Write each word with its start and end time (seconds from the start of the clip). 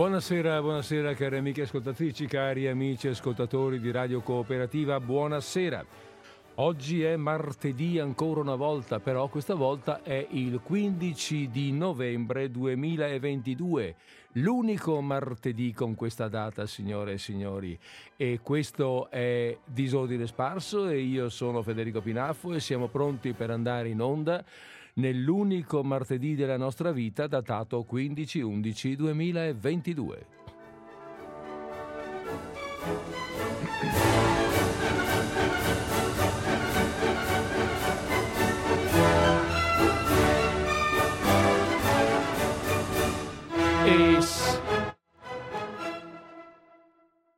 Buonasera, 0.00 0.62
buonasera 0.62 1.12
cari 1.12 1.36
amiche 1.36 1.60
ascoltatrici, 1.60 2.24
cari 2.24 2.66
amici 2.66 3.08
ascoltatori 3.08 3.78
di 3.78 3.90
Radio 3.90 4.22
Cooperativa, 4.22 4.98
buonasera. 4.98 5.84
Oggi 6.54 7.02
è 7.02 7.16
martedì 7.16 7.98
ancora 7.98 8.40
una 8.40 8.54
volta, 8.54 8.98
però 8.98 9.28
questa 9.28 9.54
volta 9.54 10.02
è 10.02 10.26
il 10.30 10.60
15 10.62 11.50
di 11.50 11.72
novembre 11.72 12.50
2022, 12.50 13.94
l'unico 14.32 15.02
martedì 15.02 15.70
con 15.74 15.94
questa 15.94 16.28
data, 16.28 16.64
signore 16.64 17.12
e 17.12 17.18
signori. 17.18 17.78
E 18.16 18.40
questo 18.42 19.10
è 19.10 19.54
Disordine 19.66 20.26
Sparso 20.26 20.88
e 20.88 20.98
io 20.98 21.28
sono 21.28 21.60
Federico 21.60 22.00
Pinaffo 22.00 22.54
e 22.54 22.60
siamo 22.60 22.88
pronti 22.88 23.34
per 23.34 23.50
andare 23.50 23.90
in 23.90 24.00
onda 24.00 24.42
nell'unico 24.94 25.82
martedì 25.82 26.34
della 26.34 26.56
nostra 26.56 26.92
vita 26.92 27.26
datato 27.26 27.86
15-11-2022. 27.90 30.18
E... 43.84 44.18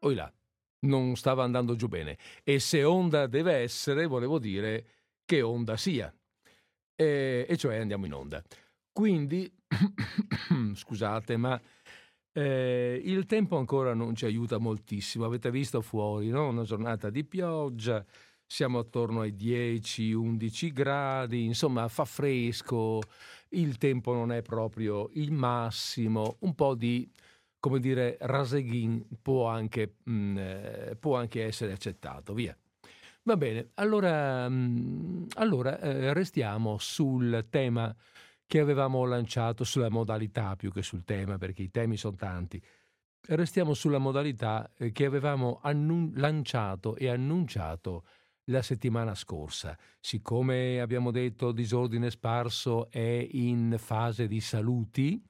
Oi 0.05 0.15
là, 0.15 0.33
non 0.81 1.17
stava 1.17 1.45
andando 1.45 1.77
giù 1.77 1.89
bene. 1.89 2.19
E 2.43 2.59
se 2.59 2.83
onda 2.85 3.27
deve 3.27 3.55
essere, 3.55 4.07
volevo 4.07 4.39
dire 4.39 4.87
che 5.25 5.43
onda 5.43 5.77
sia 5.77 6.13
e, 6.95 7.47
e 7.49 7.57
cioè 7.57 7.77
andiamo 7.77 8.07
in 8.07 8.15
onda. 8.15 8.43
Quindi, 8.93 9.51
scusate, 10.75 11.37
ma 11.37 11.61
eh, 12.33 13.01
il 13.05 13.27
tempo 13.27 13.57
ancora 13.57 13.95
non 13.95 14.15
ci 14.15 14.25
aiuta 14.25 14.59
moltissimo. 14.59 15.25
Avete 15.25 15.51
visto 15.51 15.81
fuori, 15.83 16.29
no? 16.29 16.49
una 16.49 16.63
giornata 16.63 17.11
di 17.11 17.25
pioggia, 17.25 18.05
siamo 18.47 18.79
attorno 18.79 19.21
ai 19.21 19.33
10-11 19.33 20.73
gradi, 20.73 21.45
insomma 21.45 21.89
fa 21.89 22.05
fresco, 22.05 23.01
il 23.51 23.79
tempo 23.79 24.13
non 24.13 24.33
è 24.33 24.43
proprio 24.43 25.09
il 25.15 25.33
massimo, 25.33 26.37
un 26.41 26.55
po' 26.55 26.75
di, 26.75 27.11
come 27.59 27.81
dire, 27.81 28.17
raseghin 28.21 29.07
può 29.23 29.47
anche, 29.47 29.97
mh, 30.05 30.13
mm, 30.13 30.39
eh, 30.39 30.97
può 30.99 31.17
anche 31.17 31.45
essere 31.45 31.73
accettato, 31.73 32.35
via. 32.35 32.57
Va 33.25 33.37
bene, 33.37 33.71
allora, 33.75 34.49
mm, 34.49 35.27
allora 35.37 35.79
eh, 35.79 36.13
restiamo 36.13 36.77
sul 36.79 37.47
tema 37.51 37.95
che 38.47 38.59
avevamo 38.59 39.05
lanciato, 39.05 39.63
sulla 39.63 39.89
modalità 39.91 40.57
più 40.57 40.73
che 40.73 40.83
sul 40.83 41.05
tema, 41.05 41.39
perché 41.39 41.63
i 41.63 41.71
temi 41.71 41.97
sono 41.97 42.17
tanti. 42.17 42.61
Restiamo 43.29 43.75
sulla 43.75 43.99
modalità 43.99 44.73
eh, 44.77 44.91
che 44.91 45.05
avevamo 45.05 45.61
annun- 45.63 46.13
lanciato 46.17 46.97
e 46.97 47.09
annunciato 47.09 48.05
la 48.47 48.61
settimana 48.61 49.15
scorsa. 49.15 49.79
Siccome 50.01 50.81
abbiamo 50.81 51.13
detto 51.13 51.53
disordine 51.53 52.11
sparso 52.11 52.91
è 52.91 53.29
in 53.31 53.77
fase 53.79 54.27
di 54.27 54.41
saluti, 54.41 55.23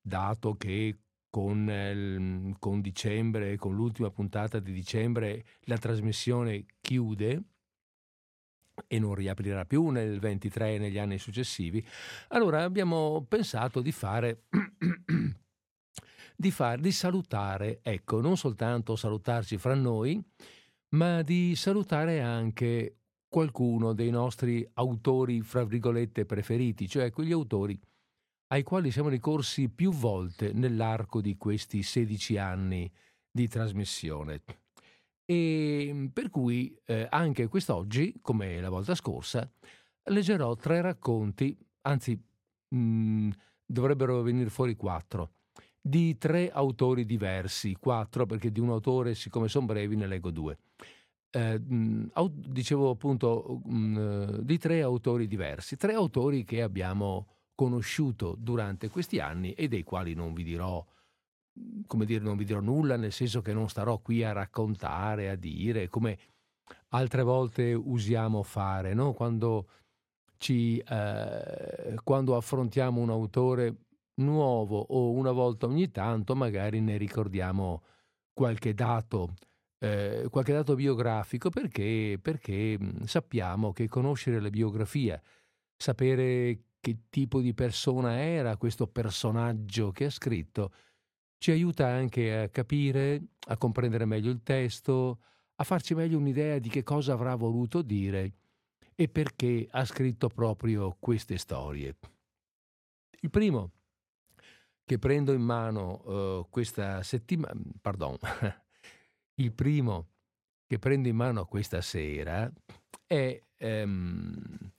dato 0.00 0.54
che 0.54 0.96
con, 1.30 1.68
eh, 1.68 2.54
con 2.58 2.80
dicembre, 2.80 3.56
con 3.56 3.74
l'ultima 3.74 4.10
puntata 4.10 4.58
di 4.58 4.72
dicembre, 4.72 5.44
la 5.62 5.78
trasmissione 5.78 6.64
chiude 6.80 7.42
e 8.86 8.98
non 8.98 9.14
riaprirà 9.14 9.64
più 9.64 9.88
nel 9.88 10.20
23 10.20 10.74
e 10.74 10.78
negli 10.78 10.98
anni 10.98 11.18
successivi, 11.18 11.84
allora 12.28 12.62
abbiamo 12.62 13.24
pensato 13.28 13.80
di 13.80 13.92
fare, 13.92 14.44
di, 16.36 16.50
fare, 16.50 16.80
di 16.80 16.92
salutare, 16.92 17.80
ecco, 17.82 18.20
non 18.20 18.36
soltanto 18.36 18.94
salutarci 18.94 19.58
fra 19.58 19.74
noi, 19.74 20.22
ma 20.90 21.22
di 21.22 21.54
salutare 21.56 22.20
anche 22.20 22.98
qualcuno 23.28 23.92
dei 23.92 24.10
nostri 24.10 24.66
autori, 24.74 25.42
fra 25.42 25.64
virgolette, 25.64 26.24
preferiti, 26.24 26.88
cioè 26.88 27.10
quegli 27.10 27.32
autori 27.32 27.78
ai 28.48 28.62
quali 28.62 28.90
siamo 28.90 29.08
ricorsi 29.08 29.68
più 29.68 29.92
volte 29.92 30.52
nell'arco 30.52 31.20
di 31.20 31.36
questi 31.36 31.82
16 31.82 32.36
anni 32.38 32.90
di 33.30 33.48
trasmissione. 33.48 34.42
E 35.24 35.90
mm, 35.92 36.06
per 36.06 36.30
cui 36.30 36.76
eh, 36.86 37.06
anche 37.10 37.48
quest'oggi, 37.48 38.18
come 38.22 38.60
la 38.60 38.70
volta 38.70 38.94
scorsa, 38.94 39.48
leggerò 40.04 40.54
tre 40.56 40.80
racconti, 40.80 41.56
anzi 41.82 42.18
mh, 42.68 42.78
mm, 42.78 43.30
dovrebbero 43.66 44.22
venire 44.22 44.48
fuori 44.48 44.74
quattro, 44.76 45.32
di 45.80 46.16
tre 46.16 46.50
autori 46.50 47.04
diversi, 47.04 47.74
quattro 47.74 48.24
perché 48.26 48.50
di 48.50 48.60
un 48.60 48.70
autore, 48.70 49.14
siccome 49.14 49.48
sono 49.48 49.66
brevi, 49.66 49.96
ne 49.96 50.06
leggo 50.06 50.30
due. 50.30 50.58
Eh, 51.30 51.60
mm, 51.60 52.06
dicevo 52.32 52.88
appunto 52.88 53.60
mh, 53.64 54.40
di 54.40 54.56
tre 54.56 54.80
autori 54.80 55.26
diversi, 55.26 55.76
tre 55.76 55.92
autori 55.92 56.44
che 56.44 56.62
abbiamo 56.62 57.26
conosciuto 57.58 58.36
durante 58.38 58.88
questi 58.88 59.18
anni 59.18 59.52
e 59.54 59.66
dei 59.66 59.82
quali 59.82 60.14
non 60.14 60.32
vi 60.32 60.44
dirò 60.44 60.86
come 61.88 62.04
dire, 62.04 62.22
non 62.22 62.36
vi 62.36 62.44
dirò 62.44 62.60
nulla, 62.60 62.96
nel 62.96 63.10
senso 63.10 63.40
che 63.40 63.52
non 63.52 63.68
starò 63.68 63.98
qui 63.98 64.22
a 64.22 64.30
raccontare, 64.30 65.28
a 65.28 65.34
dire, 65.34 65.88
come 65.88 66.16
altre 66.90 67.22
volte 67.22 67.72
usiamo 67.72 68.44
fare, 68.44 68.94
no? 68.94 69.12
quando, 69.12 69.68
ci, 70.36 70.78
eh, 70.78 71.98
quando 72.04 72.36
affrontiamo 72.36 73.00
un 73.00 73.10
autore 73.10 73.76
nuovo 74.20 74.78
o 74.78 75.10
una 75.10 75.32
volta 75.32 75.66
ogni 75.66 75.90
tanto, 75.90 76.36
magari 76.36 76.80
ne 76.80 76.96
ricordiamo 76.96 77.82
qualche 78.32 78.72
dato, 78.72 79.34
eh, 79.80 80.28
qualche 80.30 80.52
dato 80.52 80.76
biografico, 80.76 81.50
perché, 81.50 82.20
perché 82.22 82.78
sappiamo 83.04 83.72
che 83.72 83.88
conoscere 83.88 84.40
la 84.40 84.50
biografia, 84.50 85.20
sapere 85.76 86.67
che 86.80 87.04
tipo 87.10 87.40
di 87.40 87.54
persona 87.54 88.20
era 88.20 88.56
questo 88.56 88.86
personaggio 88.86 89.90
che 89.90 90.06
ha 90.06 90.10
scritto, 90.10 90.72
ci 91.38 91.50
aiuta 91.50 91.86
anche 91.86 92.36
a 92.36 92.48
capire, 92.48 93.22
a 93.48 93.56
comprendere 93.56 94.04
meglio 94.04 94.30
il 94.30 94.42
testo, 94.42 95.20
a 95.56 95.64
farci 95.64 95.94
meglio 95.94 96.18
un'idea 96.18 96.58
di 96.58 96.68
che 96.68 96.82
cosa 96.82 97.12
avrà 97.12 97.34
voluto 97.34 97.82
dire 97.82 98.32
e 98.94 99.08
perché 99.08 99.66
ha 99.70 99.84
scritto 99.84 100.28
proprio 100.28 100.96
queste 100.98 101.38
storie. 101.38 101.96
Il 103.20 103.30
primo 103.30 103.72
che 104.84 104.98
prendo 104.98 105.32
in 105.32 105.42
mano 105.42 106.40
uh, 106.40 106.48
questa 106.48 107.02
settimana, 107.02 107.60
pardon, 107.80 108.16
il 109.36 109.52
primo 109.52 110.08
che 110.66 110.78
prendo 110.78 111.08
in 111.08 111.16
mano 111.16 111.44
questa 111.46 111.80
sera 111.80 112.50
è 113.06 113.40
um, 113.60 114.72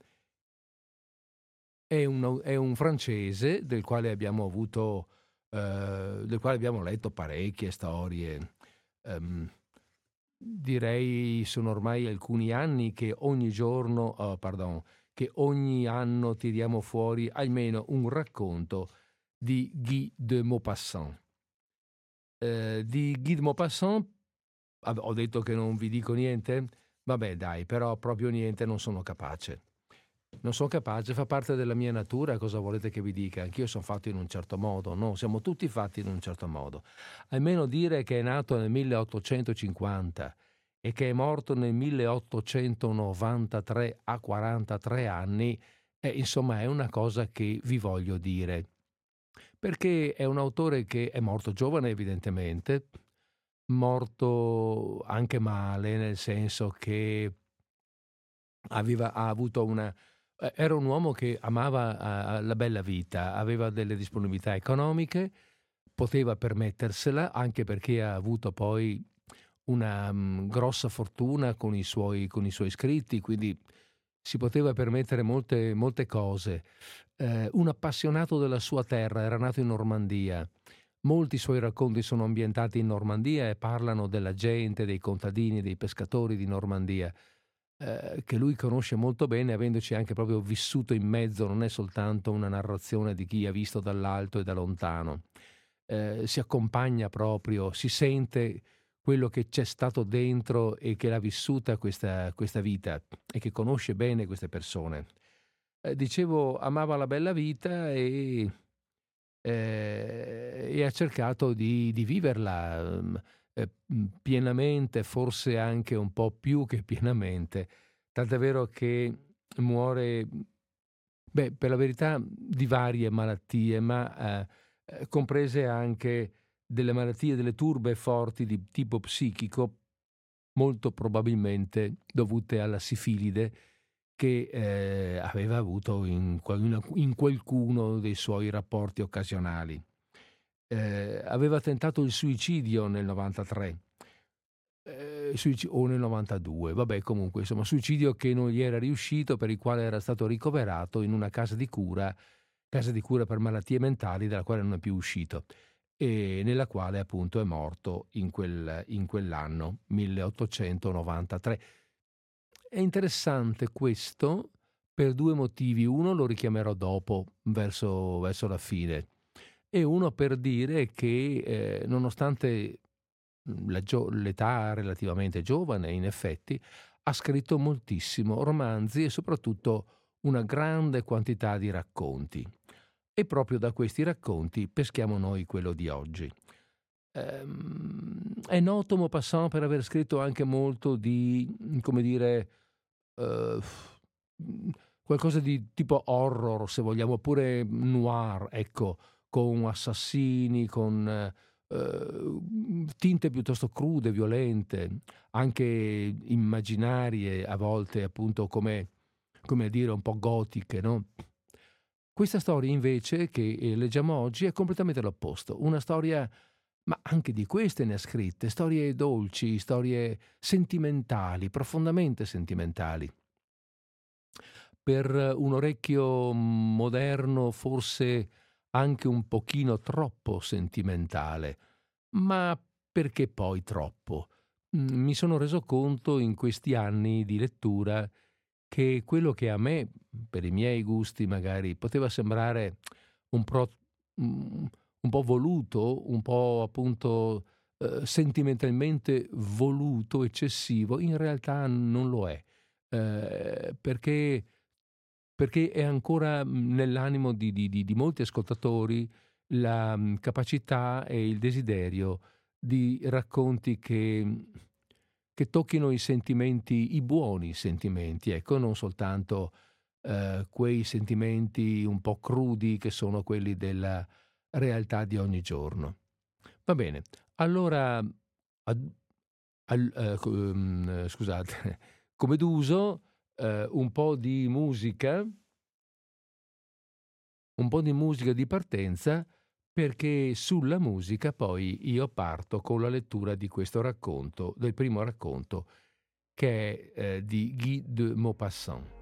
è 1.90 2.04
un, 2.04 2.40
è 2.44 2.54
un 2.54 2.76
francese 2.76 3.66
del 3.66 3.82
quale 3.82 4.12
abbiamo 4.12 4.44
avuto, 4.44 5.08
eh, 5.50 6.22
del 6.24 6.38
quale 6.38 6.54
abbiamo 6.54 6.84
letto 6.84 7.10
parecchie 7.10 7.72
storie. 7.72 8.54
Um, 9.02 9.50
direi 10.36 11.42
sono 11.44 11.70
ormai 11.70 12.06
alcuni 12.06 12.52
anni 12.52 12.92
che 12.92 13.12
ogni 13.18 13.50
giorno, 13.50 14.02
oh, 14.04 14.36
pardon, 14.38 14.80
che 15.12 15.32
ogni 15.34 15.88
anno 15.88 16.36
tiriamo 16.36 16.80
fuori 16.80 17.28
almeno 17.28 17.84
un 17.88 18.08
racconto 18.08 18.90
di 19.36 19.68
Guy 19.74 20.12
de 20.14 20.44
Maupassant. 20.44 21.20
Eh, 22.38 22.84
di 22.86 23.16
Guy 23.20 23.34
de 23.34 23.40
Maupassant 23.40 24.08
ho 24.78 25.12
detto 25.12 25.40
che 25.40 25.56
non 25.56 25.74
vi 25.74 25.88
dico 25.88 26.12
niente? 26.12 26.68
Vabbè 27.02 27.36
dai, 27.36 27.66
però 27.66 27.96
proprio 27.96 28.30
niente 28.30 28.64
non 28.64 28.78
sono 28.78 29.02
capace 29.02 29.62
non 30.42 30.54
sono 30.54 30.68
capace, 30.68 31.12
fa 31.12 31.26
parte 31.26 31.54
della 31.54 31.74
mia 31.74 31.92
natura, 31.92 32.38
cosa 32.38 32.60
volete 32.60 32.88
che 32.88 33.02
vi 33.02 33.12
dica? 33.12 33.42
Anch'io 33.42 33.66
sono 33.66 33.84
fatto 33.84 34.08
in 34.08 34.16
un 34.16 34.28
certo 34.28 34.56
modo, 34.56 34.94
no? 34.94 35.14
Siamo 35.14 35.40
tutti 35.40 35.68
fatti 35.68 36.00
in 36.00 36.06
un 36.06 36.20
certo 36.20 36.48
modo. 36.48 36.82
Almeno 37.28 37.66
dire 37.66 38.02
che 38.02 38.20
è 38.20 38.22
nato 38.22 38.56
nel 38.56 38.70
1850 38.70 40.36
e 40.80 40.92
che 40.92 41.10
è 41.10 41.12
morto 41.12 41.54
nel 41.54 41.74
1893 41.74 44.00
a 44.04 44.18
43 44.18 45.08
anni, 45.08 45.60
eh, 46.00 46.08
insomma 46.08 46.60
è 46.60 46.66
una 46.66 46.88
cosa 46.88 47.28
che 47.30 47.60
vi 47.64 47.78
voglio 47.78 48.16
dire. 48.16 48.68
Perché 49.58 50.14
è 50.14 50.24
un 50.24 50.38
autore 50.38 50.84
che 50.84 51.10
è 51.10 51.20
morto 51.20 51.52
giovane 51.52 51.90
evidentemente, 51.90 52.86
morto 53.66 55.04
anche 55.06 55.38
male, 55.38 55.98
nel 55.98 56.16
senso 56.16 56.74
che 56.78 57.30
aveva, 58.68 59.12
ha 59.12 59.28
avuto 59.28 59.64
una 59.64 59.94
era 60.54 60.74
un 60.74 60.84
uomo 60.84 61.12
che 61.12 61.38
amava 61.40 62.40
la 62.40 62.56
bella 62.56 62.82
vita, 62.82 63.34
aveva 63.34 63.70
delle 63.70 63.96
disponibilità 63.96 64.54
economiche, 64.54 65.30
poteva 65.94 66.36
permettersela 66.36 67.32
anche 67.32 67.64
perché 67.64 68.02
ha 68.02 68.14
avuto 68.14 68.52
poi 68.52 69.02
una 69.64 70.10
um, 70.10 70.48
grossa 70.48 70.88
fortuna 70.88 71.54
con 71.54 71.74
i, 71.74 71.82
suoi, 71.84 72.26
con 72.26 72.46
i, 72.46 72.50
suoi, 72.50 72.70
scritti, 72.70 73.20
quindi 73.20 73.56
si 74.20 74.38
poteva 74.38 74.72
permettere 74.72 75.22
molte, 75.22 75.74
molte 75.74 76.06
cose. 76.06 76.64
Eh, 77.16 77.48
un 77.52 77.68
appassionato 77.68 78.38
della 78.38 78.58
sua 78.58 78.82
terra, 78.82 79.22
era 79.22 79.36
nato 79.36 79.60
in 79.60 79.66
Normandia, 79.66 80.48
Molti 81.02 81.38
suoi 81.38 81.60
racconti 81.60 82.02
sono 82.02 82.24
ambientati 82.24 82.78
in 82.78 82.86
Normandia 82.86 83.48
e 83.48 83.56
parlano 83.56 84.06
della 84.06 84.34
gente, 84.34 84.84
dei 84.84 84.98
contadini, 84.98 85.62
dei 85.62 85.76
pescatori 85.76 86.36
di 86.36 86.44
Normandia, 86.44 87.10
eh, 87.82 88.22
che 88.26 88.36
lui 88.36 88.54
conosce 88.56 88.94
molto 88.94 89.26
bene, 89.26 89.54
avendoci 89.54 89.94
anche 89.94 90.12
proprio 90.12 90.40
vissuto 90.40 90.92
in 90.92 91.06
mezzo, 91.06 91.46
non 91.46 91.62
è 91.62 91.68
soltanto 91.68 92.30
una 92.30 92.48
narrazione 92.48 93.14
di 93.14 93.24
chi 93.24 93.46
ha 93.46 93.52
visto 93.52 93.80
dall'alto 93.80 94.38
e 94.38 94.44
da 94.44 94.52
lontano. 94.52 95.22
Eh, 95.86 96.26
si 96.26 96.40
accompagna 96.40 97.08
proprio, 97.08 97.72
si 97.72 97.88
sente 97.88 98.62
quello 99.00 99.28
che 99.30 99.48
c'è 99.48 99.64
stato 99.64 100.02
dentro 100.02 100.76
e 100.76 100.94
che 100.96 101.08
l'ha 101.08 101.18
vissuta 101.18 101.78
questa, 101.78 102.32
questa 102.34 102.60
vita 102.60 103.02
e 103.32 103.38
che 103.38 103.50
conosce 103.50 103.94
bene 103.94 104.26
queste 104.26 104.48
persone. 104.50 105.06
Eh, 105.80 105.96
dicevo, 105.96 106.58
amava 106.58 106.96
la 106.96 107.06
bella 107.06 107.32
vita 107.32 107.90
e, 107.92 108.50
eh, 109.40 110.68
e 110.70 110.84
ha 110.84 110.90
cercato 110.90 111.54
di, 111.54 111.92
di 111.92 112.04
viverla 112.04 113.00
mm, 113.00 113.14
eh, 113.62 113.70
pienamente, 114.22 115.02
forse 115.02 115.58
anche 115.58 115.94
un 115.94 116.12
po' 116.12 116.30
più 116.30 116.66
che 116.66 116.82
pienamente. 116.82 117.68
Tant'è 118.12 118.38
vero 118.38 118.68
che 118.68 119.14
muore, 119.56 120.26
beh, 121.30 121.52
per 121.52 121.70
la 121.70 121.76
verità, 121.76 122.20
di 122.22 122.66
varie 122.66 123.10
malattie, 123.10 123.80
ma 123.80 124.40
eh, 124.40 124.46
eh 124.84 125.08
comprese 125.08 125.66
anche 125.66 126.34
delle 126.66 126.92
malattie, 126.92 127.36
delle 127.36 127.54
turbe 127.54 127.94
forti 127.94 128.46
di 128.46 128.70
tipo 128.70 129.00
psichico, 129.00 129.76
molto 130.54 130.92
probabilmente 130.92 131.96
dovute 132.12 132.60
alla 132.60 132.78
sifilide 132.78 133.52
che 134.20 134.50
eh, 134.52 135.18
aveva 135.18 135.56
avuto 135.56 136.04
in, 136.04 136.38
in, 136.94 137.14
qualcuno 137.14 137.98
dei 137.98 138.14
suoi 138.14 138.50
rapporti 138.50 139.00
occasionali. 139.00 139.82
Eh, 140.72 141.20
aveva 141.24 141.60
tentato 141.60 142.02
il 142.02 142.12
suicidio 142.12 142.86
nel 142.86 143.04
93 143.04 143.78
eh, 144.84 145.34
o 145.68 145.86
nel 145.86 145.98
92, 145.98 146.72
vabbè 146.72 147.00
comunque 147.00 147.40
insomma 147.40 147.64
suicidio 147.64 148.14
che 148.14 148.32
non 148.34 148.50
gli 148.50 148.62
era 148.62 148.78
riuscito 148.78 149.36
per 149.36 149.50
il 149.50 149.58
quale 149.58 149.82
era 149.82 149.98
stato 149.98 150.26
ricoverato 150.26 151.02
in 151.02 151.12
una 151.12 151.28
casa 151.28 151.56
di 151.56 151.68
cura, 151.68 152.14
casa 152.68 152.92
di 152.92 153.00
cura 153.00 153.26
per 153.26 153.38
malattie 153.38 153.80
mentali 153.80 154.28
dalla 154.28 154.44
quale 154.44 154.62
non 154.62 154.74
è 154.74 154.78
più 154.78 154.94
uscito 154.94 155.44
e 155.96 156.40
nella 156.44 156.66
quale 156.66 156.98
appunto 156.98 157.40
è 157.40 157.44
morto 157.44 158.06
in, 158.12 158.30
quel, 158.30 158.84
in 158.88 159.04
quell'anno, 159.04 159.80
1893. 159.88 161.60
È 162.70 162.78
interessante 162.78 163.68
questo 163.70 164.52
per 164.94 165.12
due 165.12 165.34
motivi. 165.34 165.84
Uno 165.84 166.14
lo 166.14 166.24
richiamerò 166.24 166.72
dopo, 166.72 167.26
verso, 167.42 168.18
verso 168.18 168.46
la 168.46 168.56
fine, 168.56 169.08
e 169.70 169.82
uno 169.84 170.10
per 170.10 170.36
dire 170.36 170.90
che 170.90 171.42
eh, 171.44 171.86
nonostante 171.86 172.80
la 173.66 173.82
gio- 173.82 174.10
l'età 174.10 174.74
relativamente 174.74 175.42
giovane, 175.42 175.92
in 175.92 176.04
effetti, 176.04 176.60
ha 177.04 177.12
scritto 177.12 177.58
moltissimo 177.58 178.42
romanzi 178.42 179.04
e 179.04 179.10
soprattutto 179.10 179.86
una 180.22 180.42
grande 180.42 181.02
quantità 181.02 181.56
di 181.56 181.70
racconti 181.70 182.46
e 183.14 183.24
proprio 183.24 183.58
da 183.58 183.72
questi 183.72 184.02
racconti 184.02 184.68
peschiamo 184.68 185.16
noi 185.18 185.46
quello 185.46 185.72
di 185.72 185.88
oggi. 185.88 186.30
Ehm, 187.12 188.40
è 188.46 188.60
noto 188.60 188.96
Maupassant 188.96 189.50
per 189.50 189.62
aver 189.62 189.82
scritto 189.82 190.20
anche 190.20 190.44
molto 190.44 190.96
di, 190.96 191.80
come 191.80 192.02
dire, 192.02 192.48
eh, 193.16 193.58
qualcosa 195.02 195.40
di 195.40 195.70
tipo 195.74 196.02
horror, 196.04 196.70
se 196.70 196.82
vogliamo, 196.82 197.14
oppure 197.14 197.64
noir, 197.64 198.48
ecco, 198.50 198.98
con 199.30 199.64
assassini, 199.66 200.66
con 200.66 201.32
eh, 201.68 202.40
tinte 202.98 203.30
piuttosto 203.30 203.68
crude, 203.68 204.10
violente, 204.10 205.02
anche 205.30 205.64
immaginarie, 205.64 207.46
a 207.46 207.56
volte 207.56 208.02
appunto 208.02 208.48
come, 208.48 208.88
come 209.46 209.70
dire, 209.70 209.92
un 209.92 210.02
po' 210.02 210.18
gotiche, 210.18 210.80
no? 210.80 211.04
Questa 212.12 212.40
storia 212.40 212.70
invece 212.70 213.30
che 213.30 213.52
eh, 213.52 213.76
leggiamo 213.76 214.12
oggi 214.12 214.44
è 214.44 214.52
completamente 214.52 215.00
l'opposto, 215.00 215.62
una 215.62 215.80
storia, 215.80 216.28
ma 216.84 216.98
anche 217.02 217.32
di 217.32 217.46
queste 217.46 217.84
ne 217.84 217.94
ha 217.94 217.98
scritte, 217.98 218.50
storie 218.50 218.94
dolci, 218.94 219.58
storie 219.58 220.18
sentimentali, 220.38 221.48
profondamente 221.50 222.26
sentimentali. 222.26 223.10
Per 224.82 225.34
un 225.36 225.52
orecchio 225.52 226.32
moderno 226.32 227.52
forse 227.52 228.28
anche 228.70 229.08
un 229.08 229.26
pochino 229.26 229.80
troppo 229.80 230.40
sentimentale, 230.40 231.58
ma 232.16 232.58
perché 232.90 233.28
poi 233.28 233.62
troppo? 233.62 234.28
Mi 234.72 235.14
sono 235.14 235.36
reso 235.36 235.60
conto 235.60 236.18
in 236.18 236.34
questi 236.34 236.74
anni 236.74 237.24
di 237.24 237.38
lettura 237.38 238.08
che 238.68 239.02
quello 239.04 239.32
che 239.32 239.50
a 239.50 239.56
me, 239.56 239.90
per 240.28 240.44
i 240.44 240.50
miei 240.50 240.82
gusti 240.82 241.26
magari, 241.26 241.74
poteva 241.74 242.08
sembrare 242.08 242.76
un, 243.30 243.42
pro, 243.42 243.68
un 244.14 244.68
po' 245.08 245.22
voluto, 245.22 246.08
un 246.10 246.22
po' 246.22 246.62
appunto 246.62 247.44
eh, 247.78 248.04
sentimentalmente 248.04 249.28
voluto, 249.32 250.22
eccessivo, 250.22 251.00
in 251.00 251.16
realtà 251.16 251.66
non 251.66 252.08
lo 252.10 252.28
è, 252.28 252.42
eh, 252.90 253.74
perché, 253.80 254.44
perché, 255.40 255.70
è 255.70 255.82
ancora 255.82 256.44
nell'animo 256.44 257.32
di, 257.32 257.50
di, 257.50 257.70
di, 257.70 257.82
di 257.82 257.94
molti 257.94 258.20
ascoltatori 258.20 259.10
la 259.52 259.98
capacità 260.20 261.06
e 261.06 261.26
il 261.26 261.38
desiderio 261.38 262.20
di 262.58 263.00
racconti 263.04 263.78
che 263.78 264.44
che 265.40 265.48
tocchino 265.48 265.90
i 265.90 265.96
sentimenti, 265.96 266.96
i 266.96 267.00
buoni 267.00 267.54
sentimenti, 267.54 268.30
ecco, 268.30 268.58
non 268.58 268.76
soltanto 268.76 269.52
eh, 270.02 270.46
quei 270.50 270.84
sentimenti 270.84 271.82
un 271.84 272.02
po' 272.02 272.20
crudi 272.20 272.76
che 272.76 272.90
sono 272.90 273.22
quelli 273.22 273.56
della 273.56 274.06
realtà 274.50 275.06
di 275.06 275.16
ogni 275.16 275.40
giorno. 275.40 275.96
Va 276.66 276.74
bene, 276.74 277.04
allora, 277.36 278.04
ad, 278.64 278.90
al, 279.64 279.92
eh, 279.96 281.08
scusate, 281.08 281.78
come 282.16 282.36
d'uso, 282.36 283.00
eh, 283.40 283.66
un 283.70 283.90
po' 283.90 284.16
di 284.16 284.46
musica, 284.48 285.26
un 287.54 287.68
po' 287.68 287.80
di 287.80 287.92
musica 287.92 288.32
di 288.32 288.46
partenza 288.46 289.26
perché 289.72 290.34
sulla 290.34 290.78
musica 290.78 291.32
poi 291.32 291.90
io 291.90 292.08
parto 292.08 292.60
con 292.60 292.82
la 292.82 292.88
lettura 292.88 293.34
di 293.34 293.48
questo 293.48 293.80
racconto, 293.80 294.54
del 294.56 294.74
primo 294.74 295.02
racconto, 295.02 295.66
che 296.34 296.92
è 296.92 297.00
eh, 297.00 297.24
di 297.24 297.54
Guy 297.56 297.84
de 297.86 298.14
Maupassant. 298.14 298.98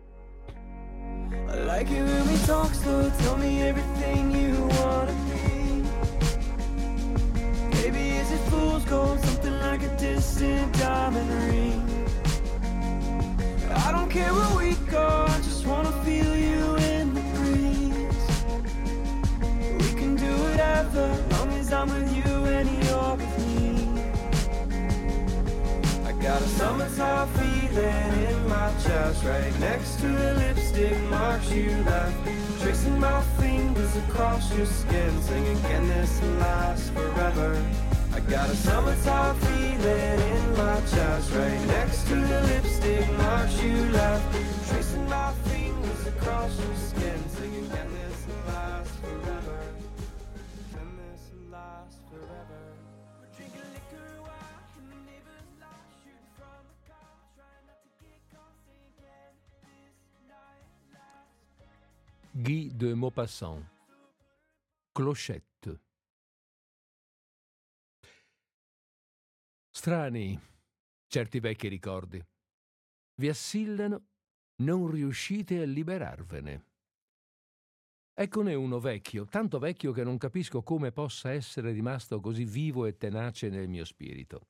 I 1.31 1.65
like 1.65 1.91
it 1.91 2.03
when 2.03 2.27
we 2.29 2.39
talk 2.47 2.73
slow, 2.75 3.11
tell 3.19 3.37
me 3.37 3.63
everything 3.63 4.31
you 4.31 4.67
wanna 4.81 5.13
be. 5.27 5.83
Maybe 7.73 8.19
is 8.19 8.31
it 8.31 8.41
fool's 8.49 8.85
gold, 8.85 9.19
something 9.21 9.59
like 9.61 9.83
a 9.83 9.95
distant 9.97 10.73
diamond 10.79 11.31
ring. 11.51 11.98
I 13.71 13.93
don't 13.93 14.11
care 14.11 14.33
where 14.33 14.57
we 14.57 14.75
go, 14.91 15.27
I 15.29 15.37
just 15.39 15.67
wanna 15.67 15.93
feel 16.05 16.37
you 16.37 16.77
in 16.77 17.15
the 17.15 17.21
breeze. 17.37 18.27
We 19.83 20.01
can 20.01 20.17
do 20.17 20.31
whatever, 20.45 21.07
long 21.33 21.51
as 21.53 21.73
I'm 21.73 21.89
with 21.89 22.17
you 22.17 22.33
and 22.57 22.69
you're 22.85 23.17
with 23.17 23.39
me. 23.47 24.03
I 26.07 26.13
got 26.13 26.41
a 26.41 26.49
summertime 26.49 27.29
feeling 27.29 28.29
in 28.31 28.49
my 28.49 28.73
chest, 28.83 29.25
right 29.25 29.61
next 29.61 29.97
to 30.01 30.09
the 30.09 30.35
lipstick 30.35 30.99
marks 31.11 31.51
you 31.51 31.71
left. 31.85 32.17
Tracing 32.63 32.99
my 32.99 33.23
fingers 33.39 33.97
across 33.97 34.53
your 34.57 34.67
skin, 34.67 35.23
singing, 35.23 35.61
Can 35.63 35.89
this 35.89 36.23
last 36.41 36.93
forever? 36.93 37.88
I 38.19 38.21
got 38.23 38.51
a 38.51 38.57
summertime 38.57 39.37
feeling 39.37 40.21
in 40.21 40.57
my 40.57 40.81
chest, 40.91 41.33
right 41.35 41.67
next 41.69 42.03
to 42.09 42.17
the 42.17 42.41
lipstick 42.49 43.13
marks 43.13 43.63
you 43.63 43.77
left. 43.93 44.35
Tracing 44.69 45.09
my 45.09 45.33
fingers 45.45 46.07
across 46.09 46.59
your 46.59 46.75
skin, 46.75 47.29
singing, 47.29 47.71
Can 47.71 47.89
this 47.95 48.27
last 48.49 48.91
forever? 48.99 49.59
Can 50.73 50.97
this 50.99 51.31
last? 51.53 51.99
Forever? 52.11 52.61
Guy 62.43 62.71
de 62.75 62.95
Maupassant 62.95 63.63
Clochette 64.93 65.48
Strani 69.79 70.37
certi 71.07 71.39
vecchi 71.39 71.69
ricordi. 71.69 72.21
Vi 73.15 73.29
assillano, 73.29 74.07
non 74.65 74.91
riuscite 74.91 75.63
a 75.63 75.67
liberarvene. 75.67 76.65
Eccone 78.13 78.55
uno 78.55 78.81
vecchio, 78.81 79.25
tanto 79.27 79.61
vecchio 79.61 79.93
che 79.93 80.03
non 80.03 80.19
capisco 80.19 80.65
come 80.65 80.91
possa 80.91 81.31
essere 81.31 81.71
rimasto 81.71 82.19
così 82.19 82.45
vivo 82.45 82.87
e 82.87 82.97
tenace 82.97 83.51
nel 83.51 83.69
mio 83.69 83.85
spirito. 83.85 84.49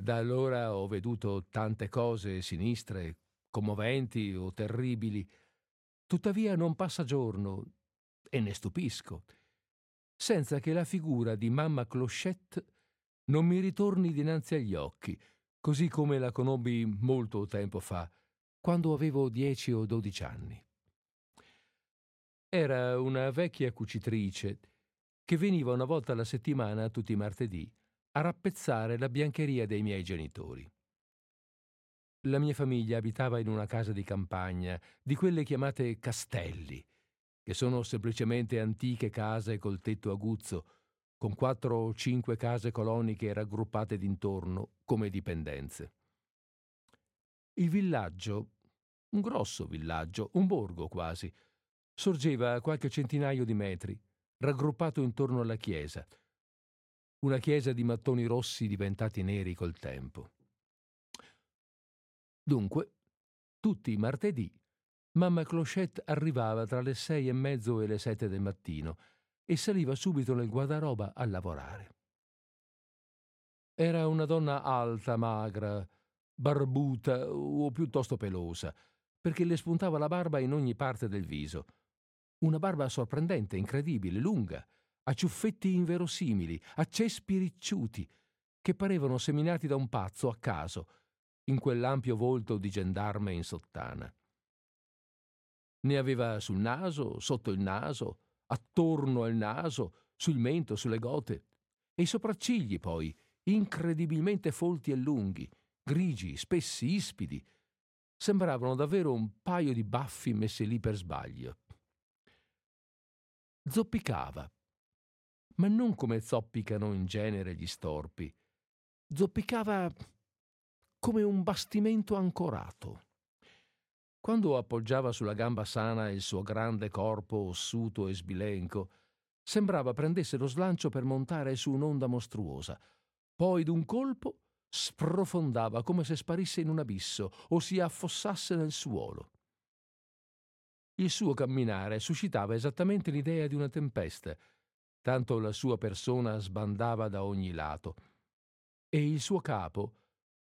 Da 0.00 0.14
allora 0.14 0.76
ho 0.76 0.86
veduto 0.86 1.46
tante 1.50 1.88
cose 1.88 2.40
sinistre, 2.40 3.16
commoventi 3.50 4.32
o 4.32 4.54
terribili, 4.54 5.28
tuttavia 6.06 6.54
non 6.54 6.76
passa 6.76 7.02
giorno, 7.02 7.72
e 8.30 8.38
ne 8.38 8.54
stupisco, 8.54 9.24
senza 10.14 10.60
che 10.60 10.72
la 10.72 10.84
figura 10.84 11.34
di 11.34 11.50
mamma 11.50 11.84
Clochette 11.84 12.77
non 13.28 13.46
mi 13.46 13.60
ritorni 13.60 14.12
dinanzi 14.12 14.54
agli 14.54 14.74
occhi, 14.74 15.18
così 15.60 15.88
come 15.88 16.18
la 16.18 16.32
conobbi 16.32 16.84
molto 16.86 17.46
tempo 17.46 17.80
fa, 17.80 18.10
quando 18.60 18.92
avevo 18.92 19.28
dieci 19.28 19.72
o 19.72 19.86
dodici 19.86 20.22
anni. 20.24 20.62
Era 22.48 22.98
una 23.00 23.30
vecchia 23.30 23.72
cucitrice 23.72 24.58
che 25.24 25.36
veniva 25.36 25.72
una 25.72 25.84
volta 25.84 26.12
alla 26.12 26.24
settimana, 26.24 26.88
tutti 26.88 27.12
i 27.12 27.16
martedì, 27.16 27.70
a 28.12 28.20
rappezzare 28.22 28.96
la 28.96 29.10
biancheria 29.10 29.66
dei 29.66 29.82
miei 29.82 30.02
genitori. 30.02 30.66
La 32.22 32.38
mia 32.38 32.54
famiglia 32.54 32.96
abitava 32.96 33.38
in 33.38 33.48
una 33.48 33.66
casa 33.66 33.92
di 33.92 34.02
campagna, 34.02 34.80
di 35.02 35.14
quelle 35.14 35.44
chiamate 35.44 35.98
castelli, 35.98 36.84
che 37.42 37.52
sono 37.54 37.82
semplicemente 37.82 38.58
antiche 38.58 39.10
case 39.10 39.58
col 39.58 39.80
tetto 39.80 40.10
aguzzo, 40.10 40.64
con 41.18 41.34
quattro 41.34 41.76
o 41.76 41.94
cinque 41.94 42.36
case 42.36 42.70
coloniche 42.70 43.32
raggruppate 43.32 43.98
d'intorno 43.98 44.76
come 44.84 45.10
dipendenze. 45.10 45.92
Il 47.54 47.68
villaggio, 47.68 48.52
un 49.10 49.20
grosso 49.20 49.66
villaggio, 49.66 50.30
un 50.34 50.46
borgo 50.46 50.86
quasi, 50.86 51.32
sorgeva 51.92 52.54
a 52.54 52.60
qualche 52.60 52.88
centinaio 52.88 53.44
di 53.44 53.54
metri, 53.54 54.00
raggruppato 54.38 55.02
intorno 55.02 55.40
alla 55.40 55.56
chiesa, 55.56 56.06
una 57.26 57.38
chiesa 57.38 57.72
di 57.72 57.82
mattoni 57.82 58.24
rossi 58.24 58.68
diventati 58.68 59.24
neri 59.24 59.54
col 59.54 59.76
tempo. 59.76 60.30
Dunque, 62.40 62.92
tutti 63.58 63.90
i 63.90 63.96
martedì, 63.96 64.50
mamma 65.18 65.42
Clochette 65.42 66.00
arrivava 66.06 66.64
tra 66.64 66.80
le 66.80 66.94
sei 66.94 67.26
e 67.26 67.32
mezzo 67.32 67.80
e 67.80 67.88
le 67.88 67.98
sette 67.98 68.28
del 68.28 68.40
mattino 68.40 68.96
e 69.50 69.56
saliva 69.56 69.94
subito 69.94 70.34
nel 70.34 70.50
guardaroba 70.50 71.14
a 71.14 71.24
lavorare. 71.24 71.96
Era 73.72 74.06
una 74.06 74.26
donna 74.26 74.62
alta, 74.62 75.16
magra, 75.16 75.88
barbuta 76.34 77.32
o 77.32 77.70
piuttosto 77.70 78.18
pelosa, 78.18 78.74
perché 79.18 79.44
le 79.44 79.56
spuntava 79.56 79.96
la 79.96 80.06
barba 80.06 80.38
in 80.38 80.52
ogni 80.52 80.74
parte 80.74 81.08
del 81.08 81.24
viso. 81.24 81.64
Una 82.44 82.58
barba 82.58 82.90
sorprendente, 82.90 83.56
incredibile, 83.56 84.18
lunga, 84.18 84.62
a 85.04 85.14
ciuffetti 85.14 85.72
inverosimili, 85.72 86.60
a 86.74 86.84
cespi 86.84 87.38
ricciuti, 87.38 88.06
che 88.60 88.74
parevano 88.74 89.16
seminati 89.16 89.66
da 89.66 89.76
un 89.76 89.88
pazzo 89.88 90.28
a 90.28 90.36
caso, 90.36 90.88
in 91.44 91.58
quell'ampio 91.58 92.16
volto 92.16 92.58
di 92.58 92.68
gendarme 92.68 93.32
in 93.32 93.44
sottana. 93.44 94.14
Ne 95.80 95.96
aveva 95.96 96.38
sul 96.38 96.58
naso, 96.58 97.18
sotto 97.18 97.50
il 97.50 97.60
naso, 97.60 98.20
attorno 98.48 99.22
al 99.22 99.34
naso, 99.34 99.94
sul 100.16 100.36
mento, 100.36 100.76
sulle 100.76 100.98
gote, 100.98 101.44
e 101.94 102.02
i 102.02 102.06
sopraccigli 102.06 102.78
poi, 102.78 103.16
incredibilmente 103.44 104.52
folti 104.52 104.90
e 104.90 104.96
lunghi, 104.96 105.48
grigi, 105.82 106.36
spessi, 106.36 106.94
ispidi, 106.94 107.42
sembravano 108.16 108.74
davvero 108.74 109.12
un 109.12 109.40
paio 109.42 109.72
di 109.72 109.84
baffi 109.84 110.34
messi 110.34 110.66
lì 110.66 110.78
per 110.80 110.96
sbaglio. 110.96 111.58
Zoppicava, 113.64 114.50
ma 115.56 115.68
non 115.68 115.94
come 115.94 116.20
zoppicano 116.20 116.92
in 116.92 117.06
genere 117.06 117.54
gli 117.54 117.66
storpi. 117.66 118.32
Zoppicava 119.12 119.92
come 120.98 121.22
un 121.22 121.42
bastimento 121.42 122.16
ancorato. 122.16 123.06
Quando 124.20 124.56
appoggiava 124.56 125.12
sulla 125.12 125.34
gamba 125.34 125.64
sana 125.64 126.10
il 126.10 126.20
suo 126.20 126.42
grande 126.42 126.90
corpo 126.90 127.36
ossuto 127.36 128.08
e 128.08 128.14
sbilenco, 128.14 128.90
sembrava 129.42 129.94
prendesse 129.94 130.36
lo 130.36 130.46
slancio 130.46 130.90
per 130.90 131.04
montare 131.04 131.56
su 131.56 131.72
un'onda 131.72 132.06
mostruosa. 132.06 132.78
Poi 133.34 133.62
d'un 133.64 133.84
colpo 133.84 134.40
sprofondava 134.68 135.82
come 135.82 136.04
se 136.04 136.16
sparisse 136.16 136.60
in 136.60 136.68
un 136.68 136.78
abisso 136.78 137.30
o 137.48 137.58
si 137.58 137.80
affossasse 137.80 138.56
nel 138.56 138.72
suolo. 138.72 139.30
Il 140.96 141.10
suo 141.10 141.32
camminare 141.32 142.00
suscitava 142.00 142.54
esattamente 142.54 143.10
l'idea 143.10 143.46
di 143.46 143.54
una 143.54 143.68
tempesta, 143.68 144.36
tanto 145.00 145.38
la 145.38 145.52
sua 145.52 145.78
persona 145.78 146.38
sbandava 146.38 147.08
da 147.08 147.22
ogni 147.22 147.52
lato, 147.52 147.94
e 148.88 149.08
il 149.08 149.20
suo 149.20 149.40
capo, 149.40 149.94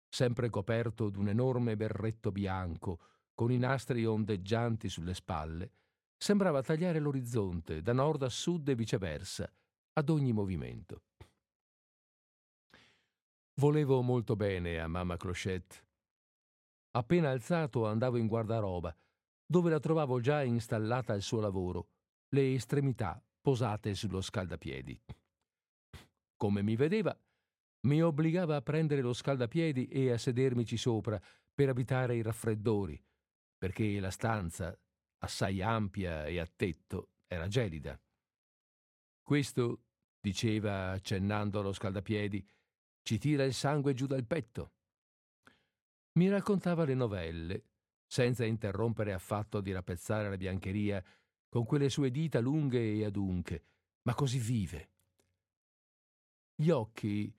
sempre 0.09 0.49
coperto 0.49 1.09
d'un 1.09 1.29
enorme 1.29 1.75
berretto 1.77 2.31
bianco, 2.31 2.99
con 3.33 3.51
i 3.51 3.57
nastri 3.57 4.05
ondeggianti 4.05 4.89
sulle 4.89 5.13
spalle, 5.13 5.71
sembrava 6.17 6.61
tagliare 6.61 6.99
l'orizzonte 6.99 7.81
da 7.81 7.93
nord 7.93 8.23
a 8.23 8.29
sud 8.29 8.67
e 8.69 8.75
viceversa, 8.75 9.51
ad 9.93 10.09
ogni 10.09 10.31
movimento. 10.31 11.03
Volevo 13.55 14.01
molto 14.01 14.35
bene 14.35 14.79
a 14.79 14.87
mamma 14.87 15.17
Clochette. 15.17 15.85
Appena 16.91 17.29
alzato 17.29 17.85
andavo 17.85 18.17
in 18.17 18.27
guardaroba, 18.27 18.95
dove 19.45 19.69
la 19.69 19.79
trovavo 19.79 20.19
già 20.19 20.43
installata 20.43 21.13
al 21.13 21.21
suo 21.21 21.39
lavoro, 21.39 21.89
le 22.29 22.53
estremità 22.53 23.23
posate 23.41 23.93
sullo 23.93 24.21
scaldapiedi. 24.21 24.99
Come 26.35 26.63
mi 26.63 26.75
vedeva, 26.75 27.15
mi 27.81 28.01
obbligava 28.01 28.55
a 28.55 28.61
prendere 28.61 29.01
lo 29.01 29.13
scaldapiedi 29.13 29.87
e 29.87 30.11
a 30.11 30.17
sedermici 30.17 30.77
sopra 30.77 31.21
per 31.53 31.69
abitare 31.69 32.15
i 32.15 32.21
raffreddori, 32.21 32.99
perché 33.63 33.97
la 34.01 34.11
stanza, 34.11 34.77
assai 35.19 35.61
ampia 35.61 36.25
e 36.25 36.37
a 36.37 36.45
tetto, 36.45 37.11
era 37.27 37.47
gelida. 37.47 37.97
Questo, 39.21 39.83
diceva 40.19 40.91
accennando 40.91 41.61
allo 41.61 41.71
scaldapiedi, 41.71 42.45
ci 43.03 43.17
tira 43.17 43.45
il 43.45 43.53
sangue 43.53 43.93
giù 43.93 44.05
dal 44.05 44.25
petto. 44.25 44.73
Mi 46.19 46.27
raccontava 46.27 46.83
le 46.83 46.93
novelle, 46.93 47.63
senza 48.05 48.43
interrompere 48.43 49.13
affatto 49.13 49.61
di 49.61 49.71
rappezzare 49.71 50.29
la 50.29 50.35
biancheria 50.35 51.01
con 51.47 51.63
quelle 51.63 51.87
sue 51.87 52.11
dita 52.11 52.41
lunghe 52.41 52.95
e 52.95 53.05
adunche, 53.05 53.63
ma 54.01 54.13
così 54.13 54.39
vive. 54.39 54.89
Gli 56.53 56.69
occhi, 56.69 57.33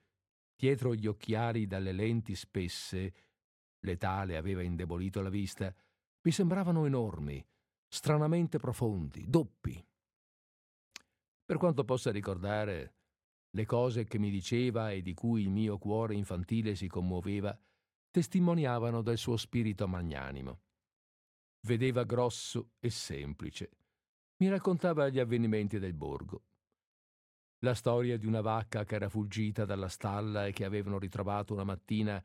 dietro 0.57 0.95
gli 0.95 1.07
occhiali 1.07 1.67
dalle 1.67 1.93
lenti 1.93 2.35
spesse, 2.35 3.15
l'età 3.81 4.25
le 4.25 4.39
aveva 4.39 4.63
indebolito 4.63 5.21
la 5.21 5.29
vista, 5.29 5.71
mi 6.25 6.33
sembravano 6.33 6.87
enormi, 6.87 7.45
stranamente 7.87 8.59
profondi, 8.59 9.29
doppi. 9.29 9.87
Per 11.45 11.57
quanto 11.59 11.85
possa 11.85 12.11
ricordare, 12.11 12.95
le 13.51 13.67
cose 13.67 14.05
che 14.05 14.19
mi 14.19 14.31
diceva 14.31 14.91
e 14.91 15.03
di 15.03 15.13
cui 15.13 15.43
il 15.43 15.51
mio 15.51 15.79
cuore 15.79 16.15
infantile 16.15 16.75
si 16.75 16.89
commuoveva 16.89 17.57
testimoniavano 18.11 19.03
del 19.03 19.19
suo 19.19 19.37
spirito 19.37 19.87
magnanimo. 19.87 20.61
Vedeva 21.67 22.05
grosso 22.05 22.71
e 22.79 22.89
semplice, 22.91 23.71
mi 24.37 24.49
raccontava 24.49 25.09
gli 25.09 25.19
avvenimenti 25.19 25.79
del 25.79 25.95
borgo. 25.95 26.45
La 27.59 27.75
storia 27.75 28.17
di 28.17 28.27
una 28.27 28.41
vacca 28.41 28.85
che 28.85 28.95
era 28.95 29.09
fuggita 29.09 29.65
dalla 29.65 29.89
stalla 29.89 30.47
e 30.47 30.53
che 30.53 30.65
avevano 30.65 30.99
ritrovato 30.99 31.53
una 31.53 31.65
mattina 31.65 32.23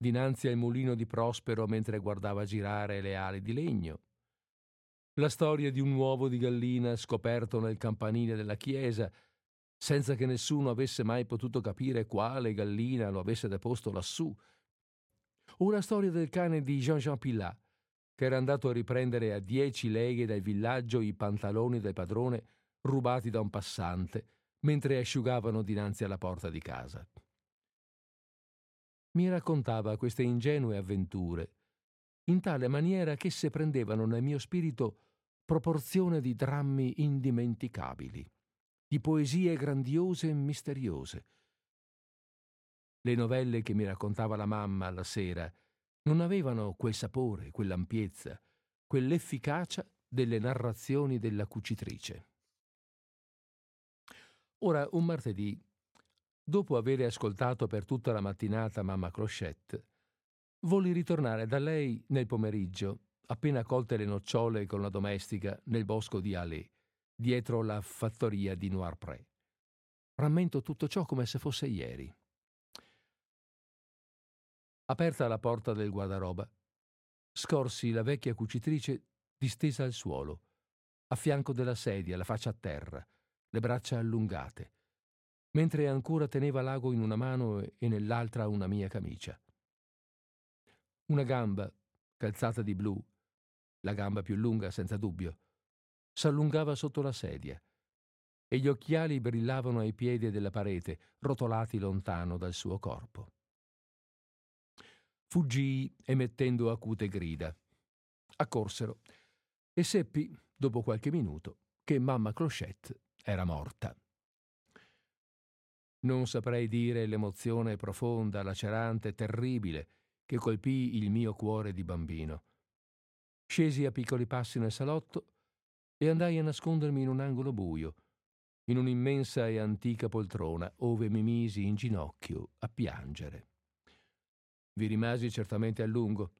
dinanzi 0.00 0.48
al 0.48 0.56
mulino 0.56 0.94
di 0.94 1.04
Prospero 1.04 1.66
mentre 1.66 1.98
guardava 1.98 2.46
girare 2.46 3.02
le 3.02 3.16
ali 3.16 3.42
di 3.42 3.52
legno. 3.52 4.00
La 5.20 5.28
storia 5.28 5.70
di 5.70 5.78
un 5.78 5.92
uovo 5.92 6.28
di 6.28 6.38
gallina 6.38 6.96
scoperto 6.96 7.60
nel 7.60 7.76
campanile 7.76 8.34
della 8.34 8.54
chiesa, 8.54 9.12
senza 9.76 10.14
che 10.14 10.24
nessuno 10.24 10.70
avesse 10.70 11.04
mai 11.04 11.26
potuto 11.26 11.60
capire 11.60 12.06
quale 12.06 12.54
gallina 12.54 13.10
lo 13.10 13.18
avesse 13.18 13.46
deposto 13.46 13.92
lassù. 13.92 14.34
O 15.58 15.70
la 15.70 15.82
storia 15.82 16.10
del 16.10 16.30
cane 16.30 16.62
di 16.62 16.78
Jean-Jean 16.78 17.18
Pilat, 17.18 17.58
che 18.14 18.24
era 18.24 18.38
andato 18.38 18.70
a 18.70 18.72
riprendere 18.72 19.34
a 19.34 19.38
dieci 19.38 19.90
leghe 19.90 20.24
dal 20.24 20.40
villaggio 20.40 21.00
i 21.00 21.12
pantaloni 21.12 21.78
del 21.78 21.92
padrone 21.92 22.44
rubati 22.82 23.28
da 23.28 23.40
un 23.40 23.50
passante 23.50 24.28
mentre 24.60 24.98
asciugavano 24.98 25.60
dinanzi 25.60 26.04
alla 26.04 26.16
porta 26.16 26.48
di 26.48 26.60
casa. 26.60 27.06
Mi 29.12 29.28
raccontava 29.28 29.96
queste 29.96 30.22
ingenue 30.22 30.76
avventure 30.76 31.54
in 32.30 32.40
tale 32.40 32.68
maniera 32.68 33.16
che 33.16 33.30
se 33.30 33.50
prendevano 33.50 34.06
nel 34.06 34.22
mio 34.22 34.38
spirito 34.38 35.00
proporzione 35.44 36.20
di 36.20 36.36
drammi 36.36 37.02
indimenticabili, 37.02 38.24
di 38.86 39.00
poesie 39.00 39.56
grandiose 39.56 40.28
e 40.28 40.34
misteriose. 40.34 41.26
Le 43.00 43.14
novelle 43.16 43.62
che 43.62 43.74
mi 43.74 43.84
raccontava 43.84 44.36
la 44.36 44.46
mamma 44.46 44.86
alla 44.86 45.02
sera 45.02 45.52
non 46.02 46.20
avevano 46.20 46.74
quel 46.74 46.94
sapore, 46.94 47.50
quell'ampiezza, 47.50 48.40
quell'efficacia 48.86 49.84
delle 50.06 50.38
narrazioni 50.38 51.18
della 51.18 51.46
cucitrice. 51.46 52.28
Ora, 54.58 54.86
un 54.92 55.04
martedì, 55.04 55.60
dopo 56.50 56.76
aver 56.76 57.00
ascoltato 57.02 57.66
per 57.66 57.86
tutta 57.86 58.12
la 58.12 58.20
mattinata 58.20 58.82
mamma 58.82 59.10
Clochette, 59.10 59.86
volli 60.66 60.92
ritornare 60.92 61.46
da 61.46 61.58
lei 61.58 62.04
nel 62.08 62.26
pomeriggio, 62.26 63.04
appena 63.26 63.62
colte 63.62 63.96
le 63.96 64.04
nocciole 64.04 64.66
con 64.66 64.82
la 64.82 64.90
domestica 64.90 65.58
nel 65.66 65.86
bosco 65.86 66.20
di 66.20 66.34
Alais, 66.34 66.66
dietro 67.14 67.62
la 67.62 67.80
fattoria 67.80 68.54
di 68.54 68.68
Noirpré. 68.68 69.28
Rammento 70.16 70.60
tutto 70.60 70.88
ciò 70.88 71.06
come 71.06 71.24
se 71.24 71.38
fosse 71.38 71.66
ieri. 71.66 72.12
Aperta 74.86 75.28
la 75.28 75.38
porta 75.38 75.72
del 75.72 75.90
guardaroba, 75.90 76.50
scorsi 77.32 77.92
la 77.92 78.02
vecchia 78.02 78.34
cucitrice 78.34 79.04
distesa 79.38 79.84
al 79.84 79.92
suolo, 79.92 80.42
a 81.06 81.16
fianco 81.16 81.52
della 81.52 81.76
sedia, 81.76 82.16
la 82.16 82.24
faccia 82.24 82.50
a 82.50 82.56
terra, 82.58 83.08
le 83.50 83.60
braccia 83.60 83.98
allungate, 83.98 84.72
mentre 85.52 85.88
ancora 85.88 86.28
teneva 86.28 86.62
l'ago 86.62 86.92
in 86.92 87.00
una 87.00 87.16
mano 87.16 87.60
e 87.60 87.88
nell'altra 87.88 88.46
una 88.48 88.66
mia 88.66 88.88
camicia. 88.88 89.40
Una 91.06 91.22
gamba, 91.24 91.72
calzata 92.16 92.62
di 92.62 92.74
blu, 92.74 93.02
la 93.80 93.94
gamba 93.94 94.22
più 94.22 94.36
lunga 94.36 94.70
senza 94.70 94.96
dubbio, 94.96 95.38
s'allungava 96.12 96.74
sotto 96.74 97.02
la 97.02 97.12
sedia 97.12 97.60
e 98.52 98.58
gli 98.58 98.68
occhiali 98.68 99.20
brillavano 99.20 99.78
ai 99.78 99.92
piedi 99.92 100.30
della 100.30 100.50
parete, 100.50 100.98
rotolati 101.20 101.78
lontano 101.78 102.36
dal 102.36 102.52
suo 102.52 102.78
corpo. 102.78 103.32
Fuggii 105.28 105.94
emettendo 106.04 106.70
acute 106.72 107.06
grida. 107.06 107.56
Accorsero 108.36 109.00
e 109.72 109.84
seppi, 109.84 110.36
dopo 110.56 110.82
qualche 110.82 111.12
minuto, 111.12 111.58
che 111.84 112.00
mamma 112.00 112.32
Clochette 112.32 113.02
era 113.22 113.44
morta. 113.44 113.96
Non 116.00 116.26
saprei 116.26 116.66
dire 116.66 117.06
l'emozione 117.06 117.76
profonda, 117.76 118.42
lacerante, 118.42 119.14
terribile 119.14 119.88
che 120.24 120.36
colpì 120.36 120.96
il 120.96 121.10
mio 121.10 121.34
cuore 121.34 121.72
di 121.72 121.84
bambino. 121.84 122.44
Scesi 123.46 123.84
a 123.84 123.90
piccoli 123.90 124.26
passi 124.26 124.58
nel 124.58 124.72
salotto 124.72 125.26
e 125.96 126.08
andai 126.08 126.38
a 126.38 126.42
nascondermi 126.42 127.02
in 127.02 127.08
un 127.08 127.20
angolo 127.20 127.52
buio, 127.52 127.94
in 128.70 128.78
un'immensa 128.78 129.48
e 129.48 129.58
antica 129.58 130.08
poltrona, 130.08 130.72
ove 130.78 131.10
mi 131.10 131.22
misi 131.22 131.66
in 131.66 131.74
ginocchio 131.74 132.52
a 132.58 132.68
piangere. 132.68 133.48
Vi 134.72 134.86
rimasi 134.86 135.30
certamente 135.30 135.82
a 135.82 135.86
lungo, 135.86 136.32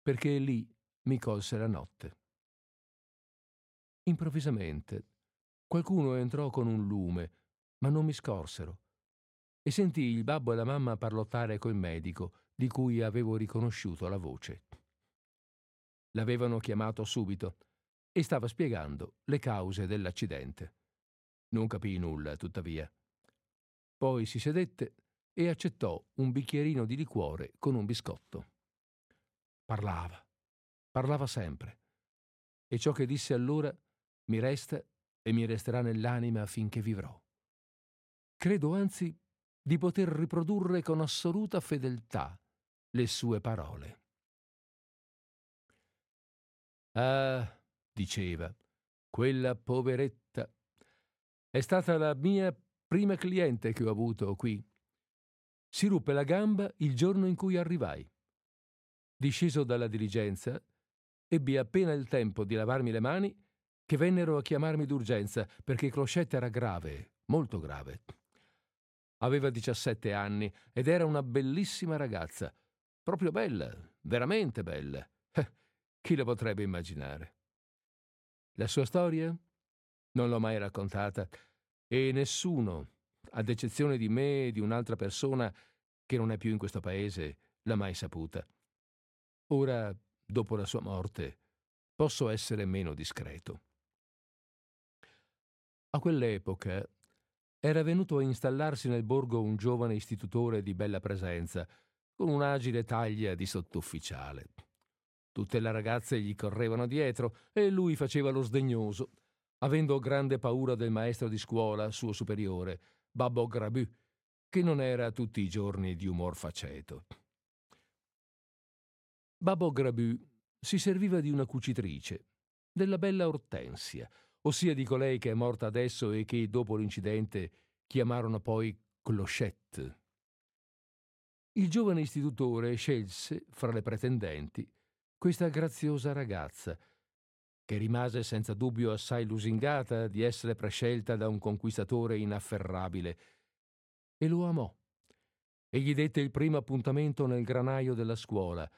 perché 0.00 0.38
lì 0.38 0.66
mi 1.08 1.18
colse 1.18 1.58
la 1.58 1.66
notte. 1.66 2.16
Improvvisamente 4.04 5.08
qualcuno 5.66 6.14
entrò 6.14 6.48
con 6.50 6.66
un 6.66 6.86
lume, 6.86 7.32
ma 7.78 7.88
non 7.88 8.04
mi 8.04 8.12
scorsero, 8.12 8.81
e 9.62 9.70
sentii 9.70 10.14
il 10.14 10.24
babbo 10.24 10.52
e 10.52 10.56
la 10.56 10.64
mamma 10.64 10.96
parlottare 10.96 11.58
col 11.58 11.76
medico, 11.76 12.32
di 12.54 12.68
cui 12.68 13.00
avevo 13.00 13.36
riconosciuto 13.36 14.08
la 14.08 14.16
voce. 14.16 14.64
L'avevano 16.12 16.58
chiamato 16.58 17.04
subito 17.04 17.56
e 18.12 18.22
stava 18.22 18.48
spiegando 18.48 19.14
le 19.24 19.38
cause 19.38 19.86
dell'accidente. 19.86 20.74
Non 21.50 21.66
capii 21.66 21.98
nulla, 21.98 22.36
tuttavia. 22.36 22.90
Poi 23.96 24.26
si 24.26 24.38
sedette 24.38 24.94
e 25.32 25.48
accettò 25.48 26.02
un 26.14 26.32
bicchierino 26.32 26.84
di 26.84 26.96
liquore 26.96 27.52
con 27.58 27.74
un 27.74 27.86
biscotto. 27.86 28.50
Parlava, 29.64 30.22
parlava 30.90 31.26
sempre. 31.26 31.78
E 32.66 32.78
ciò 32.78 32.92
che 32.92 33.06
disse 33.06 33.32
allora 33.32 33.74
mi 34.26 34.38
resta 34.38 34.82
e 35.22 35.32
mi 35.32 35.46
resterà 35.46 35.82
nell'anima 35.82 36.44
finché 36.46 36.82
vivrò. 36.82 37.18
Credo 38.36 38.74
anzi 38.74 39.16
di 39.62 39.78
poter 39.78 40.08
riprodurre 40.08 40.82
con 40.82 41.00
assoluta 41.00 41.60
fedeltà 41.60 42.38
le 42.90 43.06
sue 43.06 43.40
parole. 43.40 44.00
Ah, 46.92 47.60
diceva, 47.92 48.54
quella 49.08 49.54
poveretta 49.54 50.52
è 51.48 51.60
stata 51.60 51.96
la 51.96 52.14
mia 52.14 52.54
prima 52.86 53.14
cliente 53.14 53.72
che 53.72 53.84
ho 53.84 53.90
avuto 53.90 54.34
qui 54.34 54.62
si 55.74 55.86
ruppe 55.86 56.12
la 56.12 56.22
gamba 56.22 56.70
il 56.78 56.94
giorno 56.94 57.26
in 57.26 57.34
cui 57.34 57.56
arrivai. 57.56 58.06
Disceso 59.16 59.64
dalla 59.64 59.86
diligenza, 59.86 60.62
ebbi 61.26 61.56
appena 61.56 61.92
il 61.92 62.08
tempo 62.08 62.44
di 62.44 62.54
lavarmi 62.54 62.90
le 62.90 63.00
mani 63.00 63.34
che 63.86 63.96
vennero 63.96 64.36
a 64.36 64.42
chiamarmi 64.42 64.84
d'urgenza 64.84 65.48
perché 65.64 65.88
Clochette 65.88 66.36
era 66.36 66.50
grave, 66.50 67.12
molto 67.26 67.58
grave. 67.58 68.02
Aveva 69.22 69.50
17 69.50 70.12
anni 70.12 70.52
ed 70.72 70.88
era 70.88 71.04
una 71.04 71.22
bellissima 71.22 71.96
ragazza, 71.96 72.52
proprio 73.02 73.30
bella, 73.30 73.72
veramente 74.02 74.62
bella. 74.62 75.08
Eh, 75.32 75.52
chi 76.00 76.16
lo 76.16 76.24
potrebbe 76.24 76.62
immaginare? 76.62 77.36
La 78.56 78.66
sua 78.66 78.84
storia? 78.84 79.34
Non 80.14 80.28
l'ho 80.28 80.40
mai 80.40 80.58
raccontata 80.58 81.28
e 81.86 82.10
nessuno, 82.12 82.90
ad 83.30 83.48
eccezione 83.48 83.96
di 83.96 84.08
me 84.08 84.46
e 84.46 84.52
di 84.52 84.60
un'altra 84.60 84.96
persona 84.96 85.54
che 86.04 86.16
non 86.16 86.32
è 86.32 86.36
più 86.36 86.50
in 86.50 86.58
questo 86.58 86.80
paese, 86.80 87.38
l'ha 87.62 87.76
mai 87.76 87.94
saputa. 87.94 88.46
Ora, 89.48 89.94
dopo 90.24 90.56
la 90.56 90.64
sua 90.64 90.80
morte, 90.80 91.38
posso 91.94 92.28
essere 92.28 92.64
meno 92.64 92.94
discreto. 92.94 93.62
A 95.90 95.98
quell'epoca 95.98 96.86
era 97.64 97.84
venuto 97.84 98.18
a 98.18 98.22
installarsi 98.24 98.88
nel 98.88 99.04
borgo 99.04 99.40
un 99.40 99.54
giovane 99.54 99.94
istitutore 99.94 100.62
di 100.62 100.74
bella 100.74 100.98
presenza, 100.98 101.64
con 102.12 102.28
un'agile 102.28 102.82
taglia 102.82 103.36
di 103.36 103.46
sottufficiale. 103.46 104.48
Tutte 105.30 105.60
le 105.60 105.70
ragazze 105.70 106.20
gli 106.20 106.34
correvano 106.34 106.88
dietro 106.88 107.36
e 107.52 107.70
lui 107.70 107.94
faceva 107.94 108.30
lo 108.30 108.42
sdegnoso, 108.42 109.12
avendo 109.58 110.00
grande 110.00 110.40
paura 110.40 110.74
del 110.74 110.90
maestro 110.90 111.28
di 111.28 111.38
scuola, 111.38 111.92
suo 111.92 112.10
superiore, 112.10 112.80
Babbo 113.12 113.46
Grabu, 113.46 113.86
che 114.48 114.62
non 114.62 114.80
era 114.80 115.12
tutti 115.12 115.40
i 115.40 115.48
giorni 115.48 115.94
di 115.94 116.08
umor 116.08 116.34
faceto. 116.34 117.06
Babbo 119.36 119.70
Grabu 119.70 120.18
si 120.58 120.80
serviva 120.80 121.20
di 121.20 121.30
una 121.30 121.46
cucitrice, 121.46 122.26
della 122.72 122.98
bella 122.98 123.28
Ortensia, 123.28 124.10
ossia 124.42 124.74
di 124.74 124.84
colei 124.84 125.18
che 125.18 125.30
è 125.30 125.34
morta 125.34 125.66
adesso 125.66 126.12
e 126.12 126.24
che 126.24 126.48
dopo 126.48 126.76
l'incidente 126.76 127.50
chiamarono 127.86 128.40
poi 128.40 128.76
Clochette. 129.02 130.00
Il 131.52 131.68
giovane 131.68 132.00
istitutore 132.00 132.74
scelse, 132.76 133.44
fra 133.50 133.72
le 133.72 133.82
pretendenti, 133.82 134.66
questa 135.18 135.48
graziosa 135.48 136.12
ragazza, 136.12 136.78
che 137.64 137.76
rimase 137.76 138.22
senza 138.22 138.54
dubbio 138.54 138.92
assai 138.92 139.24
lusingata 139.24 140.08
di 140.08 140.22
essere 140.22 140.54
prescelta 140.54 141.14
da 141.16 141.28
un 141.28 141.38
conquistatore 141.38 142.18
inafferrabile, 142.18 143.18
e 144.16 144.28
lo 144.28 144.46
amò. 144.46 144.74
E 145.68 145.80
gli 145.80 145.94
dette 145.94 146.20
il 146.20 146.30
primo 146.30 146.56
appuntamento 146.56 147.26
nel 147.26 147.44
granaio 147.44 147.94
della 147.94 148.16
scuola, 148.16 148.68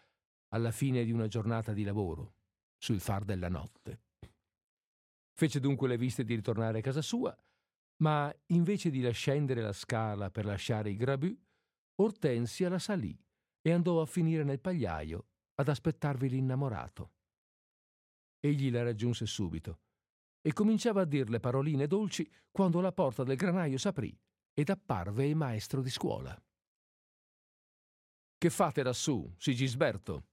alla 0.49 0.71
fine 0.71 1.05
di 1.05 1.13
una 1.13 1.27
giornata 1.27 1.73
di 1.73 1.85
lavoro, 1.85 2.35
sul 2.77 3.01
far 3.01 3.25
della 3.25 3.49
notte. 3.49 4.04
Fece 5.37 5.61
dunque 5.61 5.89
le 5.89 5.97
viste 5.97 6.25
di 6.25 6.35
ritornare 6.35 6.79
a 6.79 6.83
casa 6.83 7.03
sua, 7.03 7.37
ma 8.03 8.33
invece 8.47 8.91
di 8.91 9.09
scendere 9.13 9.61
la 9.61 9.73
scala 9.73 10.31
per 10.31 10.45
lasciare 10.45 10.91
i 10.91 10.97
grabù, 10.97 11.37
Ortensia 11.97 12.69
la 12.69 12.79
salì 12.79 13.17
e 13.61 13.73
andò 13.73 14.01
a 14.01 14.07
finire 14.07 14.43
nel 14.43 14.61
pagliaio 14.61 15.27
ad 15.55 15.69
aspettarvi 15.69 16.29
l'innamorato. 16.29 17.13
Egli 18.41 18.71
la 18.71 18.83
raggiunse 18.83 19.27
subito 19.27 19.81
e 20.41 20.53
cominciava 20.53 21.03
a 21.03 21.07
dirle 21.07 21.41
paroline 21.41 21.87
dolci 21.87 22.31
quando 22.51 22.81
la 22.81 22.93
porta 22.93 23.23
del 23.23 23.37
granaio 23.37 23.79
s'aprì 23.79 24.17
ed 24.53 24.69
apparve 24.69 25.27
il 25.27 25.37
maestro 25.37 25.81
di 25.81 25.91
scuola. 25.91 26.39
Che 28.37 28.51
fate 28.51 28.83
lassù, 28.83 29.33
Sigisberto? 29.39 30.27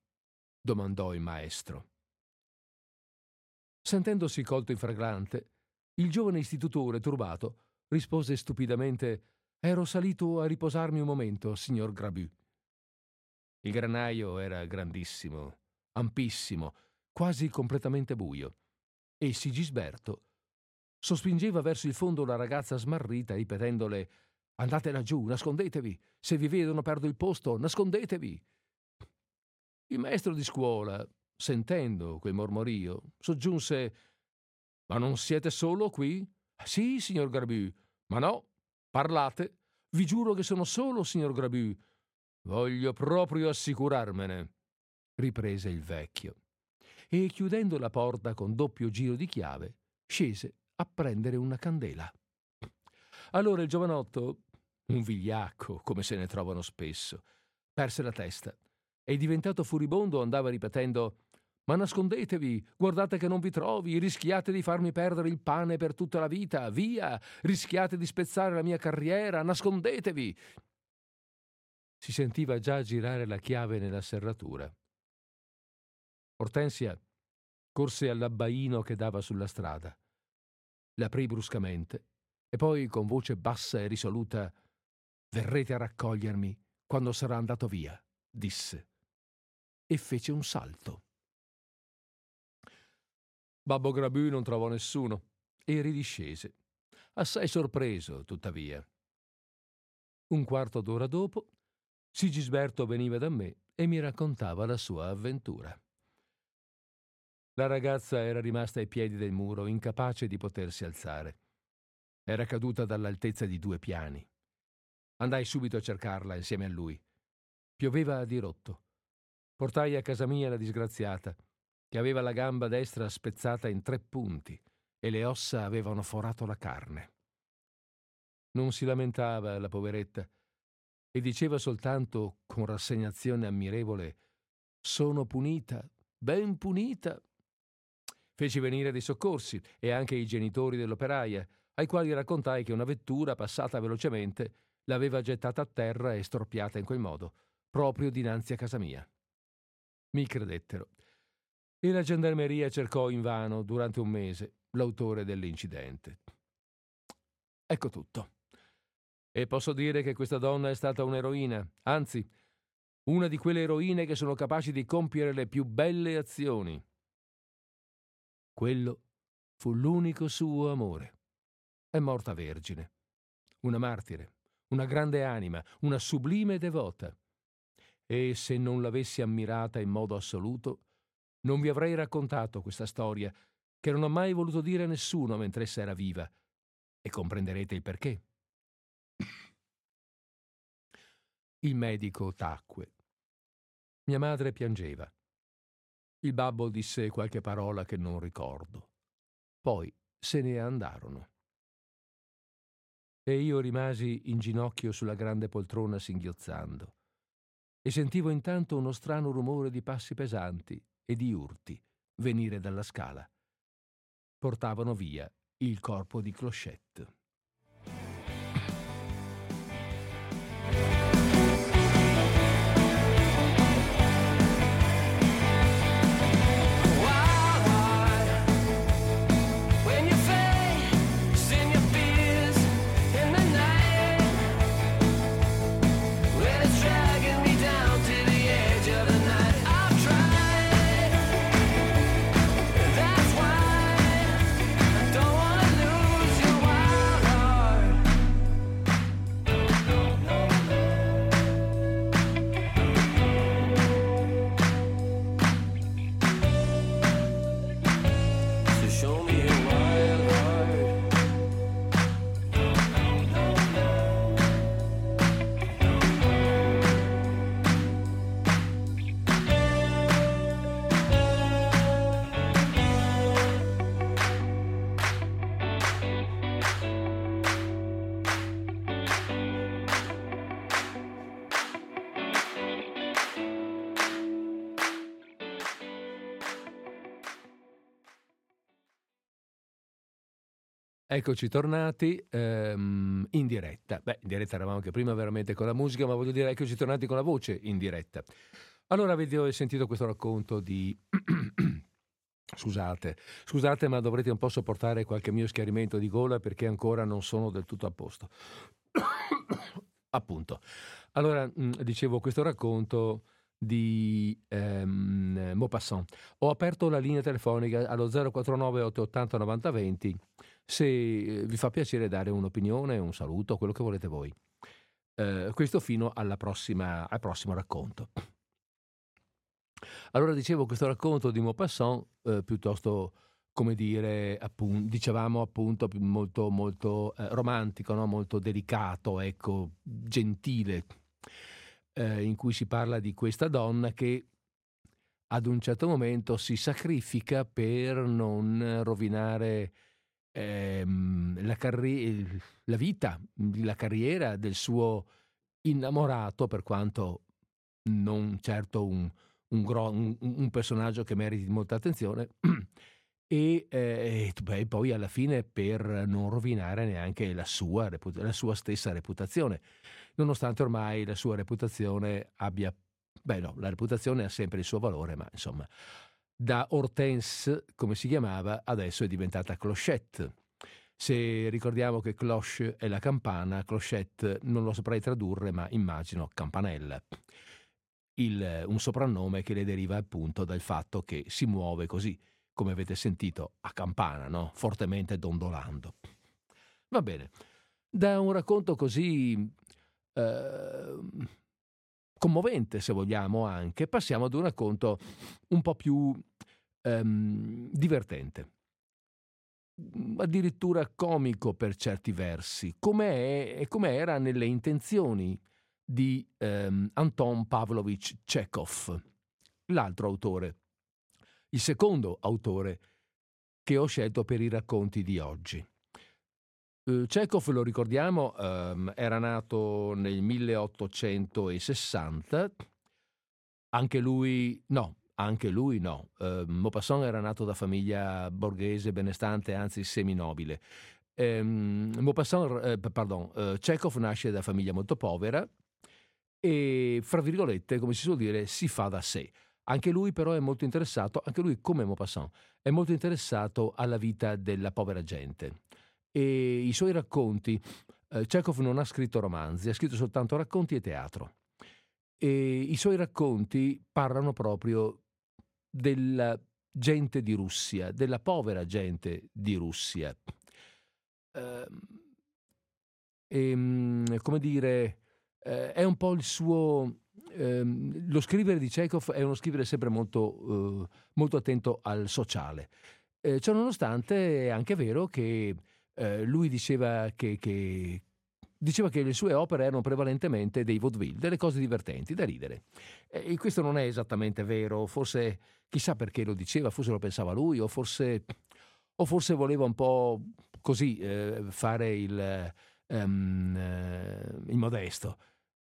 domandò 0.59 1.13
il 1.13 1.21
maestro. 1.21 1.90
Sentendosi 3.81 4.43
colto 4.43 4.71
in 4.71 4.77
fragrante, 4.77 5.49
il 5.95 6.09
giovane 6.09 6.39
istitutore 6.39 6.99
turbato 6.99 7.57
rispose 7.87 8.37
stupidamente 8.37 9.23
Ero 9.63 9.85
salito 9.85 10.41
a 10.41 10.47
riposarmi 10.47 10.99
un 10.99 11.05
momento, 11.05 11.53
signor 11.53 11.93
Grabu. 11.93 12.27
Il 13.59 13.71
granaio 13.71 14.39
era 14.39 14.65
grandissimo, 14.65 15.59
ampissimo, 15.91 16.73
quasi 17.11 17.47
completamente 17.49 18.15
buio, 18.15 18.55
e 19.17 19.33
Sigisberto 19.33 20.23
sospingeva 20.97 21.61
verso 21.61 21.85
il 21.85 21.93
fondo 21.93 22.25
la 22.25 22.35
ragazza 22.35 22.77
smarrita 22.77 23.35
ripetendole 23.35 24.09
Andate 24.55 24.91
laggiù, 24.91 25.23
nascondetevi, 25.25 25.99
se 26.19 26.37
vi 26.37 26.47
vedono 26.47 26.83
perdo 26.83 27.07
il 27.07 27.15
posto, 27.15 27.57
nascondetevi. 27.57 28.43
Il 29.87 29.99
maestro 29.99 30.35
di 30.35 30.43
scuola, 30.43 31.07
sentendo 31.41 32.19
quel 32.19 32.33
mormorio, 32.33 33.01
soggiunse 33.19 33.95
Ma 34.91 34.97
non 34.97 35.17
siete 35.17 35.49
solo 35.49 35.89
qui? 35.89 36.25
Sì, 36.63 36.99
signor 36.99 37.29
Grabu. 37.29 37.73
Ma 38.07 38.19
no, 38.19 38.49
parlate. 38.89 39.57
Vi 39.89 40.05
giuro 40.05 40.33
che 40.33 40.43
sono 40.43 40.63
solo, 40.63 41.03
signor 41.03 41.33
Grabu. 41.33 41.75
Voglio 42.43 42.93
proprio 42.93 43.49
assicurarmene, 43.49 44.53
riprese 45.15 45.69
il 45.69 45.81
vecchio. 45.81 46.35
E 47.09 47.27
chiudendo 47.27 47.77
la 47.77 47.89
porta 47.89 48.33
con 48.33 48.55
doppio 48.55 48.89
giro 48.89 49.15
di 49.15 49.25
chiave, 49.25 49.77
scese 50.05 50.55
a 50.75 50.85
prendere 50.85 51.37
una 51.37 51.57
candela. 51.57 52.11
Allora 53.31 53.61
il 53.63 53.69
giovanotto, 53.69 54.43
un 54.87 55.01
vigliacco, 55.01 55.81
come 55.83 56.03
se 56.03 56.15
ne 56.15 56.27
trovano 56.27 56.61
spesso, 56.61 57.23
perse 57.73 58.01
la 58.01 58.11
testa 58.11 58.55
e 59.03 59.17
diventato 59.17 59.63
furibondo 59.63 60.21
andava 60.21 60.49
ripetendo 60.49 61.17
ma 61.71 61.77
nascondetevi, 61.77 62.67
guardate 62.75 63.17
che 63.17 63.29
non 63.29 63.39
vi 63.39 63.49
trovi, 63.49 63.97
rischiate 63.97 64.51
di 64.51 64.61
farmi 64.61 64.91
perdere 64.91 65.29
il 65.29 65.39
pane 65.39 65.77
per 65.77 65.95
tutta 65.95 66.19
la 66.19 66.27
vita, 66.27 66.69
via, 66.69 67.17
rischiate 67.43 67.95
di 67.95 68.05
spezzare 68.05 68.53
la 68.53 68.61
mia 68.61 68.75
carriera, 68.75 69.41
nascondetevi. 69.41 70.37
Si 71.97 72.11
sentiva 72.11 72.59
già 72.59 72.81
girare 72.81 73.25
la 73.25 73.37
chiave 73.37 73.79
nella 73.79 74.01
serratura. 74.01 74.69
Ortensia 76.41 76.99
corse 77.71 78.09
all'abbaino 78.09 78.81
che 78.81 78.97
dava 78.97 79.21
sulla 79.21 79.47
strada. 79.47 79.97
L'aprì 80.95 81.25
bruscamente 81.25 82.03
e 82.49 82.57
poi 82.57 82.87
con 82.87 83.07
voce 83.07 83.37
bassa 83.37 83.79
e 83.79 83.87
risoluta 83.87 84.51
Verrete 85.33 85.73
a 85.73 85.77
raccogliermi 85.77 86.59
quando 86.85 87.13
sarà 87.13 87.37
andato 87.37 87.67
via, 87.67 87.97
disse. 88.29 88.89
E 89.87 89.95
fece 89.95 90.33
un 90.33 90.43
salto. 90.43 91.03
Babbo 93.71 93.93
Grabù 93.93 94.27
non 94.27 94.43
trovò 94.43 94.67
nessuno 94.67 95.27
e 95.63 95.79
ridiscese, 95.79 96.55
assai 97.13 97.47
sorpreso, 97.47 98.25
tuttavia. 98.25 98.85
Un 100.33 100.43
quarto 100.43 100.81
d'ora 100.81 101.07
dopo, 101.07 101.47
Sigisberto 102.09 102.85
veniva 102.85 103.17
da 103.17 103.29
me 103.29 103.59
e 103.73 103.87
mi 103.87 104.01
raccontava 104.01 104.65
la 104.65 104.75
sua 104.75 105.07
avventura. 105.07 105.73
La 107.53 107.67
ragazza 107.67 108.19
era 108.19 108.41
rimasta 108.41 108.81
ai 108.81 108.87
piedi 108.87 109.15
del 109.15 109.31
muro, 109.31 109.67
incapace 109.67 110.27
di 110.27 110.35
potersi 110.35 110.83
alzare. 110.83 111.39
Era 112.25 112.43
caduta 112.43 112.83
dall'altezza 112.83 113.45
di 113.45 113.57
due 113.57 113.79
piani. 113.79 114.21
Andai 115.21 115.45
subito 115.45 115.77
a 115.77 115.81
cercarla 115.81 116.35
insieme 116.35 116.65
a 116.65 116.69
lui. 116.69 117.01
Pioveva 117.73 118.17
a 118.17 118.25
dirotto. 118.25 118.81
Portai 119.55 119.95
a 119.95 120.01
casa 120.01 120.27
mia 120.27 120.49
la 120.49 120.57
disgraziata 120.57 121.33
che 121.91 121.97
aveva 121.97 122.21
la 122.21 122.31
gamba 122.31 122.69
destra 122.69 123.09
spezzata 123.09 123.67
in 123.67 123.81
tre 123.81 123.99
punti 123.99 124.57
e 124.97 125.09
le 125.09 125.25
ossa 125.25 125.65
avevano 125.65 126.01
forato 126.01 126.45
la 126.45 126.55
carne. 126.55 127.11
Non 128.51 128.71
si 128.71 128.85
lamentava 128.85 129.59
la 129.59 129.67
poveretta 129.67 130.25
e 131.11 131.19
diceva 131.19 131.57
soltanto 131.57 132.37
con 132.45 132.65
rassegnazione 132.65 133.45
ammirevole 133.45 134.15
Sono 134.79 135.25
punita, 135.25 135.85
ben 136.17 136.57
punita. 136.57 137.21
Feci 138.35 138.61
venire 138.61 138.93
dei 138.93 139.01
soccorsi 139.01 139.61
e 139.77 139.91
anche 139.91 140.15
i 140.15 140.25
genitori 140.25 140.77
dell'operaia, 140.77 141.45
ai 141.73 141.87
quali 141.87 142.13
raccontai 142.13 142.63
che 142.63 142.71
una 142.71 142.85
vettura 142.85 143.35
passata 143.35 143.81
velocemente 143.81 144.53
l'aveva 144.85 145.19
gettata 145.19 145.63
a 145.63 145.69
terra 145.71 146.15
e 146.15 146.23
storpiata 146.23 146.79
in 146.79 146.85
quel 146.85 146.99
modo, 146.99 147.33
proprio 147.69 148.09
dinanzi 148.09 148.53
a 148.53 148.55
casa 148.55 148.77
mia. 148.77 149.05
Mi 150.11 150.25
credettero 150.25 150.87
e 151.83 151.91
la 151.91 152.03
gendarmeria 152.03 152.69
cercò 152.69 153.09
invano 153.09 153.63
durante 153.63 153.99
un 153.99 154.07
mese 154.07 154.53
l'autore 154.71 155.25
dell'incidente. 155.25 156.19
Ecco 157.65 157.89
tutto. 157.89 158.33
E 159.31 159.47
posso 159.47 159.73
dire 159.73 160.03
che 160.03 160.13
questa 160.13 160.37
donna 160.37 160.69
è 160.69 160.75
stata 160.75 161.03
un'eroina, 161.03 161.67
anzi, 161.83 162.23
una 163.05 163.27
di 163.27 163.37
quelle 163.37 163.63
eroine 163.63 164.05
che 164.05 164.15
sono 164.15 164.35
capaci 164.35 164.71
di 164.71 164.85
compiere 164.85 165.33
le 165.33 165.47
più 165.47 165.65
belle 165.65 166.17
azioni. 166.17 166.81
Quello 168.53 169.01
fu 169.55 169.73
l'unico 169.73 170.27
suo 170.27 170.69
amore. 170.71 171.17
È 171.89 171.97
morta 171.97 172.35
vergine, 172.35 172.91
una 173.61 173.79
martire, 173.79 174.35
una 174.67 174.85
grande 174.85 175.23
anima, 175.23 175.63
una 175.79 175.97
sublime 175.97 176.59
devota. 176.59 177.15
E 178.05 178.35
se 178.35 178.57
non 178.57 178.83
l'avessi 178.83 179.21
ammirata 179.23 179.79
in 179.79 179.89
modo 179.89 180.15
assoluto, 180.15 180.81
non 181.41 181.61
vi 181.61 181.69
avrei 181.69 181.95
raccontato 181.95 182.61
questa 182.61 182.85
storia, 182.85 183.33
che 183.79 183.91
non 183.91 184.03
ho 184.03 184.09
mai 184.09 184.33
voluto 184.33 184.61
dire 184.61 184.83
a 184.83 184.87
nessuno 184.87 185.37
mentre 185.37 185.63
essa 185.63 185.81
era 185.81 185.93
viva, 185.93 186.29
e 187.01 187.09
comprenderete 187.09 187.75
il 187.75 187.81
perché. 187.81 188.23
Il 191.59 191.75
medico 191.75 192.33
tacque. 192.33 192.93
Mia 194.05 194.19
madre 194.19 194.51
piangeva. 194.51 195.11
Il 196.23 196.33
babbo 196.33 196.69
disse 196.69 197.09
qualche 197.09 197.41
parola 197.41 197.85
che 197.85 197.97
non 197.97 198.19
ricordo. 198.19 198.89
Poi 199.59 199.91
se 200.19 200.41
ne 200.41 200.59
andarono. 200.59 201.29
E 203.23 203.39
io 203.39 203.59
rimasi 203.59 204.29
in 204.31 204.39
ginocchio 204.39 204.91
sulla 204.91 205.15
grande 205.15 205.49
poltrona 205.49 205.99
singhiozzando. 205.99 206.95
E 207.81 207.91
sentivo 207.91 208.29
intanto 208.29 208.77
uno 208.77 208.91
strano 208.91 209.31
rumore 209.31 209.69
di 209.71 209.81
passi 209.81 210.13
pesanti 210.13 210.83
e 211.11 211.15
di 211.17 211.33
urti 211.33 211.79
venire 212.21 212.61
dalla 212.61 212.83
scala. 212.83 213.29
Portavano 214.37 214.93
via 214.93 215.29
il 215.57 215.79
corpo 215.81 216.21
di 216.21 216.31
Clochette. 216.31 217.20
Eccoci 291.13 291.49
tornati 291.49 292.25
ehm, 292.29 293.27
in 293.31 293.45
diretta. 293.45 293.99
Beh, 294.01 294.19
in 294.21 294.29
diretta 294.29 294.55
eravamo 294.55 294.77
anche 294.77 294.91
prima 294.91 295.13
veramente 295.13 295.53
con 295.53 295.65
la 295.65 295.73
musica, 295.73 296.07
ma 296.07 296.15
voglio 296.15 296.31
dire 296.31 296.49
eccoci 296.51 296.73
tornati 296.73 297.05
con 297.05 297.17
la 297.17 297.21
voce 297.21 297.59
in 297.63 297.77
diretta. 297.77 298.23
Allora 298.87 299.11
avete 299.11 299.51
sentito 299.51 299.87
questo 299.87 300.05
racconto 300.05 300.61
di... 300.61 300.97
scusate, 302.55 303.17
scusate 303.43 303.89
ma 303.89 303.99
dovrete 303.99 304.29
un 304.29 304.37
po' 304.37 304.47
sopportare 304.47 305.03
qualche 305.03 305.33
mio 305.33 305.47
schiarimento 305.47 305.97
di 305.97 306.07
gola 306.07 306.39
perché 306.39 306.65
ancora 306.65 307.03
non 307.03 307.21
sono 307.21 307.49
del 307.49 307.65
tutto 307.65 307.87
a 307.87 307.91
posto. 307.91 308.29
Appunto. 310.11 310.61
Allora, 311.11 311.45
mh, 311.45 311.81
dicevo 311.81 312.21
questo 312.21 312.41
racconto 312.41 313.23
di 313.57 314.41
ehm, 314.47 315.51
Maupassant. 315.55 316.09
Ho 316.37 316.49
aperto 316.49 316.87
la 316.87 316.99
linea 316.99 317.21
telefonica 317.21 317.85
allo 317.89 318.07
049 318.07 318.81
880 318.81 319.37
9020 319.37 320.17
se 320.71 320.85
eh, 320.85 321.45
vi 321.45 321.57
fa 321.57 321.69
piacere 321.69 322.07
dare 322.07 322.29
un'opinione, 322.29 322.97
un 322.97 323.13
saluto, 323.13 323.57
quello 323.57 323.73
che 323.73 323.83
volete 323.83 324.07
voi. 324.07 324.33
Eh, 325.15 325.51
questo 325.53 325.81
fino 325.81 326.13
prossima, 326.37 327.09
al 327.09 327.19
prossimo 327.19 327.53
racconto. 327.53 328.09
Allora 330.11 330.33
dicevo 330.33 330.65
questo 330.65 330.87
racconto 330.87 331.29
di 331.29 331.41
Maupassant, 331.41 332.05
eh, 332.23 332.41
piuttosto 332.43 333.13
come 333.51 333.75
dire, 333.75 334.37
appun- 334.37 334.87
dicevamo 334.87 335.41
appunto 335.41 335.89
molto, 335.95 336.49
molto 336.49 337.13
eh, 337.15 337.27
romantico, 337.33 337.93
no? 337.93 338.05
molto 338.05 338.39
delicato, 338.39 339.19
ecco, 339.19 339.71
gentile, 339.83 340.85
eh, 341.91 342.23
in 342.23 342.35
cui 342.35 342.53
si 342.53 342.65
parla 342.65 342.99
di 342.99 343.13
questa 343.13 343.49
donna 343.49 343.91
che 343.91 344.25
ad 345.27 345.45
un 345.47 345.59
certo 345.59 345.87
momento 345.89 346.37
si 346.37 346.55
sacrifica 346.55 347.43
per 347.43 347.97
non 347.97 348.81
rovinare 348.83 349.73
ehm, 350.31 351.45
la, 351.45 351.55
carri- 351.55 352.27
la 352.65 352.77
vita, 352.77 353.19
la 353.55 353.75
carriera 353.75 354.35
del 354.35 354.55
suo 354.55 355.05
innamorato, 355.61 356.47
per 356.47 356.63
quanto 356.63 357.21
non 357.83 358.39
certo 358.41 358.85
un, 358.85 359.09
un, 359.49 359.63
gro- 359.63 359.89
un, 359.89 360.15
un 360.19 360.49
personaggio 360.49 361.03
che 361.03 361.15
meriti 361.15 361.45
molta 361.49 361.75
attenzione, 361.75 362.29
e 363.27 363.67
eh, 363.69 364.33
beh, 364.41 364.65
poi 364.67 364.91
alla 364.91 365.07
fine 365.07 365.43
per 365.43 366.05
non 366.05 366.29
rovinare 366.29 366.85
neanche 366.85 367.33
la 367.33 367.45
sua, 367.45 367.89
la 368.15 368.31
sua, 368.31 368.55
stessa 368.55 368.91
reputazione, 368.91 369.61
nonostante 370.15 370.63
ormai 370.63 371.05
la 371.05 371.15
sua 371.15 371.35
reputazione 371.35 372.31
abbia, 372.37 372.73
beh 373.21 373.39
no, 373.39 373.53
la 373.57 373.69
reputazione 373.69 374.25
ha 374.25 374.29
sempre 374.29 374.59
il 374.59 374.65
suo 374.65 374.79
valore, 374.79 375.15
ma 375.15 375.27
insomma, 375.31 375.67
da 376.41 376.65
Hortense, 376.71 377.65
come 377.75 377.93
si 377.93 378.07
chiamava, 378.07 378.63
adesso 378.65 379.03
è 379.03 379.07
diventata 379.07 379.55
Clochette. 379.57 380.33
Se 380.95 381.49
ricordiamo 381.49 381.99
che 381.99 382.15
cloche 382.15 382.75
è 382.77 382.87
la 382.87 382.97
campana, 382.97 383.63
clochette 383.63 384.39
non 384.43 384.63
lo 384.63 384.73
saprei 384.73 384.99
tradurre, 384.99 385.51
ma 385.51 385.67
immagino 385.69 386.29
campanella. 386.33 386.99
Il, 388.15 388.63
un 388.65 388.79
soprannome 388.79 389.43
che 389.43 389.53
le 389.53 389.63
deriva 389.63 389.97
appunto 389.97 390.43
dal 390.43 390.61
fatto 390.61 391.03
che 391.03 391.25
si 391.27 391.45
muove 391.45 391.85
così, 391.85 392.19
come 392.53 392.71
avete 392.71 392.95
sentito, 392.95 393.53
a 393.61 393.71
campana, 393.71 394.27
no? 394.27 394.51
fortemente 394.55 395.19
dondolando. 395.19 395.93
Va 396.87 397.03
bene, 397.03 397.29
da 397.87 398.19
un 398.19 398.31
racconto 398.31 398.75
così 398.75 399.47
eh, 400.13 400.99
commovente, 402.21 402.81
se 402.81 402.93
vogliamo 402.93 403.47
anche, 403.47 403.87
passiamo 403.87 404.25
ad 404.25 404.35
un 404.35 404.43
racconto 404.43 404.99
un 405.47 405.61
po' 405.63 405.73
più 405.73 406.15
ehm, 406.83 407.67
divertente. 407.71 408.51
Addirittura 410.17 410.87
comico 410.93 411.55
per 411.55 411.75
certi 411.75 412.11
versi, 412.11 412.75
come, 412.77 413.55
è, 413.55 413.67
come 413.67 413.95
era 413.95 414.19
nelle 414.19 414.45
intenzioni 414.45 415.35
di 415.83 416.23
ehm, 416.37 416.91
Anton 416.93 417.47
Pavlovich 417.47 418.19
Chekhov, 418.23 419.01
l'altro 419.73 420.07
autore, 420.07 420.57
il 421.49 421.59
secondo 421.59 422.19
autore 422.21 422.79
che 423.63 423.77
ho 423.77 423.87
scelto 423.87 424.23
per 424.23 424.41
i 424.41 424.47
racconti 424.47 425.01
di 425.01 425.17
oggi. 425.17 425.67
Uh, 426.83 427.05
Chekhov, 427.05 427.47
lo 427.49 427.61
ricordiamo, 427.61 428.33
um, 428.39 428.91
era 428.95 429.19
nato 429.19 429.93
nel 429.95 430.23
1860, 430.23 432.51
anche 433.69 433.99
lui, 433.99 434.59
no, 434.67 434.95
anche 435.15 435.49
lui 435.49 435.79
no. 435.79 436.09
Uh, 436.17 436.43
Maupassant 436.47 437.03
era 437.03 437.19
nato 437.19 437.43
da 437.45 437.53
famiglia 437.53 438.31
borghese 438.31 438.91
benestante, 438.91 439.53
anzi 439.53 439.83
seminobile. 439.83 440.59
Um, 441.15 441.93
Maupassant, 441.99 442.65
eh, 442.65 442.79
pardon, 442.79 443.29
uh, 443.35 443.57
Chekhov 443.57 443.97
nasce 443.97 444.31
da 444.31 444.41
famiglia 444.41 444.73
molto 444.73 444.95
povera 444.95 445.47
e, 446.39 446.99
fra 447.03 447.21
virgolette, 447.21 447.77
come 447.77 447.93
si 447.93 448.01
suol 448.01 448.17
dire, 448.17 448.47
si 448.47 448.67
fa 448.67 448.87
da 448.87 449.01
sé. 449.01 449.31
Anche 449.65 449.91
lui 449.91 450.11
però 450.11 450.31
è 450.31 450.39
molto 450.39 450.65
interessato, 450.65 451.21
anche 451.23 451.41
lui 451.41 451.59
come 451.61 451.85
Maupassant, 451.85 452.31
è 452.59 452.71
molto 452.71 452.91
interessato 452.91 453.73
alla 453.75 453.97
vita 453.97 454.35
della 454.35 454.71
povera 454.71 455.03
gente. 455.03 455.69
E 456.11 456.59
i 456.59 456.73
suoi 456.73 456.91
racconti, 456.91 457.61
eh, 458.09 458.25
Chekhov 458.25 458.59
non 458.59 458.77
ha 458.77 458.85
scritto 458.85 459.19
romanzi, 459.19 459.69
ha 459.69 459.73
scritto 459.73 459.95
soltanto 459.95 460.35
racconti 460.35 460.75
e 460.75 460.81
teatro. 460.81 461.35
E 462.17 462.59
i 462.59 462.75
suoi 462.75 462.95
racconti 462.97 463.81
parlano 463.91 464.33
proprio 464.33 464.99
della 465.69 466.39
gente 466.71 467.23
di 467.23 467.33
Russia, 467.33 467.91
della 467.91 468.19
povera 468.19 468.65
gente 468.65 469.29
di 469.31 469.55
Russia. 469.55 470.15
E, 473.27 474.17
come 474.21 474.39
dire, 474.39 474.97
eh, 475.39 475.71
è 475.71 475.83
un 475.83 475.95
po' 475.95 476.11
il 476.13 476.23
suo... 476.23 476.97
Eh, 477.33 477.63
lo 477.63 478.19
scrivere 478.19 478.59
di 478.59 478.67
Chekhov 478.67 479.11
è 479.13 479.21
uno 479.21 479.35
scrivere 479.35 479.63
sempre 479.63 479.87
molto, 479.87 480.83
eh, 480.83 480.87
molto 481.13 481.37
attento 481.37 481.79
al 481.81 482.09
sociale. 482.09 482.69
Eh, 483.21 483.39
ciononostante 483.39 484.47
è 484.47 484.49
anche 484.49 484.75
vero 484.75 485.07
che 485.07 485.55
eh, 485.95 486.23
lui 486.23 486.49
diceva 486.49 487.11
che, 487.15 487.37
che, 487.37 488.01
diceva 488.57 488.89
che 488.89 489.01
le 489.01 489.13
sue 489.13 489.33
opere 489.33 489.65
erano 489.65 489.81
prevalentemente 489.81 490.63
dei 490.63 490.77
vaudeville, 490.77 491.19
delle 491.19 491.37
cose 491.37 491.59
divertenti, 491.59 492.13
da 492.13 492.25
ridere. 492.25 492.63
E 493.07 493.35
questo 493.37 493.61
non 493.61 493.77
è 493.77 493.83
esattamente 493.83 494.43
vero, 494.43 494.85
forse 494.85 495.39
chissà 495.67 495.95
perché 495.95 496.23
lo 496.23 496.33
diceva, 496.33 496.69
forse 496.69 496.91
lo 496.91 496.99
pensava 496.99 497.31
lui, 497.31 497.59
o 497.59 497.67
forse, 497.67 498.25
o 498.95 499.05
forse 499.05 499.33
voleva 499.33 499.65
un 499.65 499.73
po' 499.73 500.21
così 500.61 500.97
eh, 500.97 501.45
fare 501.49 501.95
il, 501.95 502.53
um, 502.87 503.55
eh, 503.57 504.35
il, 504.47 504.57
modesto. 504.57 505.17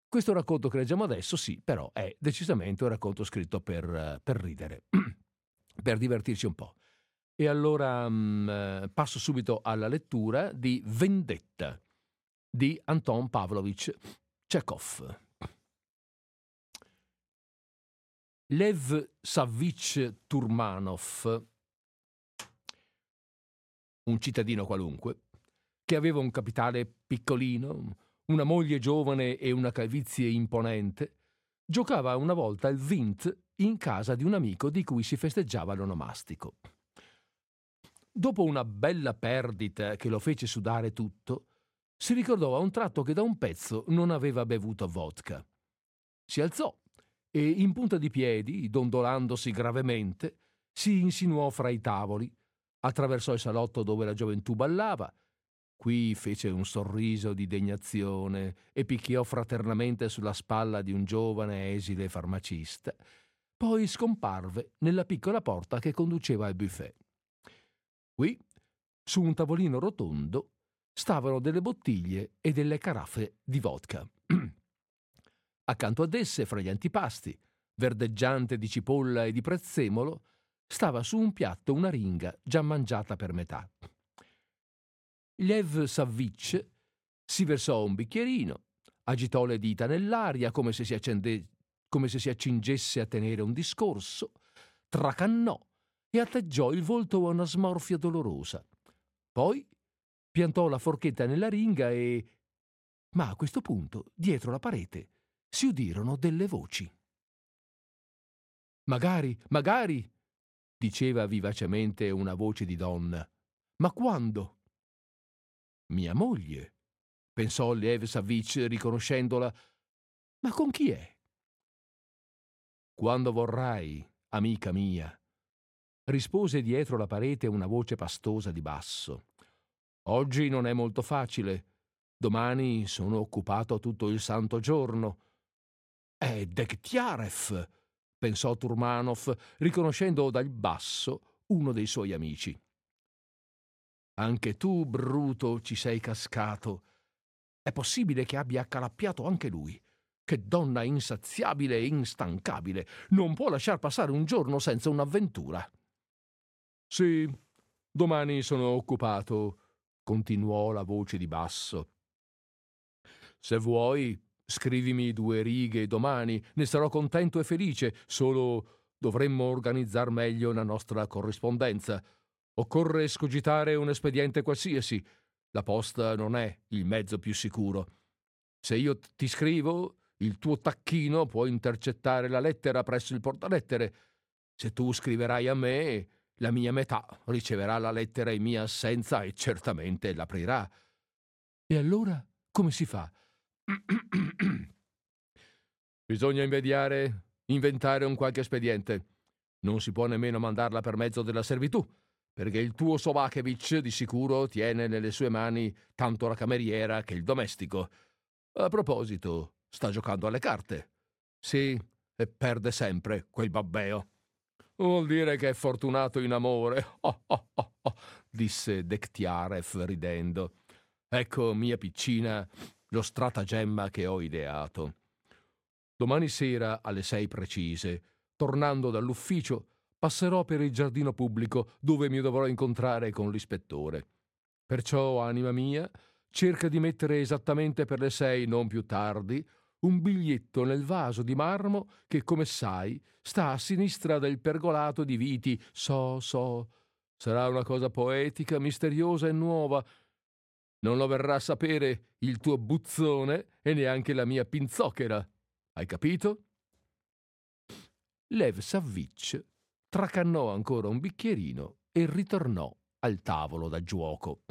Questo 0.09 0.33
racconto 0.33 0.69
che 0.69 0.79
leggiamo 0.79 1.05
adesso, 1.05 1.37
sì, 1.37 1.61
però 1.65 1.91
è 1.93 2.15
decisamente 2.19 2.83
un 2.83 2.91
racconto 2.91 3.25
scritto 3.25 3.61
per, 3.61 4.21
per 4.23 4.37
ridere, 4.43 4.83
per 5.83 5.97
divertirci 5.97 6.47
un 6.47 6.55
po'. 6.55 6.75
E 7.41 7.47
allora 7.47 8.05
um, 8.05 8.91
passo 8.93 9.19
subito 9.19 9.61
alla 9.63 9.89
lettura 9.89 10.53
di 10.53 10.83
Vendetta 10.85 11.81
di 12.51 12.79
Anton 12.85 13.31
Pavlovich 13.31 13.97
Chekhov. 14.47 15.21
Lev 18.49 19.13
Savvich 19.23 20.17
Turmanov, 20.27 21.43
un 24.03 24.21
cittadino 24.21 24.67
qualunque, 24.67 25.21
che 25.87 25.97
aveva 25.97 26.19
un 26.19 26.31
capitale 26.31 26.85
piccolino, 27.07 27.97
una 28.27 28.45
moglie 28.45 28.79
giovane 28.79 29.39
e 29.39 29.51
una 29.51 29.73
calvizie 29.73 30.29
imponente, 30.29 31.15
giocava 31.65 32.17
una 32.17 32.35
volta 32.35 32.69
il 32.69 32.77
vint 32.77 33.35
in 33.63 33.79
casa 33.79 34.15
di 34.15 34.25
un 34.25 34.35
amico 34.35 34.69
di 34.69 34.85
cui 34.85 35.03
si 35.03 35.17
festeggiava 35.17 35.73
l'onomastico. 35.73 36.57
Dopo 38.13 38.43
una 38.43 38.65
bella 38.65 39.15
perdita 39.15 39.95
che 39.95 40.09
lo 40.09 40.19
fece 40.19 40.47
sudare 40.47 40.93
tutto, 40.93 41.47
si 41.97 42.13
ricordò 42.13 42.57
a 42.57 42.59
un 42.59 42.71
tratto 42.71 43.03
che 43.03 43.13
da 43.13 43.23
un 43.23 43.39
pezzo 43.39 43.85
non 43.89 44.11
aveva 44.11 44.45
bevuto 44.45 44.89
vodka. 44.89 45.47
Si 46.25 46.41
alzò 46.41 46.77
e, 47.31 47.49
in 47.49 47.73
punta 47.73 47.99
di 47.99 48.11
piedi, 48.11 48.69
dondolandosi 48.69 49.53
gravemente, 49.53 50.39
si 50.73 51.01
insinuò 51.01 51.51
fra 51.51 51.69
i 51.69 51.81
tavoli, 51.81 52.31
attraversò 52.81 53.33
il 53.33 53.39
salotto 53.39 53.83
dove 53.85 54.05
la 54.05 54.15
gioventù 54.15 54.55
ballava, 54.55 55.13
qui 55.77 56.15
fece 56.15 56.49
un 56.49 56.65
sorriso 56.65 57.33
di 57.33 57.47
degnazione 57.47 58.57
e 58.73 58.85
picchiò 58.85 59.23
fraternamente 59.23 60.09
sulla 60.09 60.33
spalla 60.33 60.83
di 60.83 60.93
un 60.93 61.05
giovane 61.05 61.75
esile 61.75 62.09
farmacista, 62.09 62.95
poi 63.57 63.87
scomparve 63.87 64.73
nella 64.79 65.05
piccola 65.05 65.41
porta 65.41 65.79
che 65.79 65.93
conduceva 65.93 66.47
al 66.47 66.55
buffet. 66.55 66.95
Qui, 68.21 68.39
su 69.03 69.23
un 69.23 69.33
tavolino 69.33 69.79
rotondo, 69.79 70.51
stavano 70.93 71.41
delle 71.41 71.63
bottiglie 71.63 72.33
e 72.43 72.53
delle 72.53 72.77
caraffe 72.77 73.39
di 73.43 73.61
vodka. 73.61 74.07
Accanto 75.65 76.03
ad 76.03 76.13
esse, 76.13 76.45
fra 76.45 76.61
gli 76.61 76.69
antipasti, 76.69 77.35
verdeggiante 77.77 78.59
di 78.59 78.69
cipolla 78.69 79.25
e 79.25 79.33
di 79.33 79.41
prezzemolo, 79.41 80.25
stava 80.67 81.03
su 81.03 81.17
un 81.17 81.33
piatto 81.33 81.73
una 81.73 81.89
ringa 81.89 82.39
già 82.43 82.61
mangiata 82.61 83.17
per 83.17 83.33
metà. 83.33 83.67
Lev 85.37 85.85
Savvich 85.85 86.63
si 87.25 87.45
versò 87.47 87.83
un 87.83 87.95
bicchierino, 87.95 88.65
agitò 89.05 89.47
le 89.47 89.59
dita 89.59 89.87
nell'aria 89.87 90.51
come 90.51 90.73
se 90.73 90.85
si, 90.85 90.93
accende, 90.93 91.47
come 91.89 92.07
se 92.09 92.19
si 92.19 92.29
accingesse 92.29 93.01
a 93.01 93.07
tenere 93.07 93.41
un 93.41 93.55
discorso, 93.55 94.33
tracannò 94.91 95.59
e 96.11 96.19
atteggiò 96.19 96.73
il 96.73 96.83
volto 96.83 97.27
a 97.27 97.31
una 97.31 97.47
smorfia 97.47 97.97
dolorosa. 97.97 98.67
Poi 99.33 99.67
piantò 100.31 100.69
la 100.69 100.79
forchetta 100.79 101.27
nella 101.27 101.49
ringa 101.49 101.91
e... 101.91 102.29
Ma 103.17 103.31
a 103.31 103.37
questo 103.37 103.61
punto, 103.61 104.13
dietro 104.15 104.51
la 104.51 104.59
parete, 104.59 105.11
si 105.49 105.67
udirono 105.67 106.17
delle 106.17 106.47
voci. 106.47 106.91
Magari, 108.85 109.39
magari, 109.49 110.09
diceva 110.77 111.27
vivacemente 111.27 112.11
una 112.11 112.35
voce 112.35 112.65
di 112.65 112.77
donna. 112.77 113.29
Ma 113.77 113.93
quando? 113.93 114.59
Mia 115.93 116.15
moglie, 116.15 116.75
pensò 117.33 117.73
Lev 117.73 118.05
Savich 118.05 118.67
riconoscendola. 118.67 119.53
Ma 120.41 120.53
con 120.53 120.71
chi 120.71 120.91
è? 120.91 121.19
Quando 122.95 123.33
vorrai, 123.33 124.09
amica 124.29 124.73
mia, 124.73 125.20
rispose 126.11 126.63
dietro 126.63 126.97
la 126.97 127.07
parete 127.07 127.47
una 127.47 127.67
voce 127.67 127.95
pastosa 127.95 128.51
di 128.51 128.61
basso. 128.61 129.27
Oggi 130.09 130.49
non 130.49 130.67
è 130.67 130.73
molto 130.73 131.03
facile. 131.03 131.65
Domani 132.17 132.87
sono 132.87 133.19
occupato 133.19 133.79
tutto 133.79 134.09
il 134.09 134.21
santo 134.21 134.61
giorno. 134.61 135.19
È 136.17 136.45
Dektiarev, 136.45 137.69
pensò 138.19 138.57
Turmanov, 138.57 139.35
riconoscendo 139.59 140.31
dal 140.31 140.51
basso 140.51 141.39
uno 141.47 141.73
dei 141.73 141.87
suoi 141.87 142.13
amici. 142.13 142.59
Anche 144.15 144.57
tu, 144.57 144.85
Bruto, 144.85 145.61
ci 145.61 145.75
sei 145.75 145.99
cascato. 145.99 146.83
È 147.63 147.73
possibile 147.73 148.25
che 148.25 148.37
abbia 148.37 148.61
accalappiato 148.63 149.27
anche 149.27 149.49
lui. 149.49 149.81
Che 150.23 150.47
donna 150.47 150.83
insaziabile 150.83 151.77
e 151.77 151.87
instancabile. 151.87 152.87
Non 153.11 153.35
può 153.35 153.49
lasciar 153.49 153.79
passare 153.79 154.13
un 154.13 154.25
giorno 154.25 154.59
senza 154.59 154.91
un'avventura. 154.91 155.71
Sì, 156.93 157.25
domani 157.89 158.43
sono 158.43 158.71
occupato, 158.71 159.59
continuò 160.03 160.73
la 160.73 160.83
voce 160.83 161.19
di 161.19 161.29
basso. 161.29 161.93
Se 163.39 163.59
vuoi, 163.59 164.21
scrivimi 164.45 165.13
due 165.13 165.43
righe 165.43 165.87
domani, 165.87 166.45
ne 166.55 166.67
sarò 166.67 166.89
contento 166.89 167.39
e 167.39 167.45
felice, 167.45 167.95
solo 168.09 168.89
dovremmo 168.99 169.45
organizzar 169.45 170.11
meglio 170.11 170.53
la 170.53 170.65
nostra 170.65 171.07
corrispondenza. 171.07 172.03
Occorre 172.55 173.07
scogitare 173.07 173.77
un 173.77 173.89
espediente 173.89 174.43
qualsiasi. 174.43 175.01
La 175.53 175.63
posta 175.63 176.17
non 176.17 176.35
è 176.35 176.59
il 176.71 176.85
mezzo 176.85 177.21
più 177.21 177.33
sicuro. 177.33 177.87
Se 178.59 178.75
io 178.75 178.99
ti 179.15 179.29
scrivo, 179.29 179.99
il 180.17 180.39
tuo 180.39 180.59
tacchino 180.59 181.25
può 181.27 181.47
intercettare 181.47 182.27
la 182.27 182.41
lettera 182.41 182.83
presso 182.83 183.15
il 183.15 183.21
portalettere. 183.21 183.95
Se 184.57 184.73
tu 184.73 184.93
scriverai 184.93 185.47
a 185.47 185.55
me, 185.55 186.09
la 186.41 186.51
mia 186.51 186.73
metà 186.73 187.07
riceverà 187.27 187.79
la 187.79 187.91
lettera 187.91 188.31
in 188.31 188.43
mia 188.43 188.63
assenza 188.63 189.23
e 189.23 189.33
certamente 189.33 190.13
l'aprirà. 190.15 190.69
E 191.67 191.77
allora 191.77 192.25
come 192.51 192.71
si 192.71 192.85
fa? 192.85 193.11
Bisogna 196.05 196.43
invidiare, 196.43 197.25
inventare 197.47 198.05
un 198.05 198.17
qualche 198.17 198.41
espediente. 198.41 199.07
Non 199.61 199.81
si 199.81 199.93
può 199.93 200.07
nemmeno 200.07 200.39
mandarla 200.39 200.81
per 200.81 200.97
mezzo 200.97 201.23
della 201.23 201.43
servitù, 201.43 201.87
perché 202.33 202.59
il 202.59 202.73
tuo 202.73 202.97
Sobakevich 202.97 203.79
di 203.79 203.91
sicuro 203.91 204.49
tiene 204.49 204.89
nelle 204.89 205.11
sue 205.11 205.29
mani 205.29 205.75
tanto 205.95 206.27
la 206.27 206.35
cameriera 206.35 207.03
che 207.03 207.15
il 207.15 207.23
domestico. 207.23 207.91
A 208.55 208.69
proposito, 208.69 209.57
sta 209.69 209.91
giocando 209.91 210.27
alle 210.27 210.39
carte. 210.39 210.91
Sì, 211.39 211.79
e 212.17 212.27
perde 212.27 212.73
sempre 212.73 213.27
quel 213.31 213.51
babbeo. 213.51 214.09
Vuol 214.81 215.07
dire 215.07 215.37
che 215.37 215.51
è 215.51 215.53
fortunato 215.53 216.21
in 216.21 216.33
amore, 216.33 216.83
oh, 217.01 217.21
oh, 217.27 217.49
oh, 217.53 217.73
oh, 217.83 217.95
disse 218.31 218.87
Dektiarev 218.87 219.85
ridendo. 219.85 220.55
Ecco, 221.07 221.53
mia 221.53 221.77
piccina, 221.77 222.49
lo 222.89 223.03
stratagemma 223.03 223.91
che 223.91 224.07
ho 224.07 224.23
ideato. 224.23 224.95
Domani 225.95 226.29
sera 226.29 226.81
alle 226.83 227.03
sei 227.03 227.29
precise, 227.29 228.03
tornando 228.37 228.91
dall'ufficio, 228.91 229.67
passerò 229.99 230.47
per 230.47 230.63
il 230.63 230.73
giardino 230.73 231.13
pubblico 231.13 231.73
dove 231.79 232.09
mi 232.09 232.23
dovrò 232.23 232.47
incontrare 232.47 233.11
con 233.11 233.31
l'ispettore. 233.31 234.07
Perciò, 234.65 235.21
anima 235.21 235.53
mia, 235.53 235.91
cerca 236.31 236.69
di 236.69 236.81
mettere 236.81 237.21
esattamente 237.21 237.85
per 237.85 238.01
le 238.01 238.09
sei, 238.09 238.47
non 238.47 238.67
più 238.67 238.87
tardi, 238.87 239.47
un 239.81 240.01
biglietto 240.01 240.65
nel 240.65 240.85
vaso 240.85 241.23
di 241.23 241.35
marmo 241.35 241.91
che, 242.07 242.23
come 242.23 242.45
sai, 242.45 243.01
sta 243.21 243.51
a 243.51 243.59
sinistra 243.59 244.19
del 244.19 244.39
pergolato 244.41 245.05
di 245.05 245.17
viti. 245.17 245.61
So, 245.73 246.21
so. 246.21 246.71
Sarà 247.17 247.49
una 247.49 247.63
cosa 247.63 247.91
poetica, 247.91 248.59
misteriosa 248.59 249.29
e 249.29 249.33
nuova. 249.33 249.85
Non 250.81 250.97
lo 250.97 251.07
verrà 251.07 251.35
a 251.35 251.41
sapere 251.41 252.15
il 252.19 252.39
tuo 252.39 252.57
buzzone 252.57 253.59
e 253.61 253.75
neanche 253.75 254.15
la 254.15 254.25
mia 254.25 254.45
pinzocchera. 254.45 255.27
Hai 255.75 255.87
capito? 255.87 256.45
Lev 258.29 258.59
Savvich 258.59 259.45
tracannò 259.89 260.53
ancora 260.53 260.89
un 260.89 261.01
bicchierino 261.01 261.77
e 261.93 262.07
ritornò 262.07 262.75
al 263.01 263.21
tavolo 263.23 263.69
da 263.69 263.83
giuoco. 263.83 264.45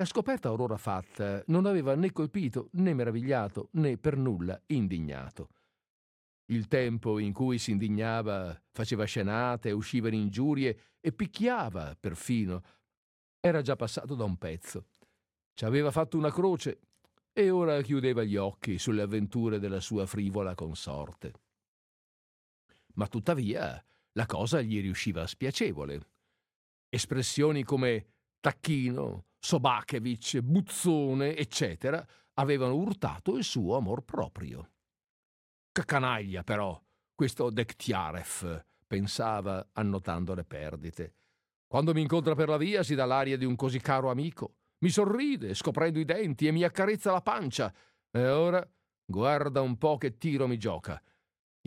La 0.00 0.04
scoperta 0.04 0.46
aurora 0.46 0.76
fatta 0.76 1.42
non 1.48 1.66
aveva 1.66 1.96
né 1.96 2.12
colpito, 2.12 2.68
né 2.74 2.94
meravigliato, 2.94 3.70
né 3.72 3.98
per 3.98 4.16
nulla 4.16 4.62
indignato. 4.66 5.48
Il 6.50 6.68
tempo 6.68 7.18
in 7.18 7.32
cui 7.32 7.58
si 7.58 7.72
indignava, 7.72 8.56
faceva 8.70 9.04
scenate, 9.06 9.72
usciva 9.72 10.06
in 10.06 10.14
ingiurie 10.14 10.94
e 11.00 11.12
picchiava 11.12 11.96
perfino, 11.98 12.62
era 13.40 13.60
già 13.60 13.74
passato 13.74 14.14
da 14.14 14.22
un 14.22 14.36
pezzo. 14.36 14.86
Ci 15.52 15.64
aveva 15.64 15.90
fatto 15.90 16.16
una 16.16 16.30
croce 16.30 16.78
e 17.32 17.50
ora 17.50 17.82
chiudeva 17.82 18.22
gli 18.22 18.36
occhi 18.36 18.78
sulle 18.78 19.02
avventure 19.02 19.58
della 19.58 19.80
sua 19.80 20.06
frivola 20.06 20.54
consorte. 20.54 21.32
Ma 22.94 23.08
tuttavia 23.08 23.84
la 24.12 24.26
cosa 24.26 24.60
gli 24.62 24.80
riusciva 24.80 25.26
spiacevole. 25.26 26.10
Espressioni 26.88 27.64
come 27.64 28.06
tacchino, 28.38 29.24
Sobakevich, 29.38 30.40
Buzzone, 30.40 31.36
eccetera, 31.36 32.04
avevano 32.34 32.74
urtato 32.74 33.36
il 33.36 33.44
suo 33.44 33.76
amor 33.76 34.04
proprio. 34.04 34.70
Che 35.70 35.84
canaglia, 35.84 36.42
però, 36.42 36.80
questo 37.14 37.50
Dektiarev, 37.50 38.64
pensava, 38.86 39.70
annotando 39.72 40.34
le 40.34 40.44
perdite. 40.44 41.14
Quando 41.66 41.92
mi 41.92 42.00
incontra 42.00 42.34
per 42.34 42.48
la 42.48 42.56
via 42.56 42.82
si 42.82 42.94
dà 42.94 43.04
l'aria 43.04 43.36
di 43.36 43.44
un 43.44 43.54
così 43.54 43.80
caro 43.80 44.10
amico. 44.10 44.54
Mi 44.80 44.90
sorride, 44.90 45.54
scoprendo 45.54 45.98
i 45.98 46.04
denti, 46.04 46.46
e 46.46 46.52
mi 46.52 46.64
accarezza 46.64 47.12
la 47.12 47.20
pancia. 47.20 47.72
E 48.10 48.28
ora 48.28 48.66
guarda 49.04 49.60
un 49.60 49.76
po' 49.76 49.98
che 49.98 50.16
tiro 50.16 50.46
mi 50.46 50.58
gioca. 50.58 51.00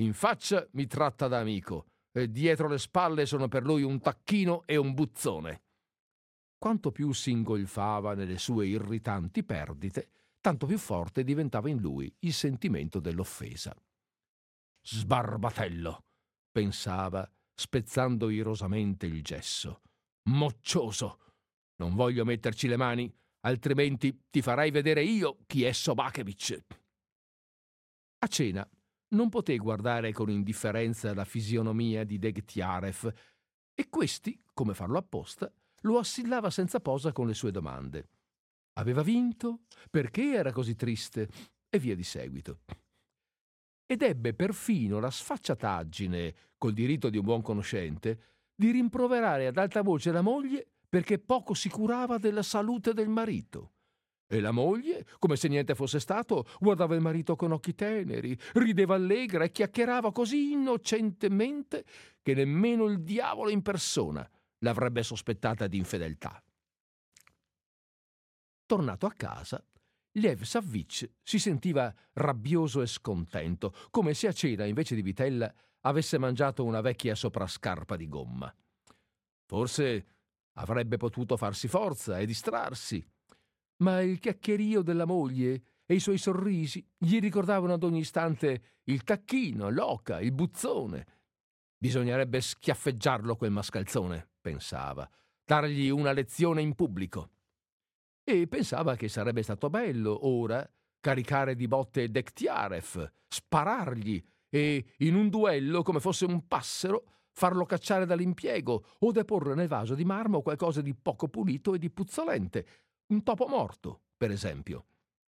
In 0.01 0.13
faccia 0.13 0.67
mi 0.71 0.88
tratta 0.88 1.27
da 1.27 1.39
amico, 1.39 1.86
e 2.12 2.31
dietro 2.31 2.67
le 2.67 2.77
spalle 2.77 3.25
sono 3.25 3.47
per 3.47 3.63
lui 3.63 3.84
un 3.84 3.99
tacchino 3.99 4.63
e 4.65 4.75
un 4.75 4.93
buzzone. 4.93 5.62
Quanto 6.62 6.91
più 6.91 7.12
si 7.12 7.32
ingolfava 7.32 8.13
nelle 8.13 8.38
sue 8.38 8.67
irritanti 8.67 9.43
perdite, 9.43 10.12
tanto 10.39 10.67
più 10.67 10.78
forte 10.78 11.24
diventava 11.24 11.69
in 11.69 11.80
lui 11.80 12.15
il 12.19 12.34
sentimento 12.34 13.00
dell'offesa. 13.00 13.76
Sbarbatello, 14.84 16.04
pensava, 16.52 17.28
spezzando 17.56 18.30
irosamente 18.30 19.08
il 19.08 19.24
gesso. 19.24 19.82
Moccioso! 20.30 21.34
Non 21.78 21.95
voglio 21.95 22.26
metterci 22.26 22.67
le 22.67 22.78
mani, 22.78 23.12
altrimenti 23.39 24.26
ti 24.30 24.43
farai 24.43 24.69
vedere 24.69 25.02
io 25.02 25.39
chi 25.47 25.63
è 25.63 25.71
Sobakevich. 25.71 26.63
A 28.19 28.28
cena 28.28 28.69
non 29.15 29.30
poté 29.30 29.58
guardare 29.58 30.13
con 30.13 30.30
indifferenza 30.30 31.12
la 31.15 31.26
fisionomia 31.26 32.04
di 32.04 32.19
Degtiarev 32.19 33.12
e 33.74 33.89
questi, 33.89 34.39
come 34.54 34.76
farlo 34.76 35.00
apposta, 35.00 35.52
lo 35.82 35.98
assillava 35.98 36.50
senza 36.50 36.80
posa 36.80 37.12
con 37.12 37.28
le 37.28 37.34
sue 37.34 37.52
domande. 37.52 38.08
Aveva 38.74 39.02
vinto? 39.02 39.62
Perché 39.89 40.34
era 40.34 40.52
così 40.52 40.76
triste? 40.76 41.30
E 41.70 41.80
via 41.80 41.96
di 41.96 42.04
seguito. 42.04 42.60
Ed 43.86 44.02
ebbe 44.02 44.34
perfino 44.34 45.00
la 45.00 45.12
sfacciataggine, 45.12 46.36
col 46.58 46.74
diritto 46.74 47.10
di 47.10 47.17
un 47.17 47.26
buon 47.26 47.41
conoscente, 47.41 48.20
di 48.56 48.72
rimproverare 48.72 49.48
ad 49.48 49.58
alta 49.58 49.82
voce 49.82 50.12
la 50.12 50.22
moglie 50.22 50.68
perché 50.88 51.20
poco 51.20 51.53
si 51.53 51.70
curava 51.70 52.18
della 52.18 52.43
salute 52.43 52.93
del 52.93 53.10
marito. 53.10 53.74
E 54.28 54.39
la 54.39 54.51
moglie, 54.51 55.05
come 55.20 55.36
se 55.36 55.49
niente 55.49 55.76
fosse 55.76 55.99
stato, 55.99 56.45
guardava 56.60 56.95
il 56.95 57.01
marito 57.01 57.36
con 57.36 57.51
occhi 57.51 57.76
teneri, 57.76 58.38
rideva 58.53 58.95
allegra 58.95 59.43
e 59.43 59.51
chiacchierava 59.51 60.14
così 60.14 60.51
innocentemente 60.51 61.84
che 62.22 62.34
nemmeno 62.34 62.86
il 62.86 63.01
diavolo 63.01 63.49
in 63.49 63.62
persona 63.62 64.30
l'avrebbe 64.62 65.03
sospettata 65.03 65.68
di 65.68 65.78
infedeltà. 65.78 66.41
Tornato 68.66 69.05
a 69.05 69.12
casa, 69.12 69.64
Lev 70.16 70.41
Savvich 70.41 71.09
si 71.22 71.39
sentiva 71.39 71.93
rabbioso 72.14 72.82
e 72.82 72.88
scontento, 72.88 73.74
come 73.89 74.14
se 74.14 74.28
a 74.28 74.34
cena, 74.34 74.66
invece 74.66 74.95
di 74.95 75.01
vitella, 75.01 75.53
avesse 75.82 76.18
mangiato 76.18 76.64
una 76.64 76.82
vecchia 76.82 77.16
soprascarpa 77.16 77.95
di 77.95 78.07
gomma. 78.07 78.53
Forse 79.45 80.05
avrebbe 80.53 80.97
potuto 80.97 81.38
farsi 81.38 81.68
forza 81.68 82.20
e 82.20 82.26
distrarsi, 82.26 83.05
ma 83.78 84.01
il 84.01 84.20
chiacchierio 84.20 84.82
della 84.82 85.05
moglie 85.05 85.64
e 85.86 85.95
i 85.95 85.99
suoi 85.99 86.18
sorrisi 86.18 86.86
gli 86.97 87.20
ricordavano 87.20 87.74
ad 87.74 87.84
ogni 87.84 87.99
istante 87.99 88.80
il 88.86 89.03
tacchino, 89.03 89.70
l'oca, 89.70 90.22
il 90.22 90.32
buzzone. 90.32 91.05
Bisognerebbe 91.82 92.41
schiaffeggiarlo 92.41 93.36
quel 93.36 93.49
mascalzone 93.49 94.34
pensava, 94.39 95.09
dargli 95.43 95.89
una 95.89 96.11
lezione 96.11 96.61
in 96.61 96.75
pubblico. 96.75 97.32
E 98.23 98.45
pensava 98.47 98.95
che 98.95 99.07
sarebbe 99.07 99.41
stato 99.41 99.67
bello 99.71 100.27
ora 100.27 100.63
caricare 100.99 101.55
di 101.55 101.67
botte 101.67 102.11
Dektiarev, 102.11 103.11
sparargli 103.27 104.23
e, 104.47 104.93
in 104.97 105.15
un 105.15 105.29
duello 105.29 105.82
come 105.82 105.99
fosse 105.99 106.25
un 106.25 106.47
passero, 106.47 107.03
farlo 107.32 107.65
cacciare 107.65 108.05
dall'impiego 108.05 108.86
o 108.99 109.11
deporre 109.11 109.55
nel 109.55 109.67
vaso 109.67 109.95
di 109.95 110.05
marmo 110.05 110.43
qualcosa 110.43 110.82
di 110.82 110.93
poco 110.93 111.29
pulito 111.29 111.73
e 111.73 111.79
di 111.79 111.89
puzzolente, 111.89 112.65
un 113.07 113.23
topo 113.23 113.47
morto, 113.47 114.01
per 114.15 114.29
esempio. 114.29 114.86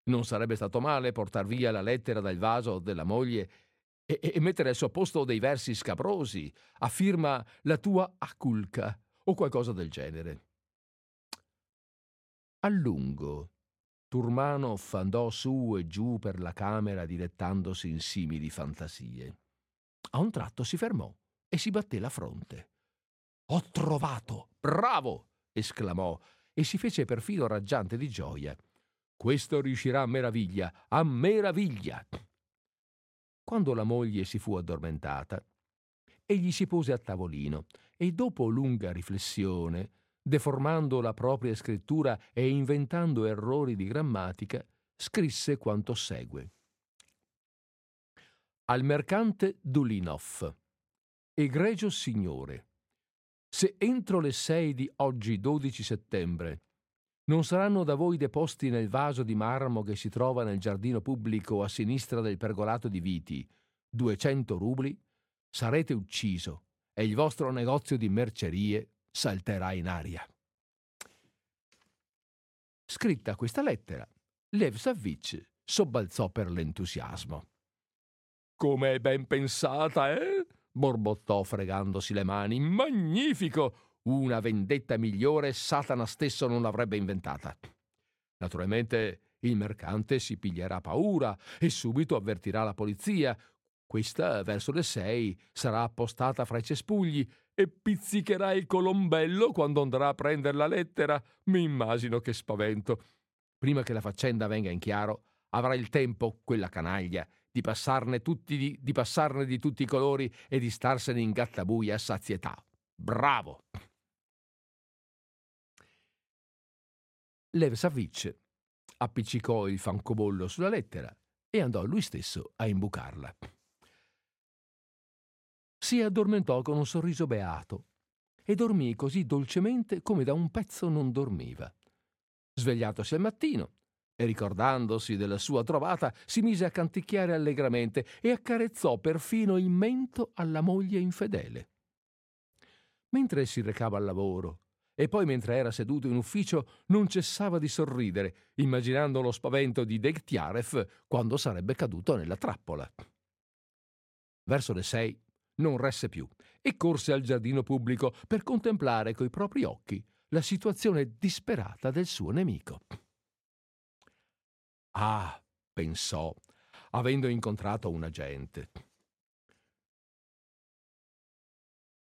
Non 0.04 0.24
sarebbe 0.24 0.56
stato 0.56 0.80
male 0.80 1.12
portar 1.12 1.44
via 1.44 1.70
la 1.70 1.82
lettera 1.82 2.20
dal 2.20 2.38
vaso 2.38 2.78
della 2.78 3.04
moglie 3.04 3.50
e, 4.10 4.32
e 4.34 4.40
mettere 4.40 4.70
al 4.70 4.74
suo 4.74 4.88
posto 4.88 5.24
dei 5.24 5.38
versi 5.38 5.74
scabrosi, 5.74 6.50
a 6.78 6.88
firma 6.88 7.44
la 7.62 7.76
tua 7.76 8.14
aculca 8.16 8.98
o 9.24 9.34
qualcosa 9.34 9.72
del 9.72 9.90
genere. 9.90 10.44
A 12.60 12.68
lungo, 12.68 13.50
Turmano 14.08 14.76
andò 14.92 15.28
su 15.28 15.76
e 15.76 15.86
giù 15.86 16.18
per 16.18 16.40
la 16.40 16.54
camera 16.54 17.04
dilettandosi 17.04 17.90
in 17.90 18.00
simili 18.00 18.48
fantasie. 18.48 19.36
A 20.12 20.18
un 20.18 20.30
tratto 20.30 20.64
si 20.64 20.78
fermò 20.78 21.14
e 21.46 21.58
si 21.58 21.70
batté 21.70 21.98
la 21.98 22.08
fronte. 22.08 22.70
Ho 23.50 23.62
trovato! 23.70 24.48
Bravo! 24.58 25.26
esclamò 25.52 26.18
e 26.54 26.64
si 26.64 26.78
fece 26.78 27.04
perfino 27.04 27.46
raggiante 27.46 27.98
di 27.98 28.08
gioia. 28.08 28.56
Questo 29.14 29.60
riuscirà 29.60 30.00
a 30.00 30.06
meraviglia, 30.06 30.86
a 30.88 31.02
meraviglia! 31.04 32.06
Quando 33.48 33.72
la 33.72 33.82
moglie 33.82 34.26
si 34.26 34.38
fu 34.38 34.56
addormentata, 34.56 35.42
egli 36.26 36.52
si 36.52 36.66
pose 36.66 36.92
a 36.92 36.98
tavolino 36.98 37.64
e 37.96 38.12
dopo 38.12 38.46
lunga 38.48 38.92
riflessione, 38.92 39.90
deformando 40.20 41.00
la 41.00 41.14
propria 41.14 41.54
scrittura 41.54 42.20
e 42.34 42.46
inventando 42.46 43.24
errori 43.24 43.74
di 43.74 43.86
grammatica, 43.86 44.62
scrisse 44.94 45.56
quanto 45.56 45.94
segue. 45.94 46.50
Al 48.66 48.84
mercante 48.84 49.56
Dulinov. 49.62 50.54
Egregio 51.32 51.88
signore, 51.88 52.66
se 53.48 53.76
entro 53.78 54.20
le 54.20 54.32
sei 54.32 54.74
di 54.74 54.92
oggi 54.96 55.40
12 55.40 55.82
settembre 55.82 56.64
non 57.28 57.44
saranno 57.44 57.84
da 57.84 57.94
voi 57.94 58.16
deposti 58.16 58.70
nel 58.70 58.88
vaso 58.88 59.22
di 59.22 59.34
marmo 59.34 59.82
che 59.82 59.96
si 59.96 60.08
trova 60.08 60.44
nel 60.44 60.58
giardino 60.58 61.00
pubblico 61.00 61.62
a 61.62 61.68
sinistra 61.68 62.20
del 62.20 62.36
pergolato 62.36 62.88
di 62.88 63.00
Viti 63.00 63.48
200 63.90 64.58
rubli, 64.58 64.98
sarete 65.48 65.94
ucciso 65.94 66.64
e 66.92 67.04
il 67.04 67.14
vostro 67.14 67.50
negozio 67.50 67.96
di 67.96 68.08
mercerie 68.08 68.90
salterà 69.10 69.72
in 69.72 69.88
aria. 69.88 70.26
Scritta 72.84 73.36
questa 73.36 73.62
lettera, 73.62 74.06
Lev 74.50 74.74
Savvich 74.74 75.50
sobbalzò 75.64 76.30
per 76.30 76.50
l'entusiasmo. 76.50 77.46
Come 78.56 79.00
ben 79.00 79.26
pensata, 79.26 80.12
eh? 80.12 80.46
borbottò 80.70 81.42
fregandosi 81.42 82.14
le 82.14 82.24
mani. 82.24 82.58
Magnifico! 82.60 83.87
Una 84.08 84.40
vendetta 84.40 84.96
migliore 84.96 85.52
Satana 85.52 86.06
stesso 86.06 86.48
non 86.48 86.62
l'avrebbe 86.62 86.96
inventata. 86.96 87.54
Naturalmente 88.38 89.34
il 89.40 89.54
mercante 89.54 90.18
si 90.18 90.38
piglierà 90.38 90.80
paura 90.80 91.36
e 91.58 91.68
subito 91.68 92.16
avvertirà 92.16 92.64
la 92.64 92.72
polizia. 92.72 93.36
Questa, 93.86 94.42
verso 94.44 94.72
le 94.72 94.82
sei, 94.82 95.38
sarà 95.52 95.82
appostata 95.82 96.46
fra 96.46 96.56
i 96.56 96.62
cespugli 96.62 97.26
e 97.52 97.68
pizzicherà 97.68 98.52
il 98.52 98.66
colombello 98.66 99.52
quando 99.52 99.82
andrà 99.82 100.08
a 100.08 100.14
prendere 100.14 100.56
la 100.56 100.66
lettera. 100.66 101.22
Mi 101.44 101.62
immagino 101.62 102.20
che 102.20 102.32
spavento. 102.32 103.04
Prima 103.58 103.82
che 103.82 103.92
la 103.92 104.00
faccenda 104.00 104.46
venga 104.46 104.70
in 104.70 104.78
chiaro, 104.78 105.24
avrà 105.50 105.74
il 105.74 105.90
tempo, 105.90 106.40
quella 106.44 106.70
canaglia, 106.70 107.28
di 107.50 107.60
passarne, 107.60 108.22
tutti, 108.22 108.78
di 108.80 108.92
passarne 108.92 109.44
di 109.44 109.58
tutti 109.58 109.82
i 109.82 109.86
colori 109.86 110.32
e 110.48 110.58
di 110.58 110.70
starsene 110.70 111.20
in 111.20 111.32
gattabuia 111.32 111.96
a 111.96 111.98
sazietà. 111.98 112.56
Bravo! 112.94 113.64
Lev 117.52 117.72
Savitch 117.72 118.34
appiccicò 118.98 119.68
il 119.68 119.78
francobollo 119.78 120.48
sulla 120.48 120.68
lettera 120.68 121.16
e 121.48 121.60
andò 121.62 121.82
lui 121.84 122.02
stesso 122.02 122.52
a 122.56 122.66
imbucarla. 122.66 123.34
Si 125.78 126.02
addormentò 126.02 126.60
con 126.60 126.76
un 126.76 126.84
sorriso 126.84 127.26
beato 127.26 127.86
e 128.44 128.54
dormì 128.54 128.94
così 128.94 129.24
dolcemente 129.24 130.02
come 130.02 130.24
da 130.24 130.34
un 130.34 130.50
pezzo 130.50 130.90
non 130.90 131.10
dormiva. 131.10 131.72
Svegliatosi 132.52 133.14
al 133.14 133.20
mattino 133.20 133.72
e 134.14 134.26
ricordandosi 134.26 135.16
della 135.16 135.38
sua 135.38 135.62
trovata, 135.62 136.12
si 136.26 136.42
mise 136.42 136.66
a 136.66 136.70
canticchiare 136.70 137.32
allegramente 137.32 138.04
e 138.20 138.30
accarezzò 138.30 138.98
perfino 138.98 139.56
il 139.56 139.70
mento 139.70 140.32
alla 140.34 140.60
moglie 140.60 140.98
infedele. 140.98 141.70
Mentre 143.10 143.46
si 143.46 143.62
recava 143.62 143.96
al 143.96 144.04
lavoro 144.04 144.60
e 145.00 145.06
poi 145.08 145.24
mentre 145.24 145.54
era 145.54 145.70
seduto 145.70 146.08
in 146.08 146.16
ufficio 146.16 146.82
non 146.86 147.06
cessava 147.06 147.60
di 147.60 147.68
sorridere, 147.68 148.48
immaginando 148.54 149.20
lo 149.20 149.30
spavento 149.30 149.84
di 149.84 150.00
Degtiaref 150.00 151.04
quando 151.06 151.36
sarebbe 151.36 151.76
caduto 151.76 152.16
nella 152.16 152.36
trappola. 152.36 152.92
Verso 154.42 154.72
le 154.72 154.82
sei 154.82 155.16
non 155.60 155.76
resse 155.76 156.08
più 156.08 156.28
e 156.60 156.76
corse 156.76 157.12
al 157.12 157.20
giardino 157.20 157.62
pubblico 157.62 158.12
per 158.26 158.42
contemplare 158.42 159.14
coi 159.14 159.30
propri 159.30 159.62
occhi 159.62 160.04
la 160.30 160.42
situazione 160.42 161.14
disperata 161.16 161.92
del 161.92 162.06
suo 162.06 162.32
nemico. 162.32 162.80
Ah, 164.96 165.40
pensò, 165.72 166.34
avendo 166.90 167.28
incontrato 167.28 167.88
un 167.88 168.02
agente. 168.02 168.70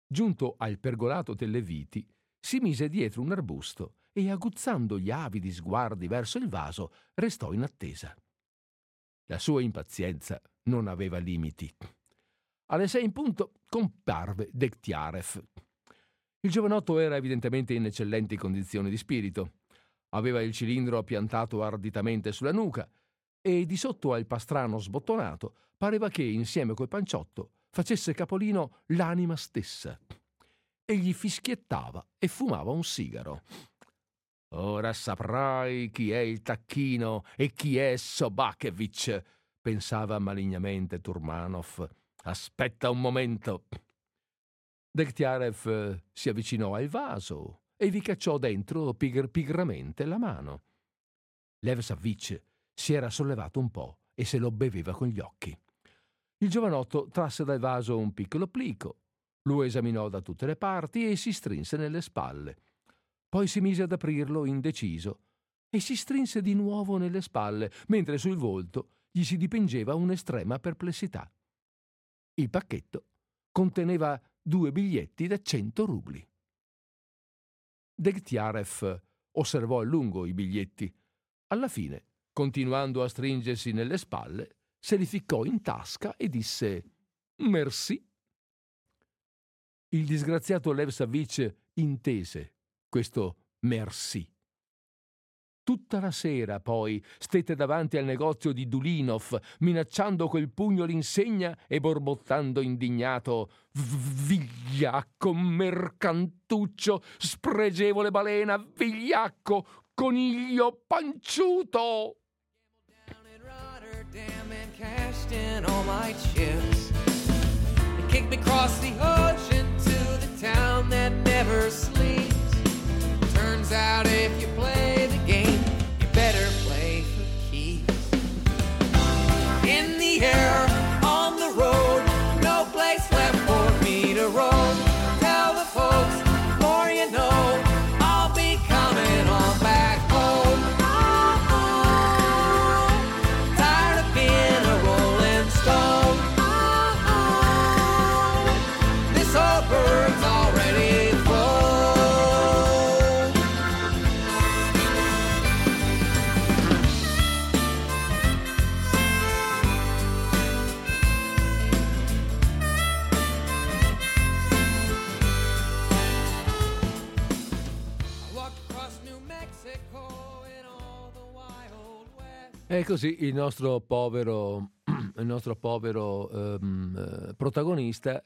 Giunto 0.08 0.56
al 0.58 0.80
pergolato 0.80 1.36
delle 1.36 1.62
viti, 1.62 2.04
si 2.48 2.60
mise 2.60 2.88
dietro 2.88 3.22
un 3.22 3.34
arbusto 3.34 3.96
e, 4.14 4.32
aguzzando 4.32 4.98
gli 4.98 5.12
avidi 5.12 5.52
sguardi 5.52 6.08
verso 6.08 6.38
il 6.38 6.48
vaso, 6.48 6.94
restò 7.16 7.52
in 7.52 7.62
attesa. 7.62 8.16
La 9.26 9.38
sua 9.38 9.62
impazienza 9.62 10.42
non 10.70 10.88
aveva 10.88 11.18
limiti. 11.18 11.70
Alle 12.68 12.88
sei 12.88 13.04
in 13.04 13.12
punto 13.12 13.52
comparve 13.68 14.48
Dektiarev. 14.50 15.44
Il 16.40 16.50
giovanotto 16.50 17.00
era 17.00 17.18
evidentemente 17.18 17.74
in 17.74 17.84
eccellenti 17.84 18.38
condizioni 18.38 18.90
di 18.90 18.96
spirito. 18.96 19.56
Aveva 20.12 20.42
il 20.42 20.54
cilindro 20.54 21.04
piantato 21.04 21.64
arditamente 21.64 22.32
sulla 22.32 22.54
nuca 22.54 22.90
e 23.42 23.66
di 23.66 23.76
sotto 23.76 24.14
al 24.14 24.26
pastrano 24.26 24.78
sbottonato 24.78 25.54
pareva 25.76 26.08
che, 26.08 26.24
insieme 26.24 26.74
col 26.76 26.88
panciotto, 26.88 27.56
facesse 27.72 28.14
capolino 28.14 28.84
l'anima 28.86 29.36
stessa 29.36 30.00
egli 30.90 31.14
fischiettava 31.14 32.06
e 32.18 32.30
fumava 32.30 32.72
un 32.72 32.84
sigaro. 32.84 33.42
Ora 34.56 34.94
saprai 34.94 35.92
chi 35.92 36.12
è 36.12 36.20
il 36.20 36.42
tacchino 36.42 37.26
e 37.36 37.52
chi 37.52 37.78
è 37.78 37.98
Sobakevich, 37.98 39.22
pensava 39.60 40.18
malignamente 40.20 41.02
Turmanov. 41.02 41.90
Aspetta 42.24 42.90
un 42.90 43.02
momento. 43.02 43.66
Dektiarev 44.90 46.02
si 46.14 46.30
avvicinò 46.30 46.76
al 46.76 46.88
vaso 46.88 47.64
e 47.76 47.90
vi 47.90 48.00
cacciò 48.00 48.38
dentro 48.38 48.94
pigr- 48.94 49.28
pigramente 49.30 50.06
la 50.06 50.18
mano. 50.18 50.62
Lev 51.60 51.80
Savvich 51.80 52.42
si 52.74 52.94
era 52.94 53.10
sollevato 53.10 53.60
un 53.60 53.70
po' 53.70 54.00
e 54.14 54.24
se 54.24 54.38
lo 54.38 54.52
beveva 54.52 54.94
con 54.94 55.10
gli 55.10 55.20
occhi. 55.20 55.56
Il 56.38 56.50
giovanotto 56.50 57.10
trasse 57.12 57.44
dal 57.44 57.60
vaso 57.60 57.98
un 57.98 58.14
piccolo 58.14 58.48
plico, 58.48 59.00
lo 59.48 59.64
esaminò 59.64 60.10
da 60.10 60.22
tutte 60.22 60.46
le 60.46 60.56
parti 60.56 61.10
e 61.10 61.16
si 61.16 61.32
strinse 61.32 61.78
nelle 61.78 62.02
spalle. 62.02 62.58
Poi 63.30 63.48
si 63.48 63.62
mise 63.62 63.84
ad 63.84 63.92
aprirlo 63.92 64.46
indeciso 64.46 65.22
e 65.70 65.80
si 65.80 65.96
strinse 65.96 66.42
di 66.42 66.54
nuovo 66.54 66.98
nelle 66.98 67.22
spalle, 67.22 67.72
mentre 67.88 68.18
sul 68.18 68.36
volto 68.36 68.92
gli 69.12 69.24
si 69.24 69.38
dipingeva 69.38 69.96
un'estrema 69.96 70.60
perplessità. 70.60 71.32
Il 72.36 72.50
pacchetto 72.50 73.06
conteneva 73.52 74.22
due 74.42 74.72
biglietti 74.72 75.28
da 75.28 75.42
cento 75.42 75.86
rubli. 75.86 76.26
Degtiarev 77.96 79.02
osservò 79.32 79.80
a 79.80 79.84
lungo 79.84 80.26
i 80.26 80.34
biglietti. 80.34 80.94
Alla 81.48 81.68
fine, 81.68 82.06
continuando 82.32 83.02
a 83.02 83.08
stringersi 83.08 83.72
nelle 83.72 83.98
spalle, 83.98 84.58
se 84.78 84.96
li 84.96 85.06
ficcò 85.06 85.44
in 85.46 85.62
tasca 85.62 86.16
e 86.16 86.30
disse 86.30 86.84
Merci. 87.38 88.07
Il 89.90 90.06
disgraziato 90.06 90.74
Lev 90.74 90.90
Savich 90.90 91.56
intese 91.76 92.56
questo 92.90 93.38
merci. 93.60 94.30
Tutta 95.64 96.02
la 96.02 96.12
sera, 96.12 96.60
poi, 96.60 97.02
stette 97.18 97.56
davanti 97.56 97.98
al 97.98 98.04
negozio 98.04 98.52
di 98.52 98.68
Dulinov, 98.68 99.40
minacciando 99.60 100.28
col 100.28 100.50
pugno 100.50 100.84
l'insegna 100.84 101.58
e 101.68 101.80
borbottando 101.80 102.60
indignato: 102.60 103.50
Vigliacco, 103.72 105.34
mercantuccio, 105.34 107.02
spregevole 107.18 108.12
balena, 108.12 108.58
vigliacco, 108.58 109.68
coniglio 109.94 110.84
panciuto! 110.86 112.18
kicked 118.10 118.30
me 118.30 118.38
across 118.38 118.80
the 118.80 118.94
ocean 119.02 119.68
to 119.80 119.90
the 119.90 120.30
town 120.42 120.90
that 120.90 121.12
never 121.26 121.70
sleeps. 121.70 122.36
Turns 123.34 123.72
out 123.72 124.06
if 124.08 124.40
you 124.40 124.48
play 124.56 125.08
the 125.08 125.18
game, 125.26 125.60
you 126.00 126.08
better 126.14 126.48
play 126.66 127.02
for 127.02 127.52
keeps. 127.52 128.14
In 129.66 129.98
the 129.98 130.26
air. 130.26 130.77
E 172.78 172.86
così 172.86 173.26
il 173.26 173.34
nostro 173.34 173.82
povero, 173.82 174.74
il 175.18 175.26
nostro 175.26 175.56
povero 175.56 176.30
eh, 176.30 177.34
protagonista 177.36 178.22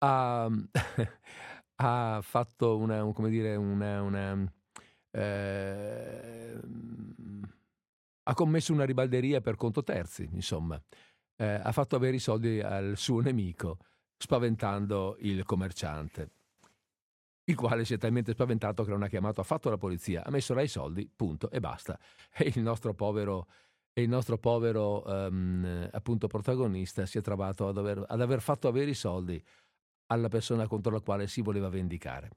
ha, 0.00 0.50
ha 1.76 2.20
fatto 2.20 2.76
una, 2.76 3.02
un- 3.02 3.14
come 3.14 3.30
dire, 3.30 3.56
una, 3.56 4.02
una, 4.02 4.52
ehm, 5.12 6.60
ha 8.24 8.34
commesso 8.34 8.74
una 8.74 8.84
ribalderia 8.84 9.40
per 9.40 9.56
conto 9.56 9.82
terzi, 9.82 10.28
insomma. 10.30 10.78
Eh, 11.34 11.46
ha 11.46 11.72
fatto 11.72 11.96
avere 11.96 12.16
i 12.16 12.20
soldi 12.20 12.60
al 12.60 12.98
suo 12.98 13.22
nemico, 13.22 13.78
spaventando 14.18 15.16
il 15.20 15.42
commerciante, 15.44 16.32
il 17.44 17.56
quale 17.56 17.84
si 17.84 17.94
è 17.94 17.98
talmente 17.98 18.32
spaventato 18.32 18.84
che 18.84 18.90
non 18.90 19.02
ha 19.02 19.08
chiamato 19.08 19.40
affatto 19.40 19.68
la 19.68 19.76
polizia, 19.76 20.24
ha 20.24 20.30
messo 20.30 20.54
là 20.54 20.62
i 20.62 20.68
soldi, 20.68 21.10
punto, 21.14 21.50
e 21.50 21.60
basta. 21.60 21.98
E 22.36 22.52
il 22.54 22.62
nostro 22.62 22.94
povero, 22.94 23.48
e 23.92 24.02
il 24.02 24.08
nostro 24.08 24.38
povero 24.38 25.04
ehm, 25.04 25.88
appunto 25.92 26.26
protagonista 26.26 27.06
si 27.06 27.18
è 27.18 27.20
trovato 27.20 27.68
ad 27.68 27.78
aver, 27.78 28.04
ad 28.06 28.20
aver 28.20 28.40
fatto 28.40 28.68
avere 28.68 28.90
i 28.90 28.94
soldi 28.94 29.42
alla 30.06 30.28
persona 30.28 30.66
contro 30.66 30.92
la 30.92 31.00
quale 31.00 31.26
si 31.26 31.42
voleva 31.42 31.68
vendicare. 31.68 32.30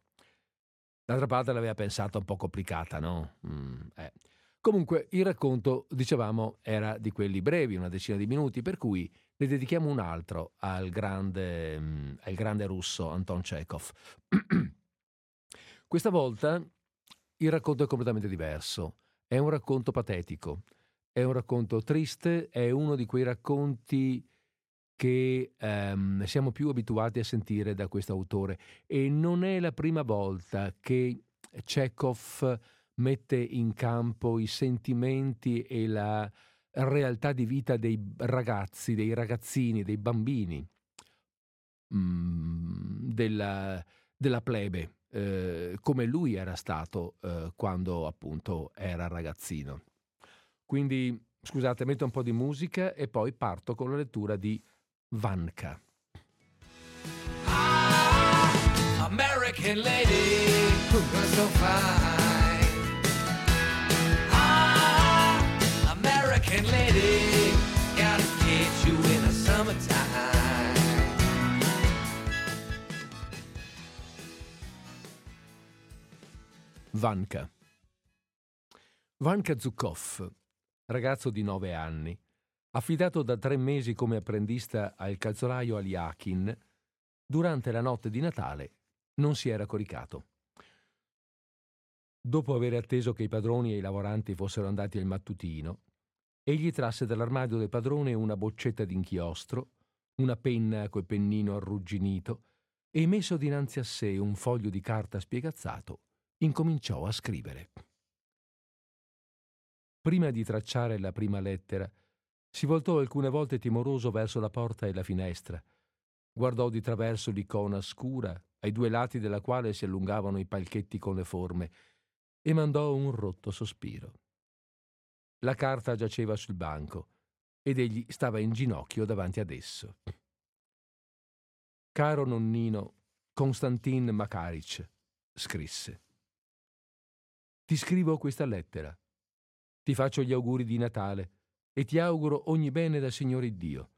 D'altra 1.06 1.26
parte 1.26 1.54
l'aveva 1.54 1.74
pensata 1.74 2.18
un 2.18 2.26
po' 2.26 2.36
complicata, 2.36 3.00
no? 3.00 3.36
Mm, 3.48 3.82
eh. 3.96 4.14
Comunque 4.60 5.08
il 5.12 5.24
racconto, 5.24 5.88
dicevamo, 5.90 6.58
era 6.62 6.98
di 6.98 7.12
quelli 7.12 7.42
brevi, 7.42 7.76
una 7.76 7.88
decina 7.88 8.18
di 8.18 8.28
minuti, 8.28 8.62
per 8.62 8.78
cui 8.78 9.10
ne 9.38 9.48
dedichiamo 9.48 9.90
un 9.90 10.00
altro 10.00 10.54
al 10.58 10.90
grande, 10.90 11.80
mm, 11.80 12.14
al 12.24 12.34
grande 12.34 12.66
russo 12.66 13.10
Anton 13.10 13.42
Chekhov. 13.42 13.92
Questa 15.90 16.10
volta 16.10 16.62
il 17.38 17.50
racconto 17.50 17.84
è 17.84 17.88
completamente 17.88 18.28
diverso. 18.28 18.98
È 19.26 19.38
un 19.38 19.50
racconto 19.50 19.92
patetico, 19.92 20.64
è 21.14 21.24
un 21.24 21.32
racconto 21.32 21.82
triste, 21.82 22.50
è 22.50 22.70
uno 22.72 22.98
di 22.98 23.06
quei 23.06 23.24
racconti 23.24 24.22
che 24.98 25.54
ehm, 25.58 26.26
siamo 26.26 26.52
più 26.52 26.68
abituati 26.68 27.20
a 27.20 27.24
sentire 27.24 27.74
da 27.74 27.88
questo 27.88 28.12
autore. 28.12 28.60
E 28.86 29.08
non 29.10 29.46
è 29.46 29.62
la 29.62 29.72
prima 29.72 30.02
volta 30.02 30.76
che 30.78 31.24
Chekhov 31.64 32.60
mette 32.96 33.38
in 33.38 33.74
campo 33.74 34.40
i 34.40 34.48
sentimenti 34.48 35.62
e 35.62 35.88
la 35.88 36.30
realtà 36.72 37.32
di 37.32 37.46
vita 37.46 37.78
dei 37.78 37.98
ragazzi, 38.18 38.94
dei 38.94 39.14
ragazzini, 39.14 39.84
dei 39.84 39.98
bambini, 39.98 40.68
mm, 41.96 43.10
della, 43.10 43.82
della 44.18 44.42
plebe, 44.42 44.97
eh, 45.10 45.78
come 45.82 46.06
lui 46.06 46.36
era 46.36 46.56
stato 46.56 47.16
eh, 47.22 47.52
quando 47.56 48.08
appunto 48.08 48.72
era 48.76 49.08
ragazzino. 49.08 49.82
Quindi, 50.66 51.18
scusate, 51.42 51.86
metto 51.86 52.06
un 52.06 52.12
po' 52.12 52.24
di 52.24 52.32
musica 52.32 52.94
e 52.94 53.08
poi 53.08 53.32
parto 53.34 53.76
con 53.76 53.90
la 53.92 53.98
lettura 53.98 54.36
di 54.36 54.62
Vanka. 55.10 55.80
Ah, 57.46 59.06
American 59.06 59.78
lady, 59.78 60.46
you're 60.92 61.28
so 61.28 61.48
fine. 61.56 63.02
Ah, 64.32 65.42
American 65.90 66.66
lady, 66.66 67.37
Vanka. 76.98 77.48
Vanka 79.18 79.60
Zukov, 79.60 80.28
ragazzo 80.86 81.30
di 81.30 81.44
nove 81.44 81.76
anni, 81.76 82.20
affidato 82.72 83.22
da 83.22 83.38
tre 83.38 83.56
mesi 83.56 83.94
come 83.94 84.16
apprendista 84.16 84.96
al 84.98 85.20
calzolaio 85.20 85.78
Aliakin, 85.78 86.58
durante 87.24 87.72
la 87.72 87.82
notte 87.82 88.10
di 88.10 88.20
Natale 88.20 88.72
non 89.18 89.36
si 89.36 89.50
era 89.50 89.68
coricato. 89.68 90.26
Dopo 92.20 92.56
aver 92.56 92.74
atteso 92.74 93.14
che 93.14 93.22
i 93.22 93.28
padroni 93.28 93.74
e 93.74 93.78
i 93.78 93.82
lavoranti 93.82 94.34
fossero 94.34 94.68
andati 94.68 94.98
al 94.98 95.06
mattutino, 95.06 95.82
egli 96.42 96.72
trasse 96.72 97.06
dall'armadio 97.06 97.58
del 97.58 97.70
padrone 97.70 98.16
una 98.16 98.36
boccetta 98.36 98.86
d'inchiostro, 98.86 99.70
una 100.16 100.36
penna 100.36 100.90
col 100.90 101.06
pennino 101.06 101.58
arrugginito 101.58 102.46
e 102.90 103.06
messo 103.06 103.38
dinanzi 103.38 103.78
a 103.78 103.84
sé 103.84 104.18
un 104.18 104.34
foglio 104.34 104.72
di 104.72 104.82
carta 104.82 105.20
spiegazzato, 105.20 106.00
incominciò 106.40 107.06
a 107.06 107.12
scrivere. 107.12 107.72
Prima 110.02 110.30
di 110.32 110.44
tracciare 110.44 111.00
la 111.00 111.12
prima 111.12 111.40
lettera, 111.40 111.90
si 112.50 112.66
voltò 112.66 113.00
alcune 113.00 113.30
volte 113.30 113.60
timoroso 113.60 114.12
verso 114.12 114.40
la 114.40 114.50
porta 114.50 114.88
e 114.88 114.94
la 114.94 115.04
finestra, 115.04 115.62
guardò 116.32 116.70
di 116.70 116.82
traverso 116.82 117.32
l'icona 117.32 117.82
scura, 117.82 118.40
ai 118.60 118.72
due 118.72 118.90
lati 118.90 119.20
della 119.20 119.42
quale 119.42 119.74
si 119.74 119.86
allungavano 119.86 120.38
i 120.38 120.46
palchetti 120.46 120.98
con 120.98 121.16
le 121.16 121.24
forme, 121.24 121.72
e 122.42 122.54
mandò 122.54 122.96
un 122.96 123.12
rotto 123.12 123.52
sospiro. 123.52 124.14
La 125.40 125.56
carta 125.56 125.96
giaceva 125.96 126.36
sul 126.36 126.56
banco 126.56 127.10
ed 127.62 127.80
egli 127.80 128.06
stava 128.08 128.40
in 128.40 128.54
ginocchio 128.54 129.06
davanti 129.06 129.40
ad 129.40 129.52
esso. 129.52 129.98
Caro 131.92 132.26
nonnino 132.26 132.94
Konstantin 133.34 134.06
Makaric, 134.06 134.90
scrisse. 135.34 136.07
Ti 137.68 137.76
scrivo 137.76 138.18
questa 138.18 138.46
lettera. 138.46 138.98
Ti 139.84 139.94
faccio 139.94 140.24
gli 140.24 140.32
auguri 140.32 140.64
di 140.64 140.78
Natale 140.78 141.32
e 141.74 141.84
ti 141.84 142.00
auguro 142.00 142.50
ogni 142.50 142.72
bene 142.72 143.02
dal 143.02 143.12
Signore 143.12 143.58
Dio. 143.58 143.92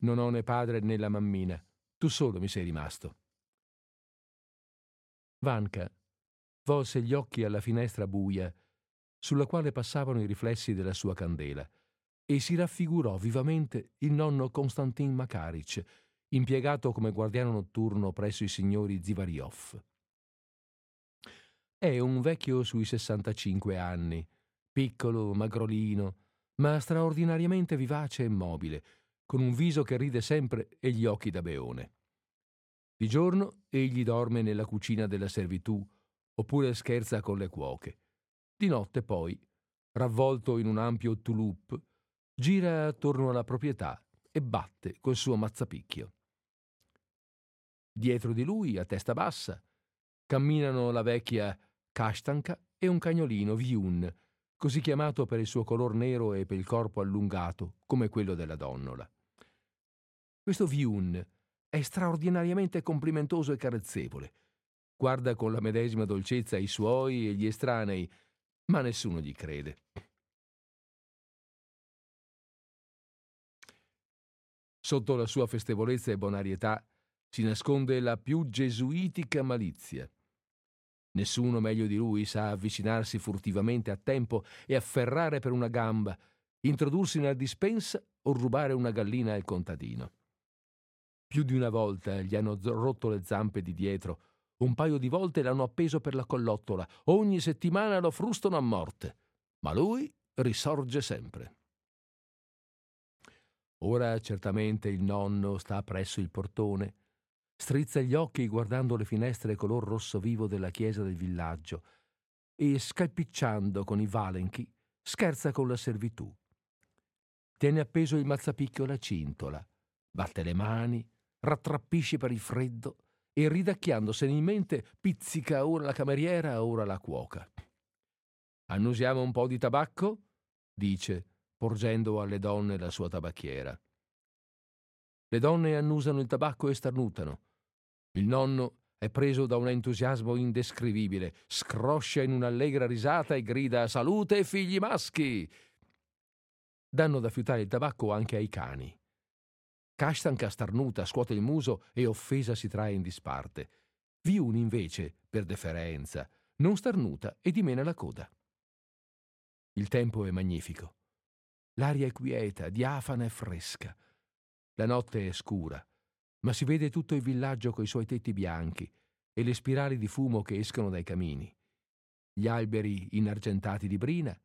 Non 0.00 0.18
ho 0.18 0.28
né 0.28 0.42
padre 0.42 0.80
né 0.80 0.98
la 0.98 1.08
mammina, 1.08 1.58
tu 1.96 2.08
solo 2.08 2.38
mi 2.38 2.46
sei 2.46 2.64
rimasto. 2.64 3.16
Vanka 5.38 5.90
volse 6.64 7.00
gli 7.00 7.14
occhi 7.14 7.42
alla 7.42 7.62
finestra 7.62 8.06
buia 8.06 8.54
sulla 9.18 9.46
quale 9.46 9.72
passavano 9.72 10.20
i 10.20 10.26
riflessi 10.26 10.74
della 10.74 10.92
sua 10.92 11.14
candela 11.14 11.66
e 12.26 12.38
si 12.38 12.54
raffigurò 12.54 13.16
vivamente 13.16 13.92
il 14.00 14.12
nonno 14.12 14.50
Konstantin 14.50 15.14
Makaric, 15.14 15.82
impiegato 16.34 16.92
come 16.92 17.12
guardiano 17.12 17.50
notturno 17.50 18.12
presso 18.12 18.44
i 18.44 18.48
signori 18.48 19.02
Zivariov. 19.02 19.82
È 21.78 21.98
un 21.98 22.20
vecchio 22.20 22.62
sui 22.62 22.84
65 22.84 23.76
anni, 23.78 24.26
piccolo, 24.72 25.34
magrolino, 25.34 26.16
ma 26.56 26.80
straordinariamente 26.80 27.76
vivace 27.76 28.24
e 28.24 28.28
mobile, 28.28 28.82
con 29.26 29.40
un 29.40 29.54
viso 29.54 29.82
che 29.82 29.96
ride 29.96 30.20
sempre 30.20 30.68
e 30.78 30.90
gli 30.92 31.04
occhi 31.04 31.30
da 31.30 31.42
beone. 31.42 31.92
Di 32.96 33.08
giorno 33.08 33.64
egli 33.68 34.04
dorme 34.04 34.42
nella 34.42 34.64
cucina 34.64 35.06
della 35.06 35.28
servitù, 35.28 35.84
oppure 36.36 36.74
scherza 36.74 37.20
con 37.20 37.38
le 37.38 37.48
cuoche. 37.48 37.98
Di 38.56 38.68
notte 38.68 39.02
poi, 39.02 39.38
ravvolto 39.92 40.58
in 40.58 40.66
un 40.66 40.78
ampio 40.78 41.20
tulup, 41.20 41.80
gira 42.34 42.86
attorno 42.86 43.30
alla 43.30 43.44
proprietà 43.44 44.02
e 44.30 44.42
batte 44.42 44.96
col 45.00 45.16
suo 45.16 45.36
mazzapicchio. 45.36 46.12
Dietro 47.92 48.32
di 48.32 48.42
lui, 48.42 48.76
a 48.78 48.84
testa 48.84 49.12
bassa, 49.12 49.62
camminano 50.26 50.90
la 50.90 51.02
vecchia 51.02 51.56
Kashtanka 51.92 52.58
e 52.78 52.86
un 52.86 52.98
cagnolino 52.98 53.54
Viun, 53.54 54.12
così 54.56 54.80
chiamato 54.80 55.26
per 55.26 55.40
il 55.40 55.46
suo 55.46 55.64
color 55.64 55.94
nero 55.94 56.34
e 56.34 56.46
per 56.46 56.58
il 56.58 56.64
corpo 56.64 57.00
allungato, 57.00 57.76
come 57.86 58.08
quello 58.08 58.34
della 58.34 58.56
donnola. 58.56 59.08
Questo 60.42 60.66
Viun 60.66 61.24
è 61.68 61.82
straordinariamente 61.82 62.82
complimentoso 62.82 63.52
e 63.52 63.56
carezzevole. 63.56 64.34
Guarda 64.96 65.34
con 65.34 65.52
la 65.52 65.60
medesima 65.60 66.04
dolcezza 66.04 66.56
i 66.56 66.66
suoi 66.66 67.28
e 67.28 67.34
gli 67.34 67.46
estranei, 67.46 68.10
ma 68.66 68.80
nessuno 68.80 69.20
gli 69.20 69.32
crede. 69.32 69.78
Sotto 74.80 75.16
la 75.16 75.26
sua 75.26 75.46
festevolezza 75.46 76.12
e 76.12 76.18
bonarietà 76.18 76.84
si 77.28 77.42
nasconde 77.42 77.98
la 78.00 78.16
più 78.16 78.48
gesuitica 78.48 79.42
malizia. 79.42 80.08
Nessuno 81.16 81.60
meglio 81.60 81.86
di 81.86 81.96
lui 81.96 82.24
sa 82.24 82.50
avvicinarsi 82.50 83.18
furtivamente 83.18 83.90
a 83.90 83.96
tempo 83.96 84.44
e 84.66 84.74
afferrare 84.74 85.38
per 85.38 85.52
una 85.52 85.68
gamba, 85.68 86.16
introdursi 86.60 87.20
nella 87.20 87.34
dispensa 87.34 88.02
o 88.22 88.32
rubare 88.32 88.72
una 88.72 88.90
gallina 88.90 89.34
al 89.34 89.44
contadino. 89.44 90.12
Più 91.26 91.44
di 91.44 91.54
una 91.54 91.68
volta 91.68 92.20
gli 92.20 92.34
hanno 92.34 92.58
rotto 92.62 93.08
le 93.08 93.22
zampe 93.22 93.62
di 93.62 93.74
dietro, 93.74 94.20
un 94.58 94.74
paio 94.74 94.98
di 94.98 95.08
volte 95.08 95.42
l'hanno 95.42 95.62
appeso 95.62 96.00
per 96.00 96.14
la 96.14 96.24
collottola, 96.24 96.86
ogni 97.04 97.40
settimana 97.40 97.98
lo 98.00 98.10
frustano 98.10 98.56
a 98.56 98.60
morte, 98.60 99.16
ma 99.60 99.72
lui 99.72 100.12
risorge 100.34 101.00
sempre. 101.00 101.56
Ora 103.84 104.18
certamente 104.18 104.88
il 104.88 105.02
nonno 105.02 105.58
sta 105.58 105.82
presso 105.82 106.20
il 106.20 106.30
portone, 106.30 106.94
strizza 107.56 108.00
gli 108.00 108.14
occhi 108.14 108.46
guardando 108.48 108.96
le 108.96 109.04
finestre 109.04 109.54
color 109.54 109.84
rosso 109.84 110.18
vivo 110.18 110.46
della 110.46 110.70
chiesa 110.70 111.02
del 111.02 111.16
villaggio 111.16 111.82
e, 112.54 112.78
scalpicciando 112.78 113.84
con 113.84 114.00
i 114.00 114.06
valenchi, 114.06 114.68
scherza 115.02 115.50
con 115.52 115.68
la 115.68 115.76
servitù. 115.76 116.32
Tiene 117.56 117.80
appeso 117.80 118.16
il 118.16 118.24
mazzapicchio 118.24 118.84
alla 118.84 118.98
cintola, 118.98 119.66
batte 120.10 120.42
le 120.42 120.54
mani, 120.54 121.06
rattrappisce 121.40 122.16
per 122.16 122.32
il 122.32 122.40
freddo 122.40 122.96
e 123.32 123.48
ridacchiando 123.48 124.12
senilmente 124.12 124.84
pizzica 125.00 125.66
ora 125.66 125.84
la 125.84 125.92
cameriera, 125.92 126.62
ora 126.62 126.84
la 126.84 126.98
cuoca. 126.98 127.48
Annusiamo 128.66 129.20
un 129.20 129.32
po' 129.32 129.46
di 129.46 129.58
tabacco? 129.58 130.18
dice, 130.72 131.24
porgendo 131.56 132.20
alle 132.20 132.38
donne 132.38 132.78
la 132.78 132.90
sua 132.90 133.08
tabacchiera. 133.08 133.78
Le 135.34 135.40
donne 135.40 135.76
annusano 135.76 136.20
il 136.20 136.28
tabacco 136.28 136.68
e 136.68 136.74
starnutano. 136.74 137.40
Il 138.12 138.24
nonno 138.24 138.82
è 138.98 139.10
preso 139.10 139.46
da 139.46 139.56
un 139.56 139.66
entusiasmo 139.66 140.36
indescrivibile, 140.36 141.34
scroscia 141.48 142.22
in 142.22 142.30
un'allegra 142.30 142.86
risata 142.86 143.34
e 143.34 143.42
grida 143.42 143.88
Salute 143.88 144.44
figli 144.44 144.78
maschi! 144.78 145.50
Danno 146.88 147.18
da 147.18 147.30
fiutare 147.30 147.62
il 147.62 147.66
tabacco 147.66 148.12
anche 148.12 148.36
ai 148.36 148.48
cani. 148.48 148.96
Castanca 149.96 150.48
starnuta, 150.50 151.04
scuote 151.04 151.32
il 151.32 151.40
muso 151.40 151.86
e 151.92 152.06
offesa 152.06 152.54
si 152.54 152.68
trae 152.68 152.92
in 152.92 153.02
disparte. 153.02 153.70
Viuni 154.20 154.60
invece, 154.60 155.16
per 155.28 155.46
deferenza, 155.46 156.30
non 156.58 156.76
starnuta 156.76 157.38
e 157.40 157.50
dimena 157.50 157.82
la 157.82 157.94
coda. 157.94 158.30
Il 159.72 159.88
tempo 159.88 160.26
è 160.26 160.30
magnifico. 160.30 160.94
L'aria 161.80 162.06
è 162.06 162.12
quieta, 162.12 162.68
diafana 162.68 163.24
e 163.24 163.30
fresca. 163.30 163.96
La 164.76 164.86
notte 164.86 165.28
è 165.28 165.32
scura, 165.32 165.84
ma 166.40 166.52
si 166.52 166.64
vede 166.64 166.90
tutto 166.90 167.14
il 167.14 167.22
villaggio 167.22 167.70
coi 167.70 167.86
suoi 167.86 168.06
tetti 168.06 168.32
bianchi 168.32 168.90
e 169.32 169.42
le 169.42 169.54
spirali 169.54 169.96
di 169.98 170.08
fumo 170.08 170.42
che 170.42 170.58
escono 170.58 170.90
dai 170.90 171.04
camini, 171.04 171.52
gli 172.32 172.48
alberi 172.48 173.16
inargentati 173.16 173.86
di 173.86 173.98
brina, 173.98 174.36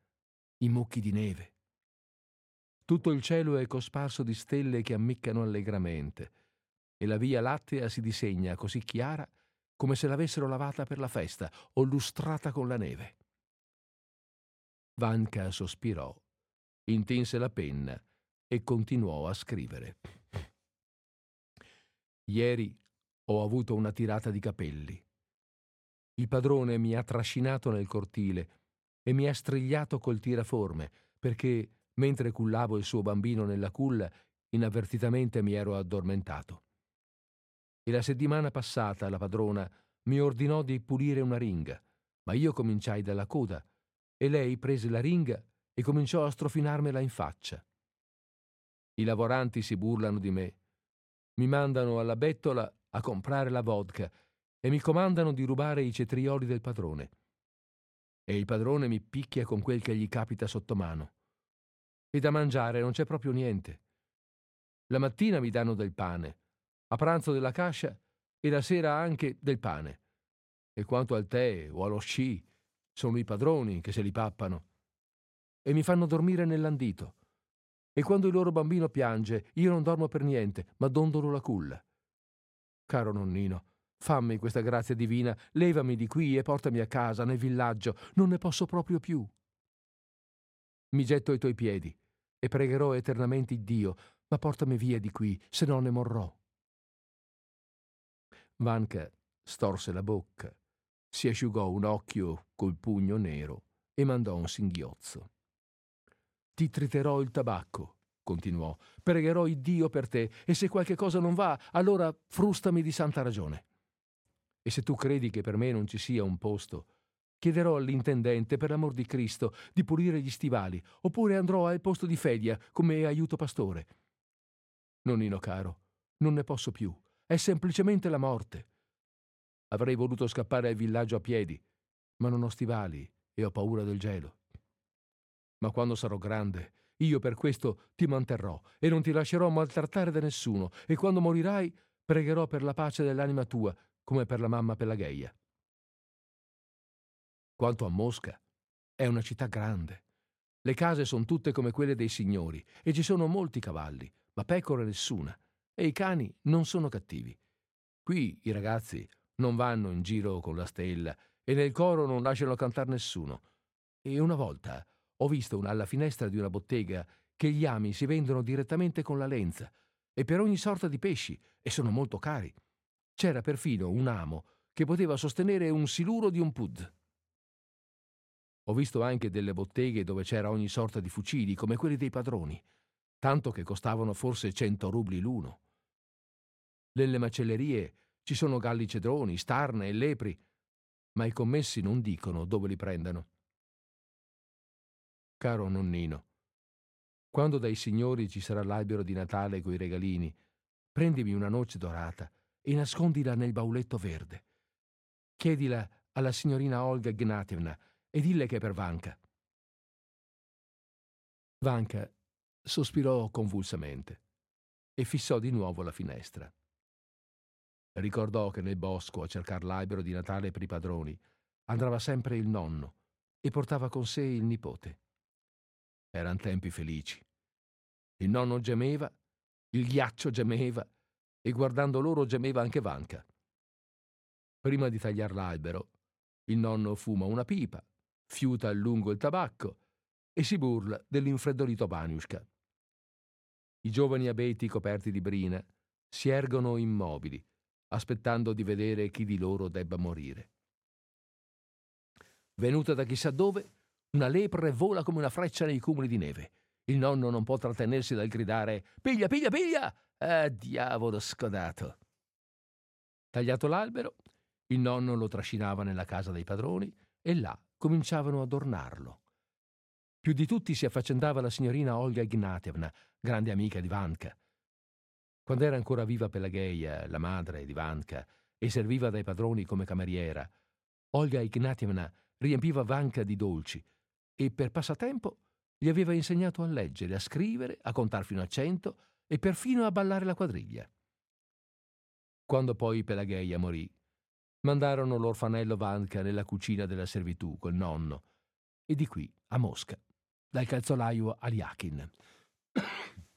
i 0.58 0.70
mucchi 0.70 1.00
di 1.00 1.12
neve. 1.12 1.54
Tutto 2.86 3.12
il 3.12 3.22
cielo 3.22 3.58
è 3.58 3.66
cosparso 3.66 4.24
di 4.24 4.34
stelle 4.34 4.82
che 4.82 4.94
ammiccano 4.94 5.42
allegramente 5.42 6.34
e 6.98 7.06
la 7.06 7.18
via 7.18 7.42
lattea 7.42 7.90
si 7.90 8.02
disegna 8.02 8.56
così 8.56 8.84
chiara 8.84 9.28
come 9.76 9.96
se 9.96 10.08
l'avessero 10.08 10.48
lavata 10.48 10.86
per 10.86 11.00
la 11.00 11.08
festa 11.08 11.52
o 11.74 11.84
lustrata 11.84 12.52
con 12.52 12.68
la 12.68 12.78
neve. 12.78 13.16
Vanka 15.00 15.50
sospirò, 15.52 16.14
intinse 16.92 17.38
la 17.38 17.50
penna 17.50 18.00
e 18.46 18.64
continuò 18.64 19.28
a 19.28 19.34
scrivere. 19.34 19.98
Ieri 22.30 22.76
ho 23.26 23.44
avuto 23.44 23.76
una 23.76 23.92
tirata 23.92 24.32
di 24.32 24.40
capelli. 24.40 25.04
Il 26.16 26.28
padrone 26.28 26.78
mi 26.78 26.96
ha 26.96 27.04
trascinato 27.04 27.72
nel 27.72 27.88
cortile 27.88 28.50
e 29.04 29.14
mi 29.14 29.28
ha 29.28 29.34
strigliato 29.34 30.00
col 30.00 30.20
tiraforme 30.20 30.92
perché 31.18 31.70
Mentre 32.00 32.32
cullavo 32.32 32.78
il 32.78 32.86
suo 32.86 33.02
bambino 33.02 33.46
nella 33.46 33.72
culla, 33.72 34.10
inavvertitamente 34.52 35.42
mi 35.42 35.54
ero 35.54 35.76
addormentato. 35.76 36.64
E 37.84 37.92
la 37.92 38.02
settimana 38.02 38.52
passata 38.52 39.10
la 39.10 39.18
padrona 39.18 39.70
mi 40.04 40.20
ordinò 40.20 40.62
di 40.62 40.80
pulire 40.80 41.20
una 41.20 41.38
ringa, 41.38 41.82
ma 42.24 42.34
io 42.34 42.54
cominciai 42.54 43.02
dalla 43.02 43.26
coda 43.26 43.64
e 44.16 44.30
lei 44.30 44.58
prese 44.58 44.90
la 44.90 45.02
ringa 45.02 45.44
e 45.74 45.82
cominciò 45.82 46.26
a 46.26 46.32
strofinarmela 46.32 47.02
in 47.02 47.10
faccia. 47.10 47.64
I 48.96 49.04
lavoranti 49.04 49.62
si 49.62 49.76
burlano 49.76 50.20
di 50.20 50.32
me, 50.32 50.56
mi 51.40 51.48
mandano 51.48 52.00
alla 52.00 52.18
bettola 52.18 52.70
a 52.90 53.00
comprare 53.00 53.50
la 53.50 53.62
vodka 53.62 54.12
e 54.60 54.70
mi 54.70 54.82
comandano 54.82 55.32
di 55.32 55.46
rubare 55.46 55.82
i 55.82 55.94
cetrioli 55.94 56.46
del 56.46 56.60
padrone. 56.60 57.10
E 58.26 58.36
il 58.36 58.44
padrone 58.44 58.90
mi 58.90 59.00
picchia 59.00 59.46
con 59.46 59.62
quel 59.62 59.82
che 59.82 59.96
gli 59.96 60.10
capita 60.10 60.48
sotto 60.48 60.76
mano 60.76 61.14
e 62.10 62.20
da 62.20 62.30
mangiare 62.30 62.82
non 62.82 62.92
c'è 62.92 63.06
proprio 63.06 63.32
niente. 63.32 63.84
La 64.88 65.00
mattina 65.00 65.40
mi 65.40 65.50
danno 65.50 65.76
del 65.76 65.94
pane, 65.94 66.38
a 66.88 66.96
pranzo 66.98 67.32
della 67.32 67.52
cascia 67.52 67.98
e 68.40 68.50
la 68.50 68.62
sera 68.62 68.96
anche 68.96 69.38
del 69.40 69.60
pane. 69.60 70.02
E 70.74 70.84
quanto 70.84 71.16
al 71.16 71.28
tè 71.28 71.70
o 71.72 71.86
allo 71.86 72.00
sci, 72.00 72.44
sono 72.92 73.18
i 73.18 73.24
padroni 73.24 73.80
che 73.80 73.94
se 73.94 74.02
li 74.02 74.12
pappano. 74.12 74.66
E 75.62 75.74
mi 75.74 75.84
fanno 75.84 76.06
dormire 76.06 76.46
nell'andito. 76.46 77.16
E 77.94 78.02
quando 78.02 78.28
il 78.28 78.34
loro 78.34 78.52
bambino 78.52 78.90
piange, 78.90 79.50
io 79.56 79.72
non 79.72 79.84
dormo 79.84 80.08
per 80.08 80.24
niente, 80.24 80.68
ma 80.78 80.88
dondolo 80.88 81.32
la 81.32 81.42
culla. 81.42 81.84
Caro 82.86 83.12
nonnino, 83.12 83.66
fammi 83.98 84.38
questa 84.38 84.62
grazia 84.62 84.96
divina, 84.96 85.38
levami 85.54 85.96
di 85.96 86.08
qui 86.08 86.38
e 86.38 86.42
portami 86.42 86.80
a 86.80 86.88
casa, 86.88 87.26
nel 87.26 87.38
villaggio, 87.38 87.96
non 88.16 88.30
ne 88.30 88.38
posso 88.38 88.66
proprio 88.66 89.00
più. 89.00 89.26
Mi 90.92 91.06
getto 91.06 91.32
ai 91.32 91.38
tuoi 91.38 91.54
piedi 91.54 91.96
e 92.40 92.48
pregherò 92.48 92.94
eternamente 92.94 93.64
Dio, 93.64 93.96
ma 94.30 94.38
portami 94.38 94.78
via 94.78 95.00
di 95.00 95.12
qui, 95.12 95.40
se 95.50 95.66
no 95.66 95.80
ne 95.80 95.90
morrò. 95.90 96.34
Vanka 98.58 99.12
storse 99.44 99.92
la 99.92 100.04
bocca, 100.04 100.54
si 101.10 101.28
asciugò 101.28 101.70
un 101.70 101.86
occhio 101.86 102.48
col 102.56 102.76
pugno 102.76 103.18
nero 103.18 103.64
e 103.94 104.04
mandò 104.04 104.36
un 104.36 104.48
singhiozzo. 104.48 105.32
Ti 106.60 106.70
triterò 106.70 107.22
il 107.22 107.32
tabacco, 107.32 107.99
continuò, 108.22 108.76
pregherò 109.01 109.47
il 109.47 109.60
Dio 109.60 109.88
per 109.88 110.10
te 110.10 110.30
e 110.43 110.53
se 110.53 110.68
qualche 110.68 110.93
cosa 110.93 111.22
non 111.22 111.34
va, 111.34 111.57
allora 111.72 112.14
frustami 112.28 112.82
di 112.82 112.91
santa 112.91 113.22
ragione. 113.22 113.64
E 114.62 114.70
se 114.70 114.82
tu 114.82 114.93
credi 114.93 115.30
che 115.30 115.39
per 115.39 115.55
me 115.55 115.72
non 115.72 115.88
ci 115.88 115.97
sia 115.97 116.22
un 116.22 116.38
posto, 116.38 116.88
Chiederò 117.38 117.78
all'intendente, 117.78 118.57
per 118.57 118.72
l'amor 118.72 118.91
di 118.91 119.05
Cristo, 119.05 119.55
di 119.72 119.86
pulire 119.86 120.20
gli 120.20 120.30
stivali, 120.30 120.84
oppure 121.03 121.38
andrò 121.38 121.66
al 121.66 121.80
posto 121.80 122.05
di 122.05 122.18
Fedia 122.18 122.60
come 122.74 123.05
aiuto 123.05 123.38
pastore. 123.38 123.88
Nonnino 125.03 125.39
caro, 125.39 125.80
non 126.18 126.34
ne 126.34 126.43
posso 126.43 126.74
più. 126.74 126.93
È 127.26 127.38
semplicemente 127.38 128.10
la 128.10 128.18
morte. 128.18 128.68
Avrei 129.70 129.95
voluto 129.95 130.28
scappare 130.28 130.68
al 130.68 130.76
villaggio 130.76 131.16
a 131.16 131.22
piedi, 131.22 131.57
ma 132.18 132.28
non 132.28 132.43
ho 132.43 132.49
stivali 132.49 133.10
e 133.34 133.45
ho 133.45 133.51
paura 133.51 133.84
del 133.84 133.97
gelo. 133.97 134.39
Ma 135.60 135.72
quando 135.72 135.95
sarò 135.95 136.18
grande, 136.18 136.74
io 136.97 137.20
per 137.20 137.36
questo 137.36 137.89
ti 137.95 138.07
manterrò 138.07 138.60
e 138.78 138.89
non 138.89 139.01
ti 139.01 139.12
lascerò 139.12 139.49
maltrattare 139.49 140.12
da 140.12 140.20
nessuno, 140.20 140.72
e 140.86 140.95
quando 140.95 141.22
morirai 141.22 141.74
pregherò 142.03 142.47
per 142.47 142.64
la 142.64 142.74
pace 142.74 143.03
dell'anima 143.03 143.45
tua, 143.45 143.76
come 144.03 144.26
per 144.26 144.39
la 144.39 144.47
mamma 144.47 144.76
Pelagheia. 144.76 145.34
Quanto 147.55 147.86
a 147.86 147.89
Mosca, 147.89 148.41
è 148.95 149.05
una 149.05 149.22
città 149.22 149.47
grande. 149.47 150.03
Le 150.62 150.74
case 150.74 151.05
sono 151.05 151.26
tutte 151.26 151.51
come 151.51 151.72
quelle 151.72 151.95
dei 151.95 152.10
signori 152.10 152.64
e 152.84 152.93
ci 152.93 153.03
sono 153.03 153.28
molti 153.28 153.60
cavalli, 153.60 154.12
ma 154.34 154.43
pecore 154.43 154.86
nessuna, 154.86 155.38
e 155.74 155.86
i 155.86 155.91
cani 155.91 156.34
non 156.43 156.66
sono 156.66 156.89
cattivi. 156.89 157.38
Qui 158.01 158.39
i 158.43 158.51
ragazzi 158.51 159.07
non 159.36 159.55
vanno 159.55 159.91
in 159.91 160.01
giro 160.01 160.39
con 160.39 160.55
la 160.55 160.66
stella 160.66 161.16
e 161.43 161.53
nel 161.53 161.72
coro 161.72 162.05
non 162.05 162.24
lasciano 162.24 162.55
cantare 162.55 162.89
nessuno. 162.89 163.41
E 164.01 164.20
una 164.20 164.36
volta 164.36 164.86
ho 165.22 165.28
visto 165.28 165.59
alla 165.59 165.86
finestra 165.86 166.30
di 166.30 166.38
una 166.38 166.49
bottega 166.49 167.05
che 167.36 167.51
gli 167.51 167.65
ami 167.65 167.93
si 167.93 168.05
vendono 168.05 168.41
direttamente 168.41 169.01
con 169.01 169.17
la 169.17 169.28
lenza 169.28 169.72
e 170.13 170.26
per 170.26 170.39
ogni 170.39 170.57
sorta 170.57 170.88
di 170.88 170.99
pesci 170.99 171.39
e 171.61 171.70
sono 171.70 171.89
molto 171.89 172.20
cari. 172.20 172.53
C'era 173.13 173.41
perfino 173.41 173.89
un 173.89 174.07
amo 174.07 174.45
che 174.74 174.86
poteva 174.86 175.17
sostenere 175.17 175.70
un 175.70 175.88
siluro 175.88 176.30
di 176.30 176.39
un 176.39 176.51
pud. 176.51 176.93
Ho 178.63 178.74
visto 178.74 179.01
anche 179.01 179.30
delle 179.30 179.53
botteghe 179.53 180.03
dove 180.03 180.24
c'era 180.24 180.49
ogni 180.49 180.67
sorta 180.67 180.99
di 180.99 181.09
fucili, 181.09 181.55
come 181.55 181.76
quelli 181.76 181.97
dei 181.97 182.09
padroni, 182.09 182.61
tanto 183.17 183.51
che 183.51 183.63
costavano 183.63 184.13
forse 184.13 184.53
cento 184.53 184.89
rubli 184.89 185.20
l'uno. 185.20 185.61
Nelle 186.93 187.17
macellerie 187.17 187.95
ci 188.24 188.36
sono 188.36 188.57
galli 188.57 188.88
cedroni, 188.88 189.38
starne 189.38 189.88
e 189.88 189.93
lepri, 189.93 190.39
ma 191.13 191.26
i 191.26 191.34
commessi 191.34 191.82
non 191.82 191.99
dicono 191.99 192.45
dove 192.45 192.67
li 192.67 192.76
prendano. 192.76 193.28
Caro 195.40 195.70
nonnino, 195.70 196.26
Quando 197.30 197.60
dai 197.60 197.76
signori 197.76 198.28
ci 198.28 198.42
sarà 198.42 198.62
l'albero 198.62 199.04
di 199.04 199.14
Natale 199.14 199.62
coi 199.62 199.78
regalini, 199.78 200.36
prendimi 200.92 201.32
una 201.32 201.48
noce 201.48 201.78
dorata 201.78 202.30
e 202.60 202.74
nascondila 202.74 203.36
nel 203.36 203.54
bauletto 203.54 203.98
verde. 203.98 204.44
Chiedila 205.38 205.90
alla 206.12 206.34
signorina 206.34 206.84
Olga 206.84 207.12
Gnatievna 207.12 207.80
e 208.10 208.20
dille 208.20 208.48
che 208.48 208.58
è 208.58 208.60
per 208.60 208.74
Vanka. 208.74 209.18
Vanka 211.60 212.14
sospirò 212.62 213.30
convulsamente 213.30 214.22
e 214.94 215.06
fissò 215.06 215.40
di 215.40 215.52
nuovo 215.52 215.84
la 215.84 215.94
finestra. 215.94 216.54
Ricordò 217.94 218.50
che 218.50 218.60
nel 218.62 218.76
bosco 218.76 219.22
a 219.22 219.28
cercare 219.28 219.66
l'albero 219.66 220.02
di 220.02 220.12
Natale 220.12 220.52
per 220.52 220.64
i 220.64 220.68
padroni 220.68 221.18
andava 221.70 221.98
sempre 221.98 222.36
il 222.36 222.46
nonno 222.46 222.96
e 223.40 223.50
portava 223.52 223.88
con 223.88 224.06
sé 224.06 224.24
il 224.24 224.44
nipote. 224.44 225.00
Eran 226.12 226.38
tempi 226.38 226.72
felici. 226.72 227.24
Il 228.18 228.30
nonno 228.30 228.60
gemeva, 228.60 229.12
il 229.76 229.88
ghiaccio 229.88 230.30
gemeva 230.32 230.88
e 231.41 231.51
guardando 231.51 231.99
loro 231.99 232.26
gemeva 232.26 232.62
anche 232.62 232.82
Vanka. 232.82 233.26
Prima 234.60 234.89
di 234.89 234.97
tagliare 234.97 235.34
l'albero, 235.34 235.89
il 236.45 236.57
nonno 236.57 236.95
fuma 236.95 237.26
una 237.26 237.45
pipa, 237.45 237.84
fiuta 238.26 238.70
a 238.70 238.74
lungo 238.74 239.12
il 239.12 239.18
tabacco 239.18 239.78
e 240.34 240.43
si 240.43 240.57
burla 240.57 241.01
dell'infreddolito 241.07 241.88
Baniushka. 241.88 242.45
I 243.82 243.89
giovani 243.91 244.28
abeti 244.28 244.68
coperti 244.68 245.12
di 245.12 245.22
brina 245.22 245.64
si 246.07 246.30
ergono 246.30 246.76
immobili, 246.78 247.41
aspettando 247.89 248.51
di 248.53 248.64
vedere 248.64 249.10
chi 249.10 249.24
di 249.26 249.38
loro 249.38 249.70
debba 249.70 249.95
morire. 249.95 250.49
Venuta 252.55 252.93
da 252.93 253.05
chissà 253.05 253.32
dove, 253.32 253.78
una 254.12 254.28
lepre 254.28 254.72
vola 254.72 255.03
come 255.03 255.20
una 255.20 255.30
freccia 255.30 255.66
nei 255.66 255.80
cumuli 255.80 256.07
di 256.07 256.18
neve. 256.18 256.53
Il 256.86 256.97
nonno 256.97 257.30
non 257.30 257.43
può 257.43 257.57
trattenersi 257.57 258.16
dal 258.16 258.28
gridare 258.28 258.84
Piglia, 259.01 259.28
piglia, 259.28 259.49
piglia! 259.49 259.95
Ah, 260.18 260.47
diavolo 260.47 261.20
scodato! 261.20 261.97
Tagliato 263.30 263.68
l'albero, 263.68 264.16
il 264.68 264.80
nonno 264.80 265.14
lo 265.14 265.28
trascinava 265.28 265.84
nella 265.84 266.05
casa 266.05 266.32
dei 266.32 266.43
padroni 266.43 266.91
e 267.22 267.36
là 267.36 267.57
cominciavano 267.78 268.41
ad 268.41 268.51
ornarlo. 268.51 269.22
Più 270.20 270.34
di 270.34 270.47
tutti 270.47 270.74
si 270.74 270.86
affaccendava 270.86 271.39
la 271.41 271.51
signorina 271.51 271.97
Olga 271.97 272.24
Ignatievna, 272.24 272.91
grande 273.20 273.51
amica 273.51 273.80
di 273.80 273.88
Vanka. 273.88 274.36
Quando 275.43 275.64
era 275.64 275.76
ancora 275.76 276.03
viva 276.03 276.30
Pelageia, 276.30 277.07
la 277.07 277.20
madre 277.20 277.66
di 277.66 277.74
Vanka, 277.74 278.26
e 278.57 278.70
serviva 278.70 279.10
dai 279.10 279.24
padroni 279.24 279.64
come 279.64 279.86
cameriera, 279.86 280.49
Olga 281.12 281.39
Ignatievna 281.39 282.12
riempiva 282.38 282.84
Vanka 282.84 283.24
di 283.24 283.36
dolci 283.36 283.84
e 284.42 284.52
per 284.52 284.72
passatempo 284.72 285.42
gli 285.78 285.90
aveva 285.90 286.14
insegnato 286.14 286.64
a 286.64 286.68
leggere, 286.68 287.14
a 287.14 287.20
scrivere, 287.20 287.78
a 287.82 287.92
contar 287.92 288.24
fino 288.24 288.42
a 288.42 288.48
cento 288.48 288.98
e 289.28 289.38
perfino 289.38 289.86
a 289.86 289.92
ballare 289.92 290.24
la 290.24 290.34
quadriglia. 290.34 290.90
Quando 292.46 292.74
poi 292.74 293.04
Pelageia 293.04 293.60
morì, 293.60 293.94
mandarono 294.62 295.18
l'orfanello 295.18 295.76
Vanka 295.76 296.22
nella 296.22 296.46
cucina 296.46 296.86
della 296.86 297.06
servitù 297.06 297.60
col 297.60 297.74
nonno 297.74 298.24
e 298.86 298.96
di 298.96 299.06
qui 299.08 299.30
a 299.48 299.58
Mosca, 299.58 300.02
dal 300.50 300.66
calzolaio 300.66 301.36
Aliakin. 301.38 302.10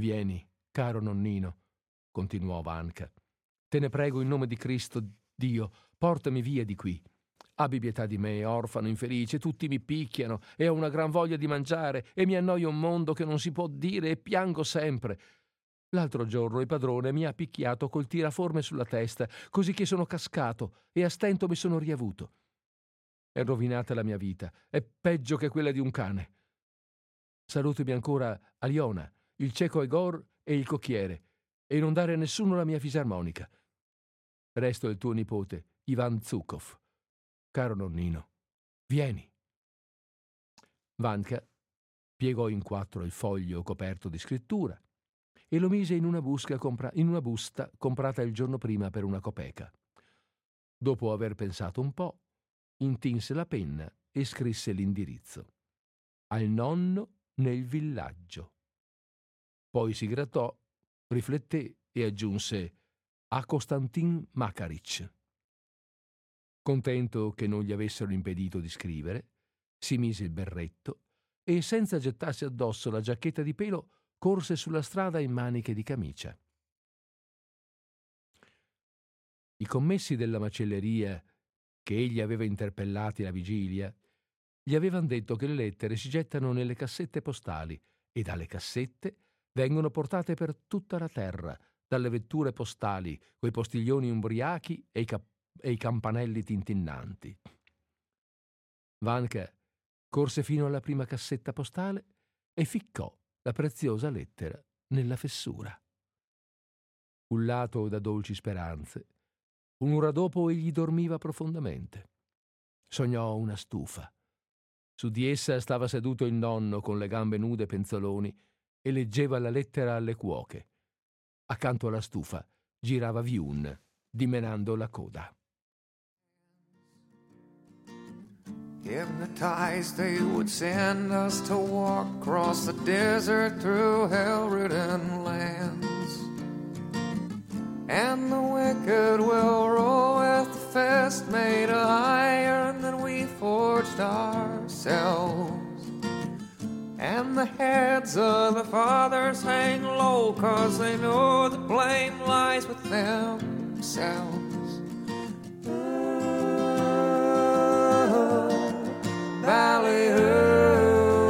Vieni, 0.00 0.44
caro 0.72 1.00
nonnino, 1.00 1.60
continuò 2.10 2.60
Vanka. 2.60 3.08
Te 3.68 3.78
ne 3.78 3.88
prego 3.88 4.20
in 4.20 4.26
nome 4.26 4.48
di 4.48 4.56
Cristo, 4.56 5.00
Dio, 5.32 5.70
portami 5.96 6.42
via 6.42 6.64
di 6.64 6.74
qui. 6.74 7.00
Abbi 7.58 7.78
pietà 7.78 8.04
di 8.04 8.18
me, 8.18 8.44
orfano 8.44 8.86
infelice, 8.86 9.38
tutti 9.38 9.66
mi 9.66 9.80
picchiano 9.80 10.40
e 10.56 10.68
ho 10.68 10.74
una 10.74 10.90
gran 10.90 11.10
voglia 11.10 11.36
di 11.36 11.46
mangiare 11.46 12.06
e 12.12 12.26
mi 12.26 12.36
annoia 12.36 12.68
un 12.68 12.78
mondo 12.78 13.14
che 13.14 13.24
non 13.24 13.38
si 13.38 13.50
può 13.50 13.66
dire 13.66 14.10
e 14.10 14.16
piango 14.18 14.62
sempre. 14.62 15.18
L'altro 15.90 16.26
giorno 16.26 16.60
il 16.60 16.66
padrone 16.66 17.12
mi 17.12 17.24
ha 17.24 17.32
picchiato 17.32 17.88
col 17.88 18.06
tiraforme 18.06 18.60
sulla 18.60 18.84
testa, 18.84 19.26
così 19.48 19.72
che 19.72 19.86
sono 19.86 20.04
cascato 20.04 20.82
e 20.92 21.04
a 21.04 21.08
stento 21.08 21.48
mi 21.48 21.54
sono 21.54 21.78
riavuto. 21.78 22.32
È 23.32 23.42
rovinata 23.42 23.94
la 23.94 24.02
mia 24.02 24.18
vita, 24.18 24.52
è 24.68 24.82
peggio 24.82 25.36
che 25.36 25.48
quella 25.48 25.70
di 25.70 25.78
un 25.78 25.90
cane. 25.90 26.34
Salutami 27.46 27.92
ancora 27.92 28.38
Aliona, 28.58 29.10
il 29.36 29.52
cieco 29.52 29.80
Egor 29.80 30.22
e 30.42 30.54
il 30.54 30.66
cocchiere, 30.66 31.22
e 31.66 31.80
non 31.80 31.94
dare 31.94 32.14
a 32.14 32.16
nessuno 32.16 32.54
la 32.54 32.64
mia 32.64 32.78
fisarmonica. 32.78 33.48
Resto 34.52 34.88
il 34.88 34.98
tuo 34.98 35.12
nipote, 35.12 35.64
Ivan 35.84 36.20
Zukov. 36.20 36.84
Caro 37.56 37.74
nonnino, 37.74 38.32
vieni. 38.84 39.26
Vanka 40.96 41.42
piegò 42.14 42.50
in 42.50 42.62
quattro 42.62 43.02
il 43.02 43.10
foglio 43.10 43.62
coperto 43.62 44.10
di 44.10 44.18
scrittura 44.18 44.78
e 45.48 45.58
lo 45.58 45.70
mise 45.70 45.94
in 45.94 46.04
una, 46.04 46.20
compra- 46.58 46.90
in 46.92 47.08
una 47.08 47.22
busta 47.22 47.70
comprata 47.78 48.20
il 48.20 48.34
giorno 48.34 48.58
prima 48.58 48.90
per 48.90 49.04
una 49.04 49.20
copeca. 49.20 49.72
Dopo 50.76 51.14
aver 51.14 51.34
pensato 51.34 51.80
un 51.80 51.94
po', 51.94 52.18
intinse 52.82 53.32
la 53.32 53.46
penna 53.46 53.90
e 54.10 54.24
scrisse 54.26 54.72
l'indirizzo. 54.72 55.54
Al 56.34 56.48
nonno 56.48 57.12
nel 57.36 57.64
villaggio. 57.64 58.52
Poi 59.70 59.94
si 59.94 60.06
grattò, 60.06 60.54
rifletté 61.06 61.78
e 61.90 62.04
aggiunse 62.04 62.74
a 63.28 63.46
Costantin 63.46 64.28
Makaric. 64.32 65.15
Contento 66.66 67.30
che 67.30 67.46
non 67.46 67.62
gli 67.62 67.70
avessero 67.70 68.10
impedito 68.12 68.58
di 68.58 68.68
scrivere, 68.68 69.28
si 69.78 69.98
mise 69.98 70.24
il 70.24 70.30
berretto 70.30 71.02
e, 71.44 71.62
senza 71.62 72.00
gettarsi 72.00 72.44
addosso 72.44 72.90
la 72.90 73.00
giacchetta 73.00 73.42
di 73.42 73.54
pelo, 73.54 73.90
corse 74.18 74.56
sulla 74.56 74.82
strada 74.82 75.20
in 75.20 75.30
maniche 75.30 75.72
di 75.74 75.84
camicia. 75.84 76.36
I 79.58 79.64
commessi 79.64 80.16
della 80.16 80.40
macelleria, 80.40 81.22
che 81.84 81.94
egli 81.96 82.20
aveva 82.20 82.42
interpellati 82.42 83.22
la 83.22 83.30
vigilia, 83.30 83.94
gli 84.60 84.74
avevano 84.74 85.06
detto 85.06 85.36
che 85.36 85.46
le 85.46 85.54
lettere 85.54 85.94
si 85.94 86.08
gettano 86.08 86.52
nelle 86.52 86.74
cassette 86.74 87.22
postali 87.22 87.80
e 88.10 88.22
dalle 88.22 88.46
cassette 88.46 89.18
vengono 89.52 89.92
portate 89.92 90.34
per 90.34 90.56
tutta 90.66 90.98
la 90.98 91.08
terra, 91.08 91.56
dalle 91.86 92.08
vetture 92.08 92.52
postali, 92.52 93.16
coi 93.38 93.52
postiglioni 93.52 94.10
umbriachi 94.10 94.84
e 94.90 95.02
i, 95.02 95.04
cap- 95.04 95.34
e 95.60 95.70
i 95.70 95.76
campanelli 95.76 96.42
tintinnanti. 96.42 97.36
Vanka 99.04 99.52
corse 100.08 100.42
fino 100.42 100.66
alla 100.66 100.80
prima 100.80 101.04
cassetta 101.04 101.52
postale 101.52 102.04
e 102.54 102.64
ficcò 102.64 103.14
la 103.42 103.52
preziosa 103.52 104.08
lettera 104.08 104.60
nella 104.94 105.16
fessura. 105.16 105.78
Cullato 107.26 107.88
da 107.88 107.98
dolci 107.98 108.34
speranze, 108.34 109.06
un'ora 109.84 110.10
dopo 110.12 110.48
egli 110.48 110.72
dormiva 110.72 111.18
profondamente. 111.18 112.10
Sognò 112.88 113.36
una 113.36 113.56
stufa. 113.56 114.10
Su 114.94 115.10
di 115.10 115.28
essa 115.28 115.60
stava 115.60 115.88
seduto 115.88 116.24
il 116.24 116.32
nonno 116.32 116.80
con 116.80 116.96
le 116.96 117.08
gambe 117.08 117.36
nude 117.36 117.66
penzoloni 117.66 118.34
e 118.80 118.90
leggeva 118.90 119.38
la 119.38 119.50
lettera 119.50 119.96
alle 119.96 120.14
cuoche. 120.14 120.68
Accanto 121.46 121.88
alla 121.88 122.00
stufa 122.00 122.46
girava 122.78 123.20
Viun, 123.20 123.78
dimenando 124.08 124.76
la 124.76 124.88
coda. 124.88 125.30
Hypnotized, 128.86 129.96
they 129.96 130.20
would 130.20 130.48
send 130.48 131.12
us 131.12 131.40
to 131.48 131.56
walk 131.56 132.06
across 132.20 132.66
the 132.66 132.72
desert 132.84 133.60
through 133.60 134.06
hell 134.08 134.48
ridden 134.48 135.24
lands. 135.24 136.20
And 137.88 138.30
the 138.30 138.40
wicked 138.40 139.20
will 139.20 139.68
roll 139.68 140.20
with 140.20 140.52
the 140.52 140.60
fist 140.72 141.28
made 141.28 141.68
of 141.68 141.84
iron 141.84 142.80
that 142.82 142.96
we 142.96 143.24
forged 143.24 143.98
ourselves. 143.98 145.90
And 147.00 147.36
the 147.36 147.46
heads 147.46 148.16
of 148.16 148.54
the 148.54 148.64
fathers 148.64 149.42
hang 149.42 149.82
low, 149.82 150.32
cause 150.32 150.78
they 150.78 150.96
know 150.96 151.48
the 151.48 151.58
blame 151.58 152.20
lies 152.20 152.68
with 152.68 152.82
themselves. 152.84 154.65
Ballyhoo. 159.56 161.24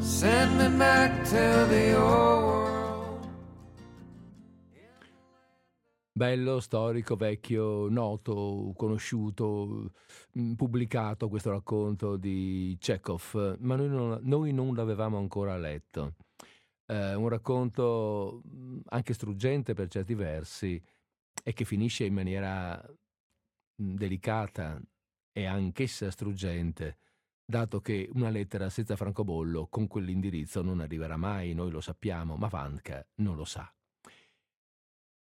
Send 0.00 0.56
me 0.56 0.68
back 0.78 1.24
to 1.24 1.66
the 1.68 1.96
old. 1.96 2.50
Bello, 6.14 6.60
storico, 6.60 7.16
vecchio, 7.16 7.88
noto, 7.88 8.72
conosciuto, 8.76 9.90
mm, 10.38 10.52
pubblicato 10.52 11.28
questo 11.28 11.50
racconto 11.50 12.16
di 12.16 12.76
Chekhov, 12.78 13.56
ma 13.60 13.76
noi 13.76 13.88
non, 13.88 14.20
noi 14.22 14.52
non 14.52 14.74
l'avevamo 14.74 15.18
ancora 15.18 15.56
letto. 15.56 16.14
Eh, 16.86 17.14
un 17.14 17.28
racconto 17.28 18.42
mm, 18.46 18.80
anche 18.90 19.14
struggente 19.14 19.74
per 19.74 19.88
certi 19.88 20.14
versi 20.14 20.80
e 21.42 21.52
che 21.54 21.64
finisce 21.64 22.04
in 22.04 22.14
maniera 22.14 22.80
delicata, 23.74 24.80
è 25.32 25.44
anch'essa 25.44 26.10
struggente, 26.10 26.98
dato 27.44 27.80
che 27.80 28.08
una 28.12 28.30
lettera 28.30 28.68
senza 28.70 28.96
francobollo 28.96 29.66
con 29.68 29.86
quell'indirizzo 29.86 30.62
non 30.62 30.80
arriverà 30.80 31.16
mai, 31.16 31.54
noi 31.54 31.70
lo 31.70 31.80
sappiamo, 31.80 32.36
ma 32.36 32.48
Vanka 32.48 33.06
non 33.16 33.36
lo 33.36 33.44
sa. 33.44 33.72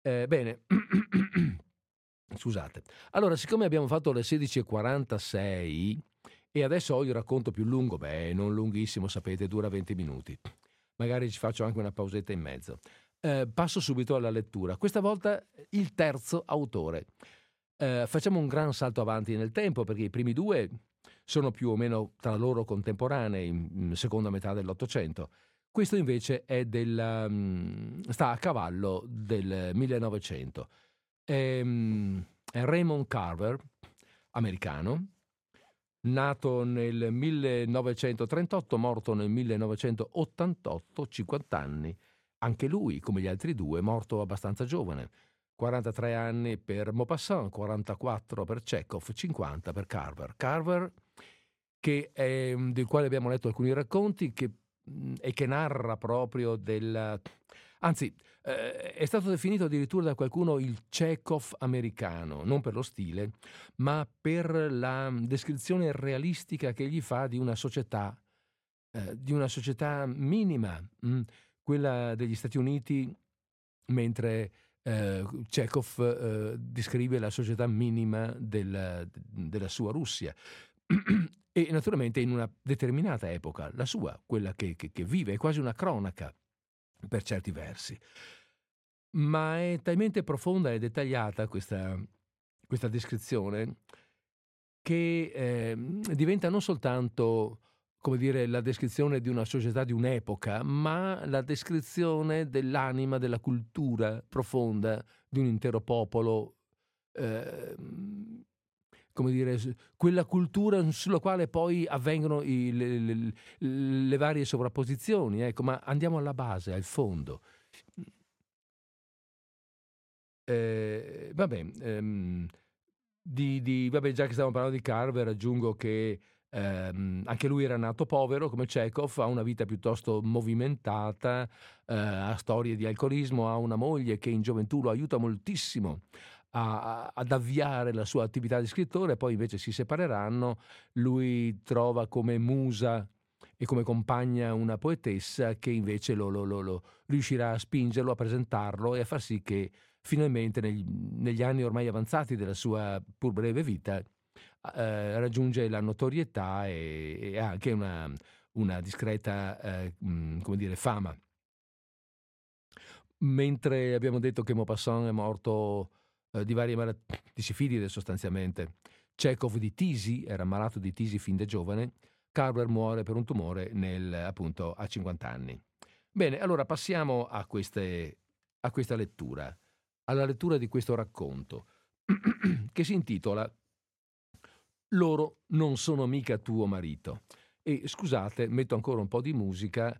Eh, 0.03 0.26
bene, 0.26 0.64
scusate. 2.37 2.82
Allora, 3.12 3.37
siccome 3.37 3.64
abbiamo 3.64 3.87
fatto 3.87 4.12
le 4.12 4.20
16.46 4.20 5.99
e 6.51 6.62
adesso 6.62 6.95
ho 6.95 7.05
il 7.05 7.12
racconto 7.12 7.51
più 7.51 7.64
lungo, 7.64 7.97
beh, 7.97 8.32
non 8.32 8.55
lunghissimo, 8.55 9.09
sapete, 9.09 9.49
dura 9.49 9.68
20 9.68 9.95
minuti. 9.95 10.39
Magari 10.97 11.30
ci 11.30 11.39
faccio 11.39 11.64
anche 11.64 11.78
una 11.78 11.91
pausetta 11.91 12.32
in 12.32 12.41
mezzo. 12.41 12.78
Eh, 13.20 13.49
passo 13.53 13.80
subito 13.80 14.14
alla 14.14 14.30
lettura. 14.30 14.76
Questa 14.76 15.01
volta 15.01 15.43
il 15.70 15.95
terzo 15.95 16.43
autore. 16.47 17.07
Eh, 17.77 18.05
facciamo 18.07 18.39
un 18.39 18.47
gran 18.47 18.72
salto 18.72 19.01
avanti 19.01 19.37
nel 19.37 19.51
tempo 19.51 19.85
perché 19.85 20.03
i 20.03 20.11
primi 20.11 20.33
due 20.33 20.70
sono 21.25 21.51
più 21.51 21.70
o 21.70 21.77
meno 21.77 22.12
tra 22.20 22.37
loro 22.37 22.64
contemporanei, 22.64 23.91
seconda 23.95 24.31
metà 24.31 24.53
dell'Ottocento. 24.53 25.31
Questo 25.70 25.97
invece 25.97 26.45
è 26.45 26.66
del, 26.66 27.27
um, 27.29 28.01
sta 28.09 28.31
a 28.31 28.37
cavallo 28.37 29.03
del 29.09 29.72
1900. 29.75 30.68
È, 31.25 31.61
è 32.53 32.64
Raymond 32.64 33.09
Carver, 33.09 33.59
americano, 34.31 35.07
nato 36.03 36.62
nel 36.64 37.11
1938, 37.11 38.79
morto 38.79 39.14
nel 39.14 39.29
1988, 39.31 41.07
50 41.09 41.59
anni. 41.59 41.97
Anche 42.39 42.68
lui, 42.68 43.01
come 43.01 43.20
gli 43.20 43.27
altri 43.27 43.55
due, 43.55 43.81
morto 43.81 44.20
abbastanza 44.20 44.64
giovane. 44.64 45.11
43 45.55 46.14
anni 46.14 46.59
per 46.59 46.92
Maupassant, 46.92 47.50
44 47.50 48.44
per 48.44 48.62
Chekhov, 48.62 49.12
50 49.12 49.72
per 49.72 49.86
Carver. 49.86 50.34
Carver, 50.36 50.92
è, 52.12 52.55
del 52.57 52.86
quale 52.86 53.07
abbiamo 53.07 53.28
letto 53.28 53.48
alcuni 53.48 53.72
racconti 53.72 54.32
che, 54.32 54.50
e 55.20 55.32
che 55.32 55.46
narra 55.46 55.96
proprio 55.96 56.57
del... 56.57 57.20
Anzi, 57.80 58.14
eh, 58.46 58.92
è 58.92 59.05
stato 59.05 59.28
definito 59.28 59.64
addirittura 59.64 60.05
da 60.05 60.14
qualcuno 60.14 60.59
il 60.59 60.84
Chekhov 60.88 61.57
americano, 61.59 62.42
non 62.44 62.61
per 62.61 62.74
lo 62.74 62.82
stile, 62.82 63.32
ma 63.76 64.07
per 64.20 64.72
la 64.72 65.12
descrizione 65.12 65.92
realistica 65.92 66.72
che 66.72 66.88
gli 66.88 67.00
fa 67.00 67.26
di 67.26 67.38
una 67.38 67.55
società, 67.55 68.16
eh, 68.92 69.14
di 69.16 69.32
una 69.32 69.48
società 69.48 70.07
minima, 70.07 70.82
mh, 71.00 71.20
quella 71.62 72.14
degli 72.14 72.34
Stati 72.34 72.59
Uniti, 72.59 73.14
mentre 73.86 74.50
eh, 74.85 75.24
Chekhov 75.49 75.99
eh, 75.99 76.55
descrive 76.59 77.18
la 77.18 77.30
società 77.30 77.66
minima 77.66 78.32
del, 78.39 79.09
della 79.12 79.68
sua 79.68 79.93
Russia. 79.93 80.35
e 81.53 81.68
naturalmente 81.70 82.20
in 82.20 82.30
una 82.30 82.51
determinata 82.62 83.30
epoca, 83.30 83.70
la 83.74 83.87
sua, 83.87 84.20
quella 84.24 84.55
che, 84.55 84.76
che, 84.76 84.91
che 84.93 85.05
vive, 85.05 85.35
è 85.35 85.37
quasi 85.37 85.61
una 85.61 85.72
cronaca 85.72 86.35
per 87.09 87.22
certi 87.22 87.51
versi. 87.51 87.99
Ma 89.16 89.59
è 89.61 89.78
talmente 89.82 90.24
profonda 90.24 90.72
e 90.72 90.78
dettagliata 90.78 91.47
questa, 91.47 91.97
questa 92.66 92.89
descrizione 92.89 93.76
che 94.82 95.32
eh, 95.35 95.76
diventa 96.14 96.51
non 96.51 96.61
soltanto 96.61 97.61
come 98.05 98.18
dire, 98.18 98.46
la 98.46 98.61
descrizione 98.61 99.18
di 99.18 99.30
una 99.30 99.46
società 99.46 99.82
di 99.82 99.92
un'epoca, 99.92 100.62
ma 100.62 101.24
la 101.24 101.40
descrizione 101.40 102.50
dell'anima, 102.50 103.16
della 103.16 103.40
cultura 103.40 104.22
profonda 104.28 105.02
di 105.26 105.38
un 105.38 105.46
intero 105.46 105.80
popolo, 105.80 106.57
eh, 107.12 107.74
come 109.11 109.32
dire, 109.32 109.59
quella 109.96 110.26
cultura 110.26 110.90
sulla 110.90 111.18
quale 111.18 111.48
poi 111.48 111.86
avvengono 111.86 112.42
i, 112.42 112.72
le, 112.72 112.98
le, 112.98 113.32
le, 113.57 114.16
varie 114.18 114.44
sovrapposizioni, 114.44 115.40
ecco, 115.40 115.62
ma 115.62 115.80
andiamo 115.82 116.18
alla 116.18 116.34
base, 116.34 116.74
al 116.74 116.82
fondo. 116.82 117.40
Eh, 120.44 121.30
vabbè, 121.32 121.66
ehm, 121.80 122.46
di, 123.22 123.62
di, 123.62 123.88
vabbè, 123.88 124.12
già 124.12 124.26
che 124.26 124.32
stiamo 124.32 124.50
parlando 124.50 124.76
di 124.76 124.82
Carver, 124.82 125.28
aggiungo 125.28 125.74
che 125.74 126.20
eh, 126.55 127.22
anche 127.24 127.48
lui 127.48 127.64
era 127.64 127.76
nato 127.76 128.07
povero 128.07 128.48
come 128.48 128.66
Chekhov, 128.66 129.18
ha 129.18 129.26
una 129.26 129.42
vita 129.42 129.64
piuttosto 129.64 130.20
movimentata, 130.22 131.48
eh, 131.84 131.94
ha 131.96 132.36
storie 132.36 132.76
di 132.76 132.86
alcolismo, 132.86 133.48
ha 133.48 133.57
una 133.57 133.74
moglie 133.74 134.18
che 134.18 134.30
in 134.30 134.42
gioventù 134.42 134.80
lo 134.80 134.90
aiuta 134.90 135.16
moltissimo 135.16 136.02
a, 136.50 137.11
ad 137.12 137.32
avviare 137.32 137.92
la 137.92 138.05
sua 138.05 138.22
attività 138.22 138.61
di 138.61 138.68
scrittore, 138.68 139.16
poi 139.16 139.32
invece 139.32 139.59
si 139.59 139.72
separeranno, 139.72 140.59
lui 140.92 141.62
trova 141.64 142.07
come 142.07 142.38
musa 142.38 143.05
e 143.57 143.64
come 143.64 143.82
compagna 143.82 144.55
una 144.55 144.78
poetessa 144.78 145.57
che 145.57 145.70
invece 145.70 146.14
lo, 146.14 146.28
lo, 146.28 146.44
lo, 146.44 146.82
riuscirà 147.07 147.50
a 147.50 147.59
spingerlo, 147.59 148.12
a 148.12 148.16
presentarlo 148.16 148.94
e 148.94 149.00
a 149.00 149.05
far 149.05 149.20
sì 149.20 149.42
che 149.42 149.72
finalmente 150.00 150.61
negli, 150.61 150.84
negli 150.86 151.42
anni 151.42 151.64
ormai 151.64 151.88
avanzati 151.88 152.36
della 152.36 152.55
sua 152.55 153.02
pur 153.18 153.32
breve 153.32 153.64
vita 153.64 154.00
eh, 154.74 155.18
raggiunge 155.18 155.68
la 155.68 155.80
notorietà 155.80 156.66
e, 156.66 157.18
e 157.32 157.38
anche 157.38 157.72
una, 157.72 158.10
una 158.52 158.80
discreta 158.80 159.60
eh, 159.60 159.94
come 159.98 160.56
dire, 160.56 160.76
fama. 160.76 161.16
Mentre 163.18 163.94
abbiamo 163.94 164.18
detto 164.18 164.42
che 164.42 164.54
Maupassant 164.54 165.08
è 165.08 165.10
morto 165.12 165.90
eh, 166.32 166.44
di 166.44 166.52
varie 166.52 166.76
malattie, 166.76 167.22
di 167.32 167.42
sifilide 167.42 167.88
sostanzialmente, 167.88 168.76
Chekhov 169.14 169.56
di 169.56 169.74
tisi, 169.74 170.24
era 170.24 170.44
malato 170.44 170.78
di 170.78 170.92
tisi 170.92 171.18
fin 171.18 171.36
da 171.36 171.44
giovane, 171.44 171.92
Carver 172.32 172.66
muore 172.66 173.04
per 173.04 173.14
un 173.14 173.24
tumore 173.24 173.70
nel, 173.72 174.12
appunto 174.12 174.72
a 174.72 174.86
50 174.86 175.28
anni. 175.28 175.60
Bene, 176.10 176.40
allora 176.40 176.64
passiamo 176.64 177.26
a, 177.26 177.46
queste, 177.46 178.18
a 178.60 178.70
questa 178.70 178.96
lettura, 178.96 179.56
alla 180.04 180.24
lettura 180.24 180.58
di 180.58 180.66
questo 180.66 180.94
racconto, 180.94 181.66
che 182.72 182.84
si 182.84 182.92
intitola 182.92 183.50
loro 184.95 185.38
non 185.49 185.76
sono 185.76 186.07
mica 186.07 186.38
tuo 186.38 186.66
marito. 186.66 187.22
E 187.62 187.82
scusate, 187.86 188.49
metto 188.49 188.74
ancora 188.74 189.01
un 189.01 189.09
po' 189.09 189.20
di 189.20 189.32
musica 189.32 189.99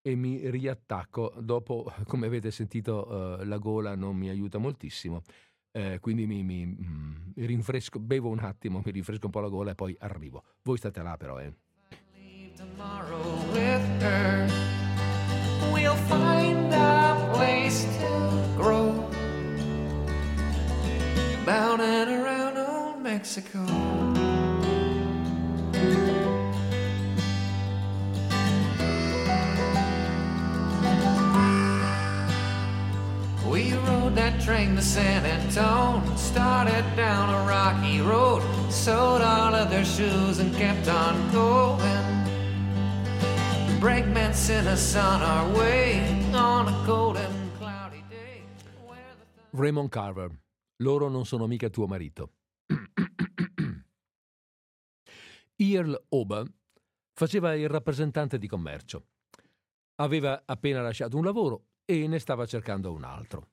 e 0.00 0.14
mi 0.14 0.48
riattacco. 0.50 1.34
Dopo, 1.40 1.92
come 2.06 2.26
avete 2.26 2.50
sentito, 2.50 3.40
eh, 3.40 3.44
la 3.44 3.58
gola 3.58 3.94
non 3.94 4.16
mi 4.16 4.28
aiuta 4.28 4.58
moltissimo. 4.58 5.22
Eh, 5.70 5.98
quindi 6.00 6.26
mi, 6.26 6.42
mi 6.42 6.66
mm, 6.66 7.32
rinfresco, 7.36 7.98
bevo 8.00 8.30
un 8.30 8.40
attimo, 8.40 8.82
mi 8.84 8.90
rinfresco 8.90 9.26
un 9.26 9.32
po' 9.32 9.40
la 9.40 9.48
gola 9.48 9.70
e 9.72 9.74
poi 9.74 9.94
arrivo. 10.00 10.42
Voi 10.62 10.76
state 10.76 11.02
là 11.02 11.16
però, 11.16 11.40
eh. 11.40 11.54
Bound 21.48 21.80
and 21.80 22.10
around 22.10 22.37
Mexico. 23.08 23.64
We 33.50 33.72
rode 33.72 34.14
that 34.16 34.38
train 34.42 34.76
to 34.76 34.82
San 34.82 35.24
Antone, 35.24 36.18
started 36.18 36.84
down 36.96 37.30
a 37.30 37.48
rocky 37.48 38.02
road, 38.02 38.42
sold 38.70 39.22
all 39.22 39.54
of 39.54 39.70
their 39.70 39.86
shoes 39.86 40.38
and 40.38 40.54
kept 40.54 40.86
on 40.88 41.32
going. 41.32 41.80
Brakemen 43.80 44.34
sent 44.34 44.66
us 44.66 44.94
on 44.96 45.22
our 45.22 45.48
way 45.56 46.02
on 46.34 46.68
a 46.68 46.84
cold 46.84 47.16
and 47.16 47.56
cloudy 47.58 48.04
day. 48.10 48.42
Raymond 49.52 49.88
Carver, 49.88 50.28
loro 50.80 51.08
non 51.08 51.24
sono 51.24 51.46
mica 51.46 51.70
tuo 51.70 51.86
marito. 51.86 52.32
Earl 55.60 56.04
Oba 56.10 56.44
faceva 57.14 57.52
il 57.56 57.68
rappresentante 57.68 58.38
di 58.38 58.46
commercio. 58.46 59.06
Aveva 59.96 60.44
appena 60.46 60.80
lasciato 60.80 61.16
un 61.16 61.24
lavoro 61.24 61.64
e 61.84 62.06
ne 62.06 62.20
stava 62.20 62.46
cercando 62.46 62.92
un 62.92 63.02
altro. 63.02 63.48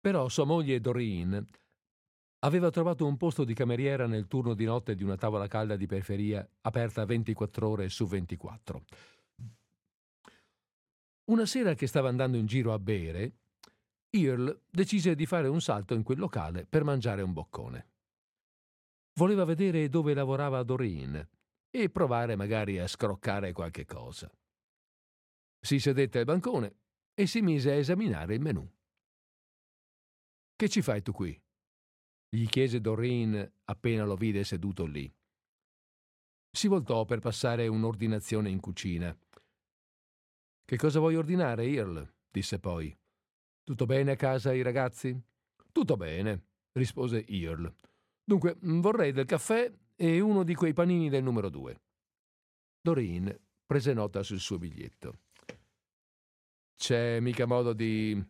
Però 0.00 0.28
sua 0.28 0.44
moglie 0.44 0.80
Doreen 0.80 1.44
aveva 2.40 2.70
trovato 2.70 3.06
un 3.06 3.16
posto 3.16 3.42
di 3.42 3.54
cameriera 3.54 4.06
nel 4.06 4.28
turno 4.28 4.54
di 4.54 4.64
notte 4.64 4.94
di 4.94 5.02
una 5.02 5.16
tavola 5.16 5.48
calda 5.48 5.74
di 5.74 5.86
periferia 5.86 6.48
aperta 6.60 7.04
24 7.04 7.68
ore 7.68 7.88
su 7.88 8.06
24. 8.06 8.84
Una 11.24 11.44
sera 11.44 11.74
che 11.74 11.88
stava 11.88 12.08
andando 12.08 12.36
in 12.36 12.46
giro 12.46 12.72
a 12.72 12.78
bere, 12.78 13.38
Earl 14.10 14.60
decise 14.70 15.16
di 15.16 15.26
fare 15.26 15.48
un 15.48 15.60
salto 15.60 15.94
in 15.94 16.04
quel 16.04 16.18
locale 16.18 16.66
per 16.66 16.84
mangiare 16.84 17.22
un 17.22 17.32
boccone. 17.32 17.95
Voleva 19.18 19.44
vedere 19.44 19.88
dove 19.88 20.12
lavorava 20.12 20.62
Doreen 20.62 21.28
e 21.70 21.90
provare 21.90 22.36
magari 22.36 22.78
a 22.78 22.86
scroccare 22.86 23.52
qualche 23.52 23.86
cosa. 23.86 24.30
Si 25.58 25.78
sedette 25.78 26.18
al 26.18 26.24
bancone 26.24 26.76
e 27.14 27.26
si 27.26 27.40
mise 27.40 27.72
a 27.72 27.76
esaminare 27.76 28.34
il 28.34 28.40
menù. 28.40 28.70
Che 30.54 30.68
ci 30.68 30.82
fai 30.82 31.02
tu 31.02 31.12
qui? 31.12 31.40
gli 32.28 32.46
chiese 32.46 32.80
Doreen 32.80 33.52
appena 33.64 34.04
lo 34.04 34.16
vide 34.16 34.44
seduto 34.44 34.84
lì. 34.84 35.10
Si 36.50 36.68
voltò 36.68 37.06
per 37.06 37.20
passare 37.20 37.66
un'ordinazione 37.66 38.50
in 38.50 38.60
cucina. 38.60 39.16
Che 40.64 40.76
cosa 40.76 40.98
vuoi 40.98 41.16
ordinare, 41.16 41.64
Earl? 41.64 42.14
disse 42.30 42.58
poi. 42.58 42.94
Tutto 43.62 43.86
bene 43.86 44.12
a 44.12 44.16
casa 44.16 44.52
i 44.52 44.62
ragazzi? 44.62 45.18
Tutto 45.72 45.96
bene, 45.96 46.48
rispose 46.72 47.24
Earl. 47.26 47.72
Dunque, 48.28 48.56
vorrei 48.60 49.12
del 49.12 49.24
caffè 49.24 49.72
e 49.94 50.18
uno 50.18 50.42
di 50.42 50.56
quei 50.56 50.72
panini 50.72 51.08
del 51.08 51.22
numero 51.22 51.48
due. 51.48 51.80
Doreen 52.80 53.32
prese 53.64 53.92
nota 53.92 54.24
sul 54.24 54.40
suo 54.40 54.58
biglietto. 54.58 55.20
C'è 56.74 57.20
mica 57.20 57.46
modo 57.46 57.72
di. 57.72 58.20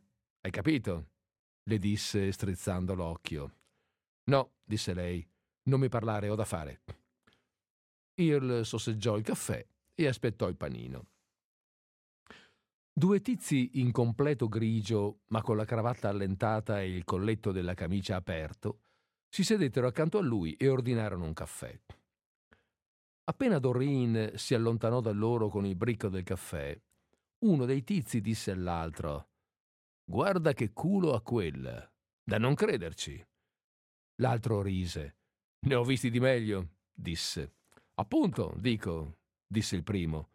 Hai 0.41 0.51
capito? 0.51 1.13
le 1.69 1.79
disse 1.79 2.31
strizzando 2.31 2.95
l'occhio. 2.95 3.55
No, 4.25 4.53
disse 4.63 4.93
lei, 4.93 5.27
non 5.65 5.81
mi 5.81 5.89
parlare, 5.89 6.29
ho 6.29 6.35
da 6.35 6.45
fare. 6.45 6.83
Earl 8.15 8.65
sosseggiò 8.65 9.17
il 9.17 9.25
caffè 9.25 9.67
e 9.95 10.07
aspettò 10.07 10.47
il 10.47 10.57
panino. 10.57 11.07
Due 12.93 13.21
tizi 13.21 13.81
in 13.81 13.93
completo 13.93 14.47
grigio, 14.47 15.23
ma 15.29 15.43
con 15.43 15.57
la 15.57 15.65
cravatta 15.65 16.09
allentata 16.09 16.81
e 16.81 16.95
il 16.95 17.05
colletto 17.05 17.51
della 17.51 17.75
camicia 17.75 18.17
aperto, 18.17 18.83
si 19.37 19.45
sedettero 19.45 19.87
accanto 19.87 20.17
a 20.17 20.23
lui 20.23 20.55
e 20.55 20.67
ordinarono 20.67 21.27
un 21.27 21.35
caffè. 21.35 21.79
Appena 23.25 23.59
Doreen 23.59 24.33
si 24.37 24.55
allontanò 24.55 25.03
da 25.03 25.11
loro 25.11 25.51
con 25.51 25.67
il 25.67 25.77
bricco 25.77 26.09
del 26.09 26.23
caffè, 26.23 26.75
uno 27.41 27.67
dei 27.67 27.85
tizi 27.85 28.23
disse 28.23 28.53
all'altro 28.53 29.29
Guarda 30.07 30.55
che 30.55 30.73
culo 30.73 31.13
a 31.13 31.21
quella, 31.21 31.87
da 32.25 32.39
non 32.39 32.55
crederci. 32.55 33.23
L'altro 34.23 34.63
rise. 34.63 35.17
Ne 35.67 35.75
ho 35.75 35.85
visti 35.85 36.09
di 36.09 36.19
meglio, 36.19 36.77
disse. 36.95 37.57
Appunto, 37.97 38.55
dico, 38.57 39.19
disse 39.47 39.77
il 39.77 39.83
primo. 39.83 40.31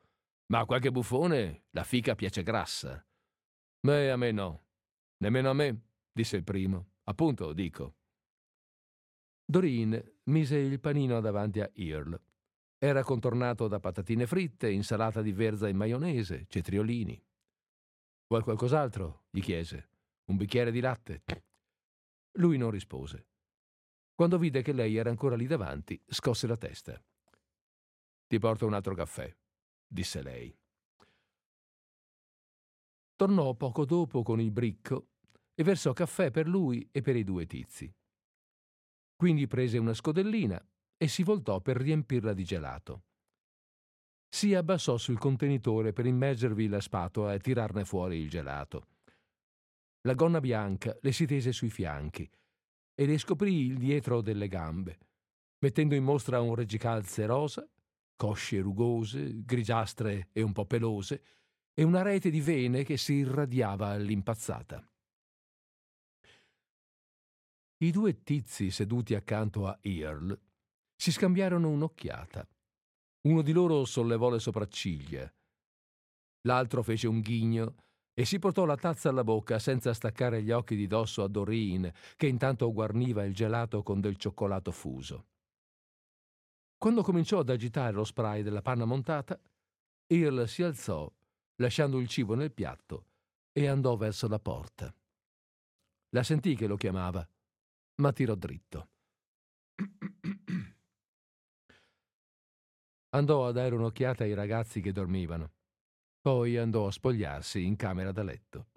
Ma 0.52 0.60
a 0.60 0.66
qualche 0.66 0.91
buffone 0.91 1.64
la 1.72 1.84
fica 1.84 2.14
piace 2.14 2.43
grassa. 2.43 3.04
Beh, 3.80 4.12
a 4.12 4.16
me 4.16 4.32
no. 4.32 4.66
Nemmeno 5.18 5.49
a 5.49 5.54
me, 5.54 5.86
disse 6.12 6.38
il 6.38 6.43
primo. 6.43 6.91
Appunto, 7.06 7.52
dico. 7.52 7.95
Doreen 9.45 10.19
mise 10.23 10.57
il 10.57 10.79
panino 10.79 11.19
davanti 11.19 11.59
a 11.59 11.69
Earl. 11.73 12.19
Era 12.77 13.03
contornato 13.03 13.67
da 13.67 13.79
patatine 13.79 14.25
fritte, 14.25 14.71
insalata 14.71 15.21
di 15.21 15.31
verza 15.31 15.67
in 15.67 15.77
maionese, 15.77 16.45
cetriolini. 16.47 17.21
Vuoi 18.27 18.43
qualcos'altro? 18.43 19.25
gli 19.29 19.41
chiese. 19.41 19.89
Un 20.25 20.37
bicchiere 20.37 20.71
di 20.71 20.79
latte? 20.79 21.23
Lui 22.35 22.57
non 22.57 22.71
rispose. 22.71 23.27
Quando 24.15 24.37
vide 24.37 24.61
che 24.61 24.71
lei 24.71 24.95
era 24.95 25.09
ancora 25.09 25.35
lì 25.35 25.47
davanti, 25.47 26.01
scosse 26.07 26.47
la 26.47 26.55
testa. 26.57 27.01
Ti 28.27 28.39
porto 28.39 28.65
un 28.65 28.73
altro 28.73 28.95
caffè, 28.95 29.35
disse 29.85 30.21
lei. 30.21 30.55
Tornò 33.15 33.53
poco 33.55 33.85
dopo 33.85 34.23
con 34.23 34.39
il 34.39 34.51
bricco 34.51 35.09
e 35.53 35.63
versò 35.63 35.91
caffè 35.93 36.31
per 36.31 36.47
lui 36.47 36.87
e 36.91 37.01
per 37.01 37.15
i 37.15 37.23
due 37.23 37.45
tizi. 37.45 37.93
Quindi 39.22 39.45
prese 39.45 39.78
una 39.78 39.93
scodellina 39.93 40.59
e 40.97 41.07
si 41.07 41.22
voltò 41.22 41.61
per 41.61 41.78
riempirla 41.78 42.34
di 42.34 42.43
gelato 42.43 43.03
si 44.34 44.55
abbassò 44.55 44.97
sul 44.97 45.19
contenitore 45.19 45.91
per 45.91 46.05
immergervi 46.05 46.67
la 46.67 46.80
spatola 46.80 47.34
e 47.34 47.39
tirarne 47.39 47.84
fuori 47.84 48.17
il 48.17 48.30
gelato. 48.30 48.88
La 50.07 50.13
gonna 50.13 50.39
bianca 50.39 50.97
le 51.01 51.11
si 51.11 51.26
tese 51.26 51.51
sui 51.51 51.69
fianchi 51.69 52.28
e 52.95 53.05
le 53.05 53.17
scoprì 53.17 53.53
il 53.53 53.78
dietro 53.78 54.22
delle 54.22 54.47
gambe, 54.47 54.97
mettendo 55.59 55.95
in 55.95 56.03
mostra 56.03 56.39
un 56.39 56.55
reggicalze 56.55 57.26
rosa, 57.26 57.69
cosce 58.15 58.61
rugose, 58.61 59.43
grigiastre 59.43 60.30
e 60.32 60.41
un 60.41 60.53
po' 60.53 60.65
pelose, 60.65 61.22
e 61.74 61.84
una 61.84 62.01
rete 62.01 62.30
di 62.30 62.41
vene 62.41 62.84
che 62.84 62.95
si 62.95 63.15
irradiava 63.15 63.89
all'impazzata. 63.89 64.90
I 67.84 67.89
due 67.89 68.21
tizi 68.21 68.69
seduti 68.69 69.15
accanto 69.15 69.65
a 69.65 69.75
Earl 69.82 70.39
si 70.95 71.11
scambiarono 71.11 71.67
un'occhiata. 71.69 72.47
Uno 73.21 73.41
di 73.41 73.51
loro 73.51 73.86
sollevò 73.86 74.29
le 74.29 74.38
sopracciglia. 74.38 75.34
L'altro 76.41 76.84
fece 76.84 77.07
un 77.07 77.21
ghigno 77.21 77.75
e 78.13 78.23
si 78.23 78.38
portò 78.38 78.65
la 78.65 78.75
tazza 78.75 79.09
alla 79.09 79.23
bocca 79.23 79.57
senza 79.57 79.95
staccare 79.95 80.43
gli 80.43 80.51
occhi 80.51 80.75
di 80.75 80.86
dosso 80.86 81.23
a 81.23 81.27
Doreen, 81.27 81.91
che 82.17 82.27
intanto 82.27 82.71
guarniva 82.71 83.25
il 83.25 83.34
gelato 83.34 83.82
con 83.82 83.99
del 83.99 84.17
cioccolato 84.17 84.71
fuso. 84.71 85.25
Quando 86.77 87.01
cominciò 87.01 87.39
ad 87.39 87.49
agitare 87.49 87.93
lo 87.93 88.03
spray 88.03 88.43
della 88.43 88.61
panna 88.61 88.86
montata, 88.86 89.41
Earl 90.05 90.47
si 90.47 90.61
alzò, 90.61 91.11
lasciando 91.55 91.99
il 91.99 92.07
cibo 92.07 92.36
nel 92.36 92.51
piatto, 92.51 93.05
e 93.51 93.65
andò 93.65 93.95
verso 93.95 94.27
la 94.27 94.39
porta. 94.39 94.93
La 96.09 96.21
sentì 96.21 96.55
che 96.55 96.67
lo 96.67 96.75
chiamava, 96.75 97.27
ma 98.02 98.12
tirò 98.12 98.36
dritto. 98.36 98.89
Andò 103.14 103.47
a 103.47 103.52
dare 103.52 103.76
un'occhiata 103.76 104.24
ai 104.24 104.34
ragazzi 104.34 104.82
che 104.82 104.91
dormivano. 104.91 105.54
Poi 106.20 106.58
andò 106.58 106.88
a 106.88 106.91
spogliarsi 106.91 107.64
in 107.64 107.76
camera 107.76 108.12
da 108.12 108.24
letto. 108.24 108.68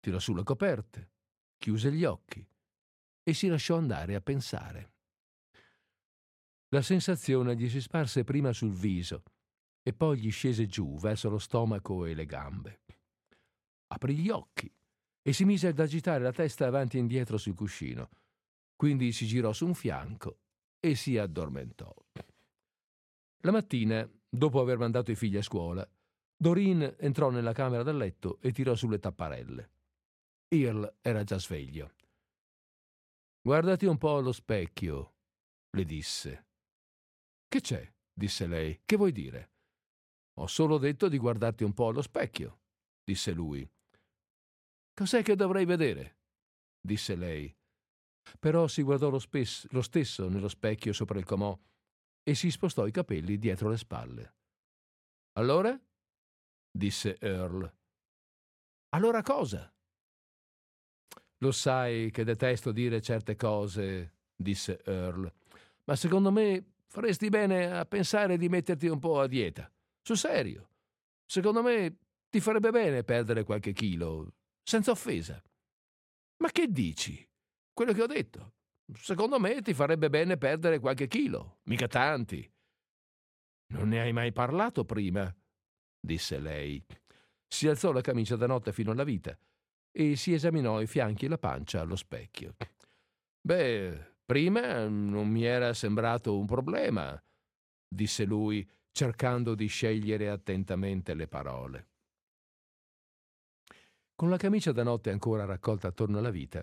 Tirò 0.00 0.18
su 0.18 0.34
le 0.34 0.42
coperte, 0.42 1.10
chiuse 1.58 1.92
gli 1.92 2.04
occhi 2.04 2.46
e 3.22 3.34
si 3.34 3.48
lasciò 3.48 3.76
andare 3.76 4.14
a 4.14 4.20
pensare. 4.20 4.92
La 6.68 6.82
sensazione 6.82 7.56
gli 7.56 7.68
si 7.68 7.80
sparse 7.80 8.24
prima 8.24 8.52
sul 8.52 8.72
viso 8.72 9.22
e 9.82 9.92
poi 9.92 10.18
gli 10.18 10.30
scese 10.30 10.66
giù 10.66 10.98
verso 10.98 11.28
lo 11.28 11.38
stomaco 11.38 12.04
e 12.04 12.14
le 12.14 12.26
gambe. 12.26 12.82
Aprì 13.88 14.16
gli 14.16 14.30
occhi 14.30 14.72
e 15.22 15.32
si 15.32 15.44
mise 15.44 15.68
ad 15.68 15.78
agitare 15.78 16.22
la 16.22 16.32
testa 16.32 16.66
avanti 16.66 16.96
e 16.96 17.00
indietro 17.00 17.38
sul 17.38 17.54
cuscino. 17.54 18.08
Quindi 18.80 19.12
si 19.12 19.26
girò 19.26 19.52
su 19.52 19.66
un 19.66 19.74
fianco 19.74 20.38
e 20.80 20.94
si 20.94 21.18
addormentò. 21.18 21.94
La 23.40 23.50
mattina, 23.50 24.10
dopo 24.26 24.58
aver 24.58 24.78
mandato 24.78 25.10
i 25.10 25.16
figli 25.16 25.36
a 25.36 25.42
scuola, 25.42 25.86
Doreen 26.34 26.96
entrò 26.98 27.28
nella 27.28 27.52
camera 27.52 27.82
da 27.82 27.92
letto 27.92 28.38
e 28.40 28.52
tirò 28.52 28.74
sulle 28.74 28.98
tapparelle. 28.98 29.70
Earl 30.48 30.94
era 31.02 31.24
già 31.24 31.38
sveglio. 31.38 31.92
Guardati 33.42 33.84
un 33.84 33.98
po' 33.98 34.16
allo 34.16 34.32
specchio, 34.32 35.16
le 35.76 35.84
disse. 35.84 36.46
Che 37.48 37.60
c'è? 37.60 37.86
disse 38.10 38.46
lei. 38.46 38.80
Che 38.86 38.96
vuoi 38.96 39.12
dire? 39.12 39.50
Ho 40.38 40.46
solo 40.46 40.78
detto 40.78 41.10
di 41.10 41.18
guardarti 41.18 41.64
un 41.64 41.74
po' 41.74 41.88
allo 41.88 42.00
specchio, 42.00 42.60
disse 43.04 43.32
lui. 43.32 43.70
Cos'è 44.94 45.22
che 45.22 45.36
dovrei 45.36 45.66
vedere? 45.66 46.20
disse 46.80 47.14
lei. 47.14 47.54
Però 48.38 48.66
si 48.66 48.82
guardò 48.82 49.10
lo, 49.10 49.18
spes- 49.18 49.66
lo 49.70 49.82
stesso 49.82 50.28
nello 50.28 50.48
specchio 50.48 50.92
sopra 50.92 51.18
il 51.18 51.24
comò 51.24 51.58
e 52.22 52.34
si 52.34 52.50
spostò 52.50 52.86
i 52.86 52.90
capelli 52.92 53.38
dietro 53.38 53.68
le 53.68 53.76
spalle. 53.76 54.34
Allora? 55.32 55.78
disse 56.70 57.16
Earl. 57.18 57.72
Allora 58.90 59.22
cosa? 59.22 59.72
Lo 61.38 61.52
sai 61.52 62.10
che 62.10 62.24
detesto 62.24 62.70
dire 62.70 63.00
certe 63.00 63.34
cose, 63.34 64.16
disse 64.36 64.82
Earl, 64.84 65.32
ma 65.84 65.96
secondo 65.96 66.30
me 66.30 66.64
faresti 66.86 67.28
bene 67.28 67.72
a 67.72 67.84
pensare 67.86 68.36
di 68.36 68.48
metterti 68.48 68.86
un 68.88 68.98
po' 68.98 69.20
a 69.20 69.26
dieta. 69.26 69.70
Sul 70.02 70.18
serio. 70.18 70.68
Secondo 71.24 71.62
me 71.62 71.96
ti 72.28 72.40
farebbe 72.40 72.70
bene 72.70 73.04
perdere 73.04 73.44
qualche 73.44 73.72
chilo, 73.72 74.32
senza 74.62 74.90
offesa. 74.90 75.42
Ma 76.38 76.50
che 76.50 76.66
dici? 76.68 77.26
Quello 77.80 77.94
che 77.94 78.02
ho 78.02 78.06
detto. 78.06 78.56
Secondo 78.92 79.40
me 79.40 79.62
ti 79.62 79.72
farebbe 79.72 80.10
bene 80.10 80.36
perdere 80.36 80.80
qualche 80.80 81.06
chilo, 81.06 81.60
mica 81.62 81.88
tanti. 81.88 82.46
Non 83.68 83.88
ne 83.88 84.02
hai 84.02 84.12
mai 84.12 84.32
parlato 84.32 84.84
prima, 84.84 85.34
disse 85.98 86.38
lei. 86.40 86.84
Si 87.48 87.68
alzò 87.68 87.90
la 87.92 88.02
camicia 88.02 88.36
da 88.36 88.46
notte 88.46 88.74
fino 88.74 88.90
alla 88.90 89.02
vita 89.02 89.34
e 89.90 90.14
si 90.14 90.34
esaminò 90.34 90.82
i 90.82 90.86
fianchi 90.86 91.24
e 91.24 91.28
la 91.30 91.38
pancia 91.38 91.80
allo 91.80 91.96
specchio. 91.96 92.56
Beh, 93.40 94.16
prima 94.26 94.86
non 94.86 95.30
mi 95.30 95.44
era 95.44 95.72
sembrato 95.72 96.38
un 96.38 96.44
problema, 96.44 97.18
disse 97.88 98.26
lui, 98.26 98.68
cercando 98.90 99.54
di 99.54 99.68
scegliere 99.68 100.28
attentamente 100.28 101.14
le 101.14 101.28
parole. 101.28 101.88
Con 104.14 104.28
la 104.28 104.36
camicia 104.36 104.72
da 104.72 104.82
notte 104.82 105.10
ancora 105.10 105.46
raccolta 105.46 105.88
attorno 105.88 106.18
alla 106.18 106.28
vita, 106.28 106.62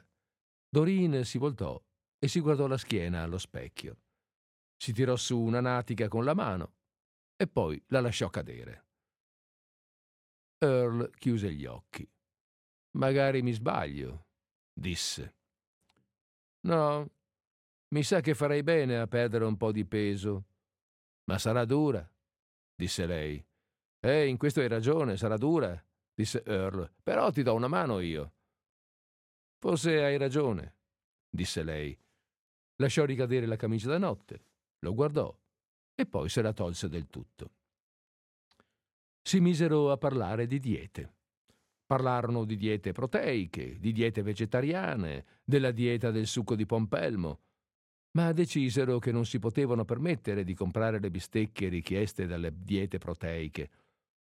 Doreen 0.70 1.24
si 1.24 1.38
voltò 1.38 1.82
e 2.20 2.28
si 2.28 2.40
guardò 2.40 2.68
la 2.68 2.78
schiena 2.78 3.24
allo 3.24 3.38
specchio. 3.38 4.02
Si 4.76 4.94
tirò 4.94 5.16
su 5.16 5.40
una 5.40 5.62
natica 5.62 6.08
con 6.08 6.24
la 6.24 6.34
mano 6.34 6.76
e 7.36 7.48
poi 7.48 7.82
la 7.88 8.02
lasciò 8.02 8.30
cadere. 8.30 8.86
Earl 10.60 11.12
chiuse 11.16 11.54
gli 11.54 11.66
occhi. 11.66 12.08
Magari 12.98 13.42
mi 13.42 13.52
sbaglio, 13.54 14.28
disse. 14.74 15.36
No, 16.62 17.10
Mi 17.90 18.04
sa 18.04 18.20
che 18.20 18.34
farei 18.34 18.64
bene 18.64 18.98
a 18.98 19.08
perdere 19.08 19.46
un 19.46 19.56
po' 19.56 19.72
di 19.72 19.86
peso. 19.86 20.48
Ma 21.30 21.38
sarà 21.38 21.64
dura, 21.64 22.06
disse 22.76 23.06
lei. 23.06 23.44
Eh, 24.00 24.28
in 24.28 24.38
questo 24.38 24.60
hai 24.60 24.68
ragione, 24.68 25.16
sarà 25.16 25.38
dura, 25.38 25.82
disse 26.14 26.44
Earl, 26.44 26.92
però 27.02 27.32
ti 27.32 27.44
do 27.44 27.54
una 27.54 27.68
mano 27.68 28.00
io. 28.00 28.34
Forse 29.60 30.04
hai 30.04 30.18
ragione, 30.18 30.76
disse 31.30 31.64
lei. 31.64 31.98
Lasciò 32.76 33.06
ricadere 33.06 33.46
la 33.46 33.56
camicia 33.56 33.90
da 33.90 33.98
notte, 33.98 34.44
lo 34.80 34.94
guardò 34.94 35.36
e 36.00 36.06
poi 36.06 36.30
se 36.30 36.44
la 36.44 36.54
tolse 36.54 36.88
del 36.90 37.08
tutto. 37.08 37.52
Si 39.22 39.40
misero 39.40 39.92
a 39.92 39.98
parlare 39.98 40.46
di 40.46 40.60
diete. 40.60 41.16
Parlarono 41.88 42.46
di 42.46 42.56
diete 42.56 42.92
proteiche, 42.92 43.80
di 43.80 43.92
diete 43.92 44.22
vegetariane, 44.22 45.26
della 45.44 45.72
dieta 45.72 46.12
del 46.12 46.28
succo 46.28 46.56
di 46.56 46.66
pompelmo, 46.66 47.40
ma 48.12 48.32
decisero 48.32 49.00
che 49.00 49.12
non 49.12 49.26
si 49.26 49.40
potevano 49.40 49.86
permettere 49.86 50.44
di 50.44 50.54
comprare 50.54 51.00
le 51.00 51.10
bistecche 51.10 51.68
richieste 51.68 52.28
dalle 52.28 52.54
diete 52.56 53.00
proteiche. 53.00 53.70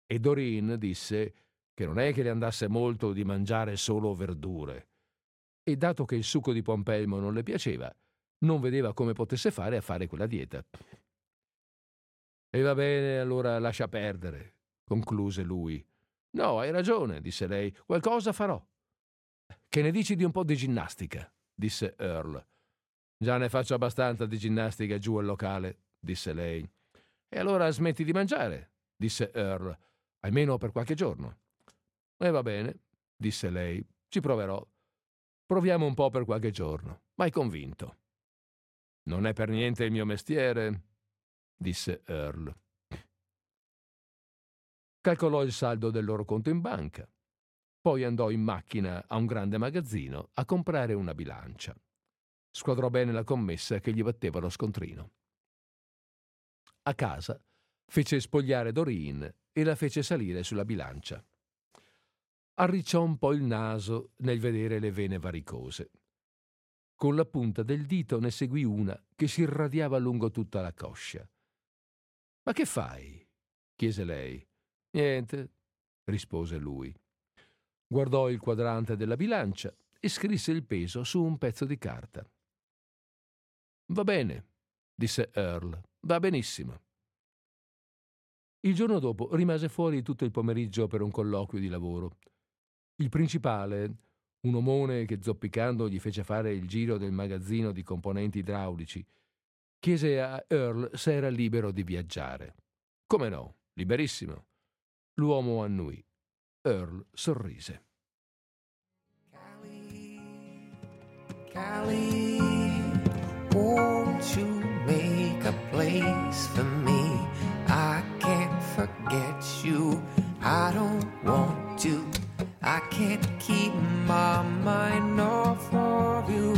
E 0.07 0.19
Doreen 0.21 0.77
disse 0.79 1.35
che 1.75 1.87
non 1.87 1.99
è 1.99 2.13
che 2.13 2.23
le 2.23 2.31
andasse 2.31 2.69
molto 2.69 3.13
di 3.13 3.25
mangiare 3.25 3.77
solo 3.77 4.15
verdure. 4.15 4.87
E 5.69 5.77
dato 5.77 6.07
che 6.07 6.15
il 6.15 6.25
succo 6.25 6.55
di 6.55 6.63
pompelmo 6.63 7.19
non 7.19 7.35
le 7.35 7.43
piaceva, 7.43 7.95
non 8.39 8.59
vedeva 8.59 8.95
come 8.95 9.13
potesse 9.13 9.51
fare 9.51 9.77
a 9.77 9.83
fare 9.83 10.07
quella 10.07 10.25
dieta. 10.25 10.65
E 12.49 12.61
va 12.63 12.75
bene, 12.75 13.19
allora 13.19 13.59
lascia 13.59 13.87
perdere, 13.87 14.55
concluse 14.83 15.43
lui. 15.43 15.87
No, 16.31 16.59
hai 16.59 16.71
ragione, 16.71 17.21
disse 17.21 17.47
lei, 17.47 17.71
qualcosa 17.85 18.33
farò. 18.33 18.67
Che 19.69 19.83
ne 19.83 19.91
dici 19.91 20.17
di 20.17 20.25
un 20.25 20.31
po' 20.31 20.43
di 20.43 20.57
ginnastica? 20.57 21.31
disse 21.55 21.95
Earl. 21.99 22.43
Già 23.19 23.37
ne 23.37 23.51
faccio 23.51 23.75
abbastanza 23.75 24.25
di 24.25 24.39
ginnastica 24.39 24.97
giù 24.97 25.17
al 25.17 25.27
locale, 25.27 25.83
disse 26.01 26.33
lei. 26.33 26.67
E 27.29 27.39
allora 27.39 27.69
smetti 27.69 28.05
di 28.05 28.13
mangiare, 28.13 28.71
disse 28.97 29.31
Earl, 29.35 29.79
almeno 30.21 30.57
per 30.57 30.73
qualche 30.73 30.95
giorno. 30.95 31.41
E 32.17 32.31
va 32.31 32.43
bene, 32.43 32.85
disse 33.15 33.51
lei, 33.51 33.87
ci 34.09 34.21
proverò. 34.21 34.67
Proviamo 35.49 35.87
un 35.87 35.95
po' 35.95 36.11
per 36.11 36.27
qualche 36.27 36.51
giorno. 36.51 37.05
M'hai 37.15 37.31
convinto. 37.31 38.01
Non 39.05 39.25
è 39.25 39.33
per 39.33 39.49
niente 39.49 39.83
il 39.85 39.91
mio 39.91 40.05
mestiere, 40.05 40.83
disse 41.57 42.03
Earl. 42.05 42.55
Calcolò 45.01 45.43
il 45.43 45.53
saldo 45.53 45.91
del 45.91 46.05
loro 46.05 46.27
conto 46.27 46.51
in 46.51 46.61
banca. 46.61 47.11
Poi 47.81 48.05
andò 48.05 48.29
in 48.29 48.43
macchina 48.43 49.03
a 49.09 49.17
un 49.17 49.25
grande 49.25 49.57
magazzino 49.57 50.29
a 50.35 50.45
comprare 50.45 50.93
una 50.93 51.15
bilancia. 51.15 51.75
Squadrò 52.51 52.91
bene 52.91 53.13
la 53.13 53.25
commessa 53.25 53.81
che 53.81 53.95
gli 53.95 54.03
batteva 54.03 54.41
lo 54.41 54.51
scontrino. 54.51 55.13
A 56.83 56.95
casa 56.95 57.43
fece 57.87 58.21
spogliare 58.21 58.71
Doreen 58.71 59.35
e 59.51 59.65
la 59.65 59.77
fece 59.77 60.03
salire 60.03 60.43
sulla 60.43 60.67
bilancia. 60.67 61.25
Arricciò 62.61 63.05
un 63.05 63.19
po' 63.19 63.33
il 63.33 63.43
naso 63.43 64.15
nel 64.19 64.41
vedere 64.41 64.81
le 64.81 64.91
vene 64.91 65.19
varicose. 65.19 65.93
Con 66.97 67.15
la 67.15 67.25
punta 67.25 67.63
del 67.63 67.87
dito 67.87 68.19
ne 68.19 68.33
seguì 68.33 68.65
una 68.65 69.01
che 69.15 69.29
si 69.29 69.43
irradiava 69.43 69.99
lungo 69.99 70.33
tutta 70.33 70.61
la 70.61 70.73
coscia. 70.73 71.25
Ma 72.43 72.53
che 72.53 72.65
fai? 72.65 73.25
chiese 73.77 74.03
lei. 74.03 74.45
Niente, 74.91 75.53
rispose 76.05 76.59
lui. 76.59 76.93
Guardò 77.87 78.29
il 78.29 78.41
quadrante 78.41 78.97
della 78.97 79.17
bilancia 79.17 79.73
e 80.01 80.09
scrisse 80.09 80.51
il 80.51 80.65
peso 80.65 81.05
su 81.05 81.23
un 81.23 81.39
pezzo 81.39 81.65
di 81.65 81.79
carta. 81.79 82.29
Va 83.93 84.03
bene, 84.03 84.49
disse 84.93 85.31
Earl, 85.33 85.81
va 86.01 86.19
benissimo. 86.19 86.83
Il 88.63 88.75
giorno 88.75 88.99
dopo 88.99 89.33
rimase 89.37 89.69
fuori 89.69 90.03
tutto 90.03 90.25
il 90.25 90.33
pomeriggio 90.33 90.89
per 90.89 91.03
un 91.03 91.13
colloquio 91.13 91.61
di 91.61 91.69
lavoro. 91.69 92.17
Il 93.01 93.11
principale, 93.11 93.95
un 94.41 94.57
omone 94.57 95.05
che 95.05 95.21
zoppicando 95.23 95.89
gli 95.89 96.01
fece 96.01 96.25
fare 96.25 96.53
il 96.53 96.67
giro 96.67 96.99
del 96.99 97.13
magazzino 97.13 97.71
di 97.71 97.85
componenti 97.85 98.39
idraulici, 98.39 99.07
chiese 99.79 100.21
a 100.21 100.45
Earl 100.49 100.91
se 100.95 101.13
era 101.13 101.29
libero 101.29 101.71
di 101.71 101.85
viaggiare. 101.85 102.57
Come 103.07 103.29
no, 103.29 103.55
liberissimo. 103.75 104.47
L'uomo 105.15 105.63
annui. 105.63 106.05
Earl 106.63 107.07
sorrise. 107.13 107.85
Callie, 109.31 110.19
Callie, 111.53 112.41
won't 113.55 114.37
you 114.37 114.61
make 114.87 115.45
a 115.45 115.55
place 115.71 116.49
for 116.49 116.65
me? 116.65 117.29
I 117.69 118.03
can't 118.19 118.61
forget 118.75 119.41
you. 119.63 120.03
I 120.41 120.73
don't 120.73 121.07
want 121.23 121.79
to. 121.83 122.18
I 122.69 122.81
can't 122.91 123.27
keep 123.41 123.73
my 124.07 124.43
mind 124.43 125.19
off 125.19 125.73
of 125.73 126.31
you. 126.31 126.55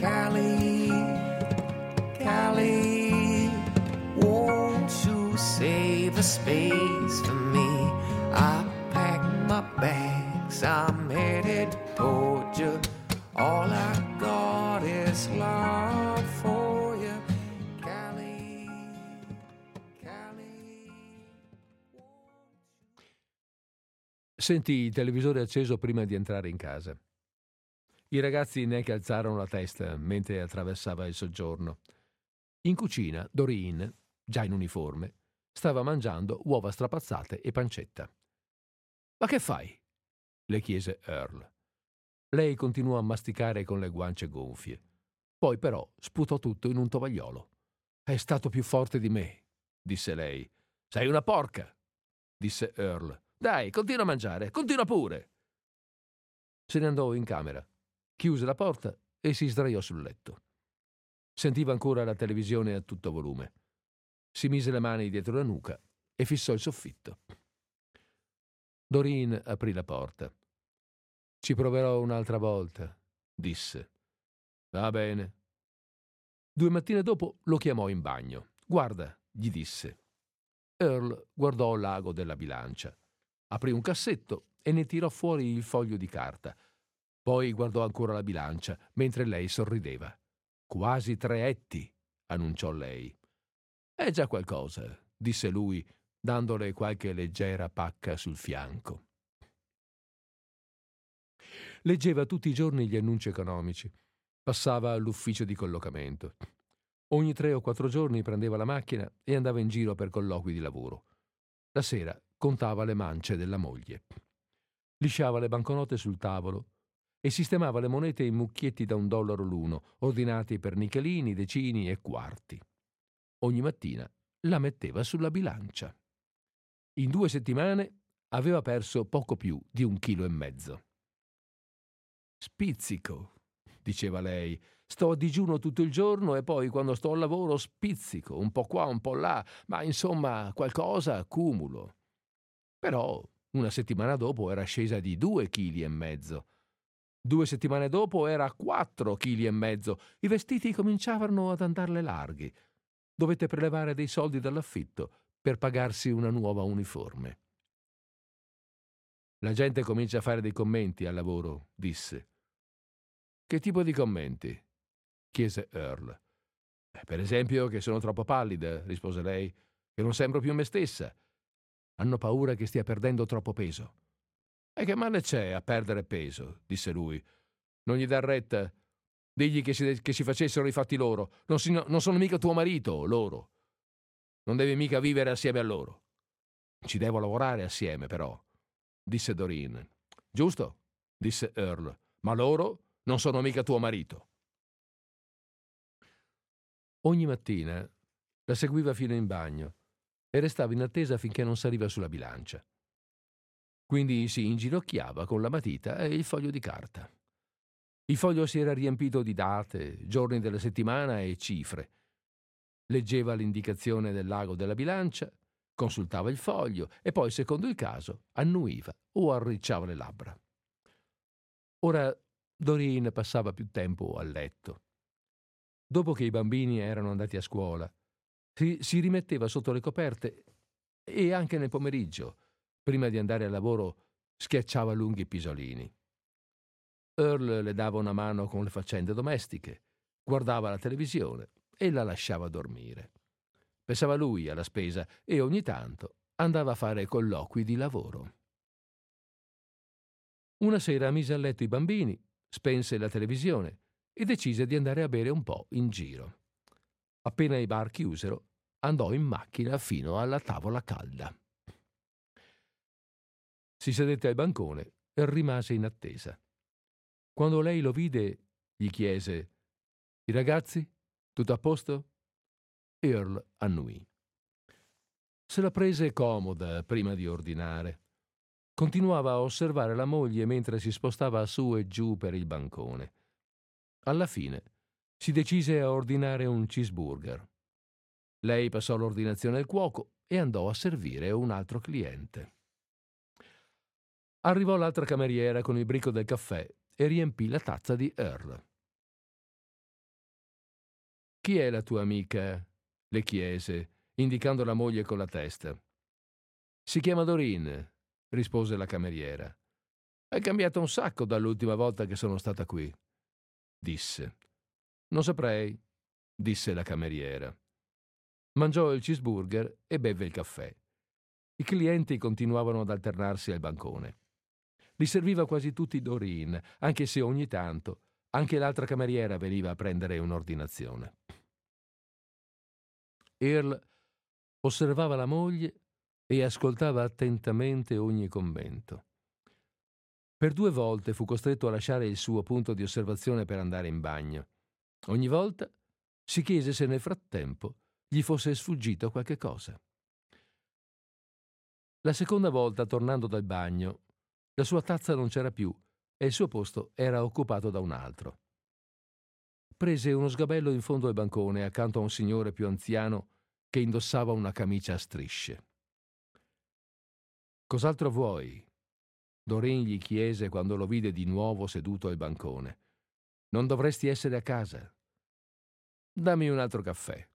Callie, 0.00 0.90
Callie, 2.18 3.48
won't 4.16 4.90
you 5.06 5.36
save 5.36 6.18
a 6.18 6.22
space 6.24 7.20
for 7.20 7.34
me? 7.54 7.70
I 8.34 8.66
pack 8.90 9.20
my 9.48 9.60
bags, 9.80 10.64
I'm 10.64 11.08
headed 11.08 11.78
toward 11.94 12.58
you. 12.58 12.80
All 13.36 13.70
I 13.70 13.91
Sentì 24.42 24.72
il 24.72 24.92
televisore 24.92 25.40
acceso 25.40 25.78
prima 25.78 26.04
di 26.04 26.16
entrare 26.16 26.48
in 26.48 26.56
casa. 26.56 26.98
I 28.08 28.18
ragazzi 28.18 28.66
neanche 28.66 28.90
alzarono 28.90 29.36
la 29.36 29.46
testa 29.46 29.96
mentre 29.96 30.40
attraversava 30.40 31.06
il 31.06 31.14
soggiorno. 31.14 31.78
In 32.62 32.74
cucina, 32.74 33.24
Doreen, 33.30 33.94
già 34.24 34.42
in 34.42 34.52
uniforme, 34.52 35.14
stava 35.52 35.84
mangiando 35.84 36.40
uova 36.46 36.72
strapazzate 36.72 37.40
e 37.40 37.52
pancetta. 37.52 38.12
Ma 39.18 39.26
che 39.28 39.38
fai? 39.38 39.80
le 40.46 40.60
chiese 40.60 40.98
Earl. 41.04 41.48
Lei 42.30 42.56
continuò 42.56 42.98
a 42.98 43.02
masticare 43.02 43.62
con 43.62 43.78
le 43.78 43.90
guance 43.90 44.26
gonfie. 44.26 44.80
Poi 45.38 45.56
però 45.56 45.88
sputò 45.98 46.40
tutto 46.40 46.68
in 46.68 46.78
un 46.78 46.88
tovagliolo. 46.88 47.48
È 48.02 48.16
stato 48.16 48.48
più 48.48 48.64
forte 48.64 48.98
di 48.98 49.08
me, 49.08 49.44
disse 49.80 50.16
lei. 50.16 50.50
Sei 50.88 51.06
una 51.06 51.22
porca, 51.22 51.72
disse 52.36 52.72
Earl. 52.74 53.21
Dai, 53.42 53.70
continua 53.70 54.02
a 54.02 54.06
mangiare, 54.06 54.52
continua 54.52 54.84
pure. 54.84 55.30
Se 56.64 56.78
ne 56.78 56.86
andò 56.86 57.12
in 57.12 57.24
camera, 57.24 57.66
chiuse 58.14 58.44
la 58.44 58.54
porta 58.54 58.96
e 59.18 59.34
si 59.34 59.48
sdraiò 59.48 59.80
sul 59.80 60.00
letto. 60.00 60.44
Sentiva 61.34 61.72
ancora 61.72 62.04
la 62.04 62.14
televisione 62.14 62.72
a 62.72 62.82
tutto 62.82 63.10
volume. 63.10 63.52
Si 64.30 64.48
mise 64.48 64.70
le 64.70 64.78
mani 64.78 65.10
dietro 65.10 65.34
la 65.34 65.42
nuca 65.42 65.76
e 66.14 66.24
fissò 66.24 66.52
il 66.52 66.60
soffitto. 66.60 67.18
Doreen 68.86 69.42
aprì 69.44 69.72
la 69.72 69.82
porta. 69.82 70.32
Ci 71.40 71.54
proverò 71.56 72.00
un'altra 72.00 72.38
volta, 72.38 72.96
disse. 73.34 73.90
Va 74.70 74.88
bene. 74.92 75.32
Due 76.52 76.70
mattine 76.70 77.02
dopo 77.02 77.38
lo 77.42 77.56
chiamò 77.56 77.88
in 77.88 78.02
bagno. 78.02 78.50
Guarda, 78.64 79.18
gli 79.32 79.50
disse. 79.50 80.04
Earl 80.76 81.26
guardò 81.34 81.74
l'ago 81.74 82.12
della 82.12 82.36
bilancia. 82.36 82.96
Aprì 83.52 83.70
un 83.70 83.82
cassetto 83.82 84.46
e 84.62 84.72
ne 84.72 84.86
tirò 84.86 85.10
fuori 85.10 85.52
il 85.52 85.62
foglio 85.62 85.98
di 85.98 86.06
carta. 86.06 86.56
Poi 87.20 87.52
guardò 87.52 87.84
ancora 87.84 88.14
la 88.14 88.22
bilancia, 88.22 88.78
mentre 88.94 89.26
lei 89.26 89.46
sorrideva. 89.46 90.18
Quasi 90.66 91.18
tre 91.18 91.46
etti, 91.46 91.92
annunciò 92.26 92.72
lei. 92.72 93.14
È 93.94 94.10
già 94.10 94.26
qualcosa, 94.26 94.98
disse 95.14 95.50
lui, 95.50 95.86
dandole 96.18 96.72
qualche 96.72 97.12
leggera 97.12 97.68
pacca 97.68 98.16
sul 98.16 98.36
fianco. 98.36 99.08
Leggeva 101.82 102.24
tutti 102.24 102.48
i 102.48 102.54
giorni 102.54 102.88
gli 102.88 102.96
annunci 102.96 103.28
economici. 103.28 103.92
Passava 104.42 104.92
all'ufficio 104.92 105.44
di 105.44 105.54
collocamento. 105.54 106.36
Ogni 107.08 107.34
tre 107.34 107.52
o 107.52 107.60
quattro 107.60 107.88
giorni 107.88 108.22
prendeva 108.22 108.56
la 108.56 108.64
macchina 108.64 109.12
e 109.22 109.36
andava 109.36 109.60
in 109.60 109.68
giro 109.68 109.94
per 109.94 110.08
colloqui 110.08 110.54
di 110.54 110.58
lavoro. 110.58 111.04
La 111.72 111.82
sera 111.82 112.18
contava 112.42 112.82
le 112.82 112.94
mance 112.94 113.36
della 113.36 113.56
moglie. 113.56 114.02
Lisciava 114.96 115.38
le 115.38 115.46
banconote 115.46 115.96
sul 115.96 116.16
tavolo 116.16 116.70
e 117.20 117.30
sistemava 117.30 117.78
le 117.78 117.86
monete 117.86 118.24
in 118.24 118.34
mucchietti 118.34 118.84
da 118.84 118.96
un 118.96 119.06
dollaro 119.06 119.44
l'uno, 119.44 119.94
ordinati 119.98 120.58
per 120.58 120.74
nichelini, 120.74 121.34
decini 121.34 121.88
e 121.88 122.00
quarti. 122.00 122.60
Ogni 123.44 123.60
mattina 123.60 124.12
la 124.48 124.58
metteva 124.58 125.04
sulla 125.04 125.30
bilancia. 125.30 125.96
In 126.94 127.10
due 127.10 127.28
settimane 127.28 128.00
aveva 128.30 128.60
perso 128.60 129.04
poco 129.04 129.36
più 129.36 129.60
di 129.70 129.84
un 129.84 130.00
chilo 130.00 130.24
e 130.24 130.28
mezzo. 130.28 130.82
Spizzico, 132.42 133.34
diceva 133.80 134.20
lei. 134.20 134.60
Sto 134.84 135.12
a 135.12 135.16
digiuno 135.16 135.60
tutto 135.60 135.82
il 135.82 135.92
giorno 135.92 136.34
e 136.34 136.42
poi 136.42 136.70
quando 136.70 136.96
sto 136.96 137.12
al 137.12 137.20
lavoro 137.20 137.56
spizzico, 137.56 138.36
un 138.36 138.50
po' 138.50 138.64
qua, 138.64 138.86
un 138.86 138.98
po' 139.00 139.14
là, 139.14 139.46
ma 139.68 139.84
insomma 139.84 140.50
qualcosa 140.52 141.18
accumulo. 141.18 141.98
Però 142.82 143.22
una 143.50 143.70
settimana 143.70 144.16
dopo 144.16 144.50
era 144.50 144.64
scesa 144.64 144.98
di 144.98 145.16
due 145.16 145.48
chili 145.48 145.84
e 145.84 145.88
mezzo. 145.88 146.46
Due 147.20 147.46
settimane 147.46 147.88
dopo 147.88 148.26
era 148.26 148.44
a 148.44 148.54
e 149.46 149.52
mezzo. 149.52 150.00
I 150.18 150.26
vestiti 150.26 150.72
cominciavano 150.72 151.52
ad 151.52 151.60
andarle 151.60 152.02
larghi. 152.02 152.52
Dovette 153.14 153.46
prelevare 153.46 153.94
dei 153.94 154.08
soldi 154.08 154.40
dall'affitto 154.40 155.12
per 155.40 155.58
pagarsi 155.58 156.10
una 156.10 156.30
nuova 156.30 156.64
uniforme. 156.64 157.38
La 159.44 159.52
gente 159.52 159.84
comincia 159.84 160.18
a 160.18 160.22
fare 160.22 160.40
dei 160.40 160.52
commenti 160.52 161.06
al 161.06 161.14
lavoro, 161.14 161.68
disse. 161.76 162.30
Che 163.46 163.60
tipo 163.60 163.84
di 163.84 163.92
commenti? 163.92 164.60
chiese 165.30 165.68
Earl. 165.70 166.10
Eh, 166.90 167.04
per 167.04 167.20
esempio 167.20 167.68
che 167.68 167.80
sono 167.80 168.00
troppo 168.00 168.24
pallida, 168.24 168.82
rispose 168.86 169.22
lei, 169.22 169.48
che 169.94 170.02
non 170.02 170.14
sembro 170.14 170.40
più 170.40 170.50
me 170.54 170.64
stessa. 170.64 171.14
Hanno 171.96 172.18
paura 172.18 172.54
che 172.54 172.66
stia 172.66 172.82
perdendo 172.82 173.24
troppo 173.26 173.52
peso. 173.52 173.94
E 174.72 174.84
che 174.84 174.94
male 174.94 175.20
c'è 175.20 175.50
a 175.50 175.60
perdere 175.60 176.04
peso? 176.04 176.60
disse 176.66 176.92
lui. 176.92 177.22
Non 177.84 177.96
gli 177.96 178.06
dar 178.06 178.24
retta. 178.24 178.72
Digli 179.34 179.62
che 179.62 179.72
si, 179.72 180.00
che 180.00 180.12
si 180.12 180.24
facessero 180.24 180.66
i 180.66 180.72
fatti 180.72 180.96
loro. 180.96 181.32
Non, 181.46 181.58
si, 181.58 181.70
non 181.70 182.00
sono 182.00 182.18
mica 182.18 182.38
tuo 182.38 182.52
marito, 182.52 183.04
loro. 183.04 183.50
Non 184.44 184.56
devi 184.56 184.74
mica 184.74 185.00
vivere 185.00 185.30
assieme 185.30 185.58
a 185.58 185.62
loro. 185.62 186.02
Ci 186.84 186.98
devo 186.98 187.18
lavorare 187.18 187.62
assieme, 187.62 188.06
però, 188.06 188.40
disse 189.02 189.34
Doreen. 189.34 189.88
Giusto, 190.30 190.78
disse 191.16 191.52
Earl, 191.54 191.96
ma 192.20 192.34
loro 192.34 192.84
non 193.04 193.20
sono 193.20 193.40
mica 193.40 193.62
tuo 193.62 193.78
marito. 193.78 194.28
Ogni 197.02 197.26
mattina 197.26 197.88
la 198.44 198.54
seguiva 198.54 198.94
fino 198.94 199.14
in 199.14 199.26
bagno 199.26 199.74
e 200.34 200.40
restava 200.40 200.72
in 200.72 200.80
attesa 200.80 201.18
finché 201.18 201.44
non 201.44 201.58
saliva 201.58 201.88
sulla 201.88 202.08
bilancia. 202.08 202.64
Quindi 203.84 204.28
si 204.28 204.46
inginocchiava 204.46 205.26
con 205.26 205.42
la 205.42 205.50
matita 205.50 205.98
e 205.98 206.14
il 206.14 206.24
foglio 206.24 206.50
di 206.50 206.58
carta. 206.58 207.10
Il 208.06 208.16
foglio 208.16 208.46
si 208.46 208.58
era 208.58 208.72
riempito 208.72 209.22
di 209.22 209.34
date, 209.34 209.98
giorni 210.06 210.40
della 210.40 210.58
settimana 210.58 211.20
e 211.20 211.36
cifre. 211.36 211.90
Leggeva 212.86 213.34
l'indicazione 213.34 214.12
del 214.12 214.26
lago 214.26 214.56
della 214.56 214.74
bilancia, 214.74 215.30
consultava 215.74 216.30
il 216.30 216.38
foglio 216.38 216.88
e 217.02 217.12
poi, 217.12 217.30
secondo 217.30 217.68
il 217.68 217.74
caso, 217.74 218.22
annuiva 218.32 218.94
o 219.18 219.32
arricciava 219.32 219.84
le 219.84 219.94
labbra. 219.94 220.40
Ora 221.80 222.18
Doreen 222.56 223.10
passava 223.12 223.52
più 223.52 223.68
tempo 223.70 224.14
a 224.14 224.22
letto. 224.22 224.80
Dopo 225.86 226.14
che 226.14 226.24
i 226.24 226.30
bambini 226.30 226.78
erano 226.78 227.10
andati 227.10 227.36
a 227.36 227.42
scuola, 227.42 227.92
si, 228.52 228.78
si 228.80 229.00
rimetteva 229.00 229.48
sotto 229.48 229.72
le 229.72 229.80
coperte 229.80 230.44
e 231.04 231.32
anche 231.32 231.58
nel 231.58 231.68
pomeriggio, 231.68 232.36
prima 232.82 233.08
di 233.08 233.18
andare 233.18 233.44
al 233.44 233.50
lavoro, 233.50 233.96
schiacciava 234.36 234.92
lunghi 234.92 235.26
pisolini. 235.26 235.92
Earl 237.14 237.62
le 237.62 237.74
dava 237.74 237.98
una 237.98 238.12
mano 238.12 238.46
con 238.48 238.64
le 238.64 238.70
faccende 238.70 239.12
domestiche, 239.14 239.82
guardava 240.22 240.70
la 240.70 240.78
televisione 240.78 241.50
e 241.76 241.90
la 241.90 242.02
lasciava 242.02 242.48
dormire. 242.48 243.12
Pensava 243.84 244.14
lui 244.14 244.48
alla 244.48 244.62
spesa 244.62 245.06
e 245.24 245.40
ogni 245.40 245.62
tanto 245.62 246.16
andava 246.36 246.72
a 246.72 246.76
fare 246.76 247.06
colloqui 247.06 247.64
di 247.64 247.76
lavoro. 247.76 248.34
Una 250.58 250.78
sera 250.78 251.10
mise 251.10 251.34
a 251.34 251.36
letto 251.36 251.64
i 251.64 251.68
bambini, 251.68 252.18
spense 252.48 252.96
la 252.96 253.08
televisione 253.08 253.80
e 254.12 254.24
decise 254.24 254.66
di 254.66 254.76
andare 254.76 255.02
a 255.02 255.08
bere 255.08 255.28
un 255.28 255.42
po' 255.42 255.66
in 255.70 255.90
giro. 255.90 256.41
Appena 257.22 257.56
i 257.56 257.66
bar 257.66 257.90
chiusero, 257.90 258.46
andò 258.80 259.12
in 259.12 259.22
macchina 259.22 259.78
fino 259.78 260.18
alla 260.18 260.40
tavola 260.40 260.82
calda. 260.82 261.34
Si 263.76 263.92
sedette 263.92 264.28
al 264.28 264.34
bancone 264.34 264.92
e 265.12 265.24
rimase 265.26 265.74
in 265.74 265.84
attesa. 265.84 266.38
Quando 267.32 267.60
lei 267.60 267.80
lo 267.80 267.92
vide, 267.92 268.38
gli 268.76 268.90
chiese: 268.90 269.50
I 270.24 270.32
ragazzi? 270.32 270.88
Tutto 271.32 271.52
a 271.52 271.58
posto? 271.58 272.08
Earl 272.98 273.44
annuì. 273.58 274.04
Se 275.46 275.60
la 275.60 275.70
prese 275.70 276.12
comoda 276.12 276.82
prima 276.82 277.14
di 277.14 277.26
ordinare. 277.26 278.00
Continuava 278.74 279.32
a 279.32 279.40
osservare 279.40 279.94
la 279.94 280.06
moglie 280.06 280.46
mentre 280.46 280.78
si 280.80 280.90
spostava 280.90 281.44
su 281.46 281.76
e 281.76 281.86
giù 281.86 282.16
per 282.16 282.34
il 282.34 282.46
bancone. 282.46 283.14
Alla 284.04 284.26
fine 284.26 284.71
si 285.22 285.30
decise 285.30 285.80
a 285.80 285.88
ordinare 285.88 286.46
un 286.46 286.66
cheeseburger. 286.66 287.48
Lei 288.40 288.68
passò 288.70 288.96
l'ordinazione 288.96 289.58
al 289.58 289.66
cuoco 289.66 290.14
e 290.26 290.36
andò 290.36 290.68
a 290.68 290.74
servire 290.74 291.30
un 291.30 291.52
altro 291.52 291.78
cliente. 291.78 292.54
Arrivò 294.40 294.74
l'altra 294.74 295.04
cameriera 295.04 295.62
con 295.62 295.78
il 295.78 295.84
bricco 295.84 296.10
del 296.10 296.24
caffè 296.24 296.68
e 296.96 297.06
riempì 297.06 297.46
la 297.46 297.60
tazza 297.60 297.94
di 297.94 298.12
Earl. 298.16 298.64
Chi 301.38 301.56
è 301.56 301.70
la 301.70 301.82
tua 301.82 302.00
amica? 302.00 302.60
le 303.06 303.22
chiese, 303.22 303.90
indicando 304.14 304.64
la 304.64 304.74
moglie 304.74 305.04
con 305.04 305.18
la 305.18 305.26
testa. 305.26 305.80
Si 306.82 306.98
chiama 306.98 307.22
Doreen, 307.22 307.92
rispose 308.30 308.76
la 308.76 308.86
cameriera. 308.86 309.56
È 310.26 310.40
cambiato 310.40 310.80
un 310.80 310.88
sacco 310.88 311.24
dall'ultima 311.24 311.76
volta 311.76 312.06
che 312.06 312.16
sono 312.16 312.38
stata 312.38 312.66
qui, 312.66 312.92
disse. 313.78 314.41
Non 315.12 315.22
saprei, 315.22 315.78
disse 316.34 316.72
la 316.72 316.82
cameriera. 316.82 317.54
Mangiò 318.58 318.92
il 318.92 319.02
cheeseburger 319.02 319.80
e 319.86 320.00
beve 320.00 320.24
il 320.24 320.32
caffè. 320.32 320.74
I 321.56 321.64
clienti 321.64 322.16
continuavano 322.16 322.80
ad 322.80 322.90
alternarsi 322.90 323.52
al 323.52 323.60
bancone. 323.60 324.18
Li 324.96 325.06
serviva 325.06 325.46
quasi 325.46 325.72
tutti 325.72 326.00
Doreen, 326.00 326.60
anche 326.78 327.06
se 327.06 327.20
ogni 327.20 327.46
tanto 327.46 328.00
anche 328.34 328.56
l'altra 328.56 328.86
cameriera 328.86 329.36
veniva 329.36 329.70
a 329.70 329.74
prendere 329.74 330.18
un'ordinazione. 330.18 331.16
Earl 333.36 333.78
osservava 334.60 335.16
la 335.16 335.26
moglie 335.26 335.82
e 336.26 336.42
ascoltava 336.42 337.02
attentamente 337.02 337.98
ogni 337.98 338.28
commento. 338.28 339.04
Per 340.36 340.52
due 340.54 340.70
volte 340.70 341.12
fu 341.12 341.26
costretto 341.26 341.68
a 341.68 341.70
lasciare 341.70 342.06
il 342.06 342.16
suo 342.16 342.42
punto 342.42 342.72
di 342.72 342.82
osservazione 342.82 343.44
per 343.44 343.58
andare 343.58 343.88
in 343.88 344.00
bagno. 344.00 344.46
Ogni 345.06 345.28
volta 345.28 345.70
si 346.24 346.42
chiese 346.42 346.72
se 346.72 346.86
nel 346.86 347.00
frattempo 347.00 347.76
gli 348.06 348.22
fosse 348.22 348.54
sfuggito 348.54 349.10
qualche 349.10 349.36
cosa. 349.36 349.80
La 352.02 352.12
seconda 352.12 352.50
volta, 352.50 352.86
tornando 352.86 353.26
dal 353.26 353.42
bagno, 353.42 354.02
la 354.54 354.64
sua 354.64 354.82
tazza 354.82 355.14
non 355.14 355.28
c'era 355.28 355.50
più 355.50 355.74
e 356.16 356.26
il 356.26 356.32
suo 356.32 356.46
posto 356.46 356.92
era 356.94 357.24
occupato 357.24 357.70
da 357.70 357.80
un 357.80 357.90
altro. 357.90 358.38
Prese 359.76 360.12
uno 360.12 360.28
sgabello 360.28 360.70
in 360.70 360.82
fondo 360.82 361.08
al 361.08 361.14
bancone 361.14 361.64
accanto 361.64 361.98
a 361.98 362.02
un 362.02 362.10
signore 362.10 362.52
più 362.52 362.66
anziano 362.66 363.28
che 363.68 363.80
indossava 363.80 364.32
una 364.32 364.52
camicia 364.52 364.94
a 364.94 364.98
strisce. 364.98 365.64
Cos'altro 367.66 368.10
vuoi? 368.10 368.64
Doreen 369.42 369.82
gli 369.82 369.98
chiese 369.98 370.48
quando 370.48 370.76
lo 370.76 370.86
vide 370.86 371.10
di 371.10 371.24
nuovo 371.24 371.66
seduto 371.66 372.08
al 372.08 372.16
bancone. 372.16 372.81
Non 373.54 373.66
dovresti 373.66 374.08
essere 374.08 374.36
a 374.36 374.42
casa. 374.42 374.90
Dammi 376.10 376.48
un 376.48 376.58
altro 376.58 376.80
caffè, 376.82 377.26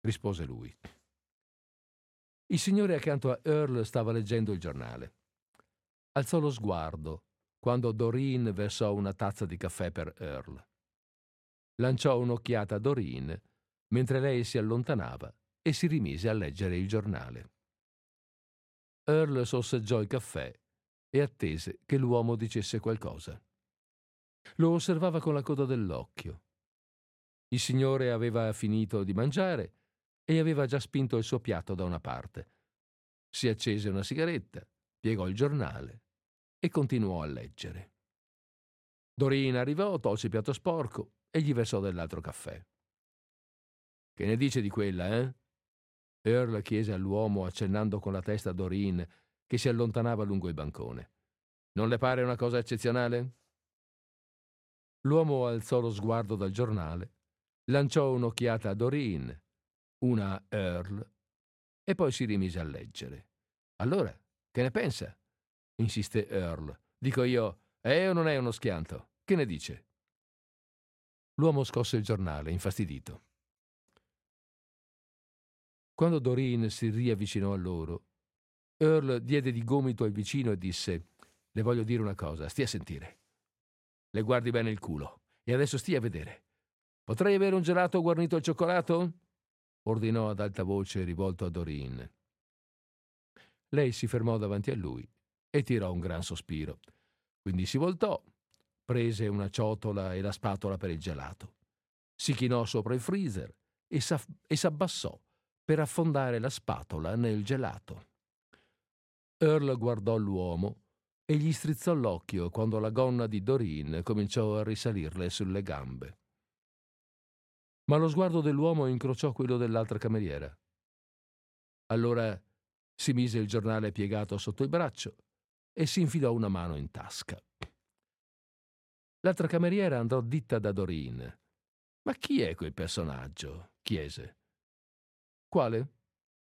rispose 0.00 0.44
lui. 0.44 0.74
Il 2.46 2.58
signore 2.58 2.94
accanto 2.94 3.32
a 3.32 3.40
Earl 3.42 3.84
stava 3.84 4.12
leggendo 4.12 4.52
il 4.52 4.60
giornale. 4.60 5.14
Alzò 6.12 6.38
lo 6.38 6.50
sguardo 6.50 7.24
quando 7.58 7.90
Doreen 7.90 8.52
versò 8.52 8.94
una 8.94 9.12
tazza 9.12 9.44
di 9.44 9.56
caffè 9.56 9.90
per 9.90 10.14
Earl. 10.18 10.64
Lanciò 11.80 12.18
un'occhiata 12.20 12.76
a 12.76 12.78
Doreen 12.78 13.42
mentre 13.88 14.20
lei 14.20 14.44
si 14.44 14.58
allontanava 14.58 15.34
e 15.62 15.72
si 15.72 15.88
rimise 15.88 16.28
a 16.28 16.32
leggere 16.32 16.76
il 16.76 16.86
giornale. 16.86 17.50
Earl 19.02 19.44
sorseggiò 19.44 20.00
il 20.00 20.06
caffè 20.06 20.52
e 21.10 21.20
attese 21.20 21.80
che 21.84 21.96
l'uomo 21.96 22.36
dicesse 22.36 22.78
qualcosa. 22.78 23.40
Lo 24.56 24.70
osservava 24.70 25.20
con 25.20 25.34
la 25.34 25.42
coda 25.42 25.64
dell'occhio. 25.64 26.42
Il 27.48 27.60
signore 27.60 28.10
aveva 28.10 28.52
finito 28.52 29.04
di 29.04 29.12
mangiare 29.12 29.74
e 30.24 30.38
aveva 30.38 30.66
già 30.66 30.80
spinto 30.80 31.16
il 31.16 31.24
suo 31.24 31.40
piatto 31.40 31.74
da 31.74 31.84
una 31.84 32.00
parte. 32.00 32.52
Si 33.28 33.48
accese 33.48 33.88
una 33.88 34.02
sigaretta, 34.02 34.66
piegò 34.98 35.28
il 35.28 35.34
giornale 35.34 36.02
e 36.58 36.68
continuò 36.68 37.22
a 37.22 37.26
leggere. 37.26 37.92
Dorina 39.14 39.60
arrivò, 39.60 39.98
tolse 39.98 40.26
il 40.26 40.32
piatto 40.32 40.52
sporco 40.52 41.12
e 41.30 41.40
gli 41.40 41.54
versò 41.54 41.80
dell'altro 41.80 42.20
caffè. 42.20 42.64
Che 44.12 44.26
ne 44.26 44.36
dice 44.36 44.60
di 44.60 44.68
quella, 44.68 45.16
eh? 45.16 45.34
Earl 46.22 46.60
chiese 46.62 46.92
all'uomo 46.92 47.44
accennando 47.44 48.00
con 48.00 48.12
la 48.12 48.22
testa 48.22 48.50
a 48.50 48.52
Doreen 48.52 49.06
che 49.46 49.58
si 49.58 49.68
allontanava 49.68 50.24
lungo 50.24 50.48
il 50.48 50.54
bancone. 50.54 51.12
Non 51.72 51.88
le 51.88 51.98
pare 51.98 52.22
una 52.22 52.36
cosa 52.36 52.58
eccezionale? 52.58 53.34
L'uomo 55.06 55.46
alzò 55.46 55.78
lo 55.78 55.90
sguardo 55.90 56.34
dal 56.34 56.50
giornale, 56.50 57.12
lanciò 57.70 58.12
un'occhiata 58.12 58.70
a 58.70 58.74
Doreen, 58.74 59.42
una 60.04 60.34
a 60.34 60.44
Earl 60.48 61.10
e 61.84 61.94
poi 61.94 62.10
si 62.10 62.24
rimise 62.24 62.58
a 62.58 62.64
leggere. 62.64 63.28
Allora, 63.76 64.12
che 64.50 64.62
ne 64.62 64.70
pensa? 64.72 65.16
insiste 65.76 66.26
Earl. 66.28 66.76
Dico 66.98 67.22
io, 67.22 67.60
è 67.80 68.08
o 68.08 68.12
non 68.12 68.26
è 68.26 68.36
uno 68.36 68.50
schianto? 68.50 69.10
Che 69.22 69.36
ne 69.36 69.46
dice? 69.46 69.84
L'uomo 71.34 71.62
scosse 71.62 71.96
il 71.96 72.02
giornale, 72.02 72.50
infastidito. 72.50 73.22
Quando 75.94 76.18
Doreen 76.18 76.68
si 76.68 76.90
riavvicinò 76.90 77.52
a 77.52 77.56
loro, 77.56 78.06
Earl 78.76 79.20
diede 79.20 79.52
di 79.52 79.62
gomito 79.62 80.02
al 80.02 80.10
vicino 80.10 80.50
e 80.50 80.58
disse: 80.58 81.10
Le 81.52 81.62
voglio 81.62 81.84
dire 81.84 82.02
una 82.02 82.14
cosa, 82.14 82.48
stia 82.48 82.64
a 82.64 82.68
sentire. 82.68 83.25
Le 84.16 84.22
guardi 84.22 84.50
bene 84.50 84.70
il 84.70 84.78
culo 84.78 85.24
e 85.44 85.52
adesso 85.52 85.76
stia 85.76 85.98
a 85.98 86.00
vedere. 86.00 86.44
Potrei 87.04 87.34
avere 87.34 87.54
un 87.54 87.60
gelato 87.60 88.00
guarnito 88.00 88.36
al 88.36 88.40
cioccolato? 88.40 89.12
ordinò 89.82 90.30
ad 90.30 90.40
alta 90.40 90.62
voce 90.62 91.04
rivolto 91.04 91.44
a 91.44 91.50
Doreen. 91.50 92.10
Lei 93.68 93.92
si 93.92 94.06
fermò 94.06 94.38
davanti 94.38 94.70
a 94.70 94.74
lui 94.74 95.06
e 95.50 95.62
tirò 95.62 95.92
un 95.92 96.00
gran 96.00 96.22
sospiro. 96.22 96.78
Quindi 97.42 97.66
si 97.66 97.76
voltò, 97.76 98.18
prese 98.86 99.28
una 99.28 99.50
ciotola 99.50 100.14
e 100.14 100.22
la 100.22 100.32
spatola 100.32 100.78
per 100.78 100.88
il 100.88 100.98
gelato, 100.98 101.56
si 102.14 102.32
chinò 102.32 102.64
sopra 102.64 102.94
il 102.94 103.00
freezer 103.00 103.54
e, 103.86 104.00
e 104.46 104.56
s'abbassò 104.56 105.20
per 105.62 105.80
affondare 105.80 106.38
la 106.38 106.48
spatola 106.48 107.16
nel 107.16 107.44
gelato. 107.44 108.06
Earl 109.36 109.76
guardò 109.76 110.16
l'uomo 110.16 110.84
e 111.28 111.36
gli 111.36 111.52
strizzò 111.52 111.92
l'occhio 111.92 112.50
quando 112.50 112.78
la 112.78 112.90
gonna 112.90 113.26
di 113.26 113.42
Doreen 113.42 114.00
cominciò 114.04 114.58
a 114.58 114.62
risalirle 114.62 115.28
sulle 115.28 115.62
gambe. 115.62 116.18
Ma 117.90 117.96
lo 117.96 118.08
sguardo 118.08 118.40
dell'uomo 118.40 118.86
incrociò 118.86 119.32
quello 119.32 119.56
dell'altra 119.56 119.98
cameriera. 119.98 120.56
Allora 121.86 122.40
si 122.94 123.12
mise 123.12 123.38
il 123.38 123.48
giornale 123.48 123.92
piegato 123.92 124.38
sotto 124.38 124.62
il 124.62 124.68
braccio 124.68 125.16
e 125.72 125.86
si 125.86 126.00
infilò 126.00 126.32
una 126.32 126.48
mano 126.48 126.76
in 126.76 126.90
tasca. 126.90 127.36
L'altra 129.20 129.48
cameriera 129.48 129.98
andò 129.98 130.20
ditta 130.20 130.60
da 130.60 130.70
Doreen. 130.70 131.38
Ma 132.02 132.14
chi 132.14 132.40
è 132.40 132.54
quel 132.54 132.72
personaggio? 132.72 133.72
chiese. 133.82 134.38
Quale? 135.48 135.94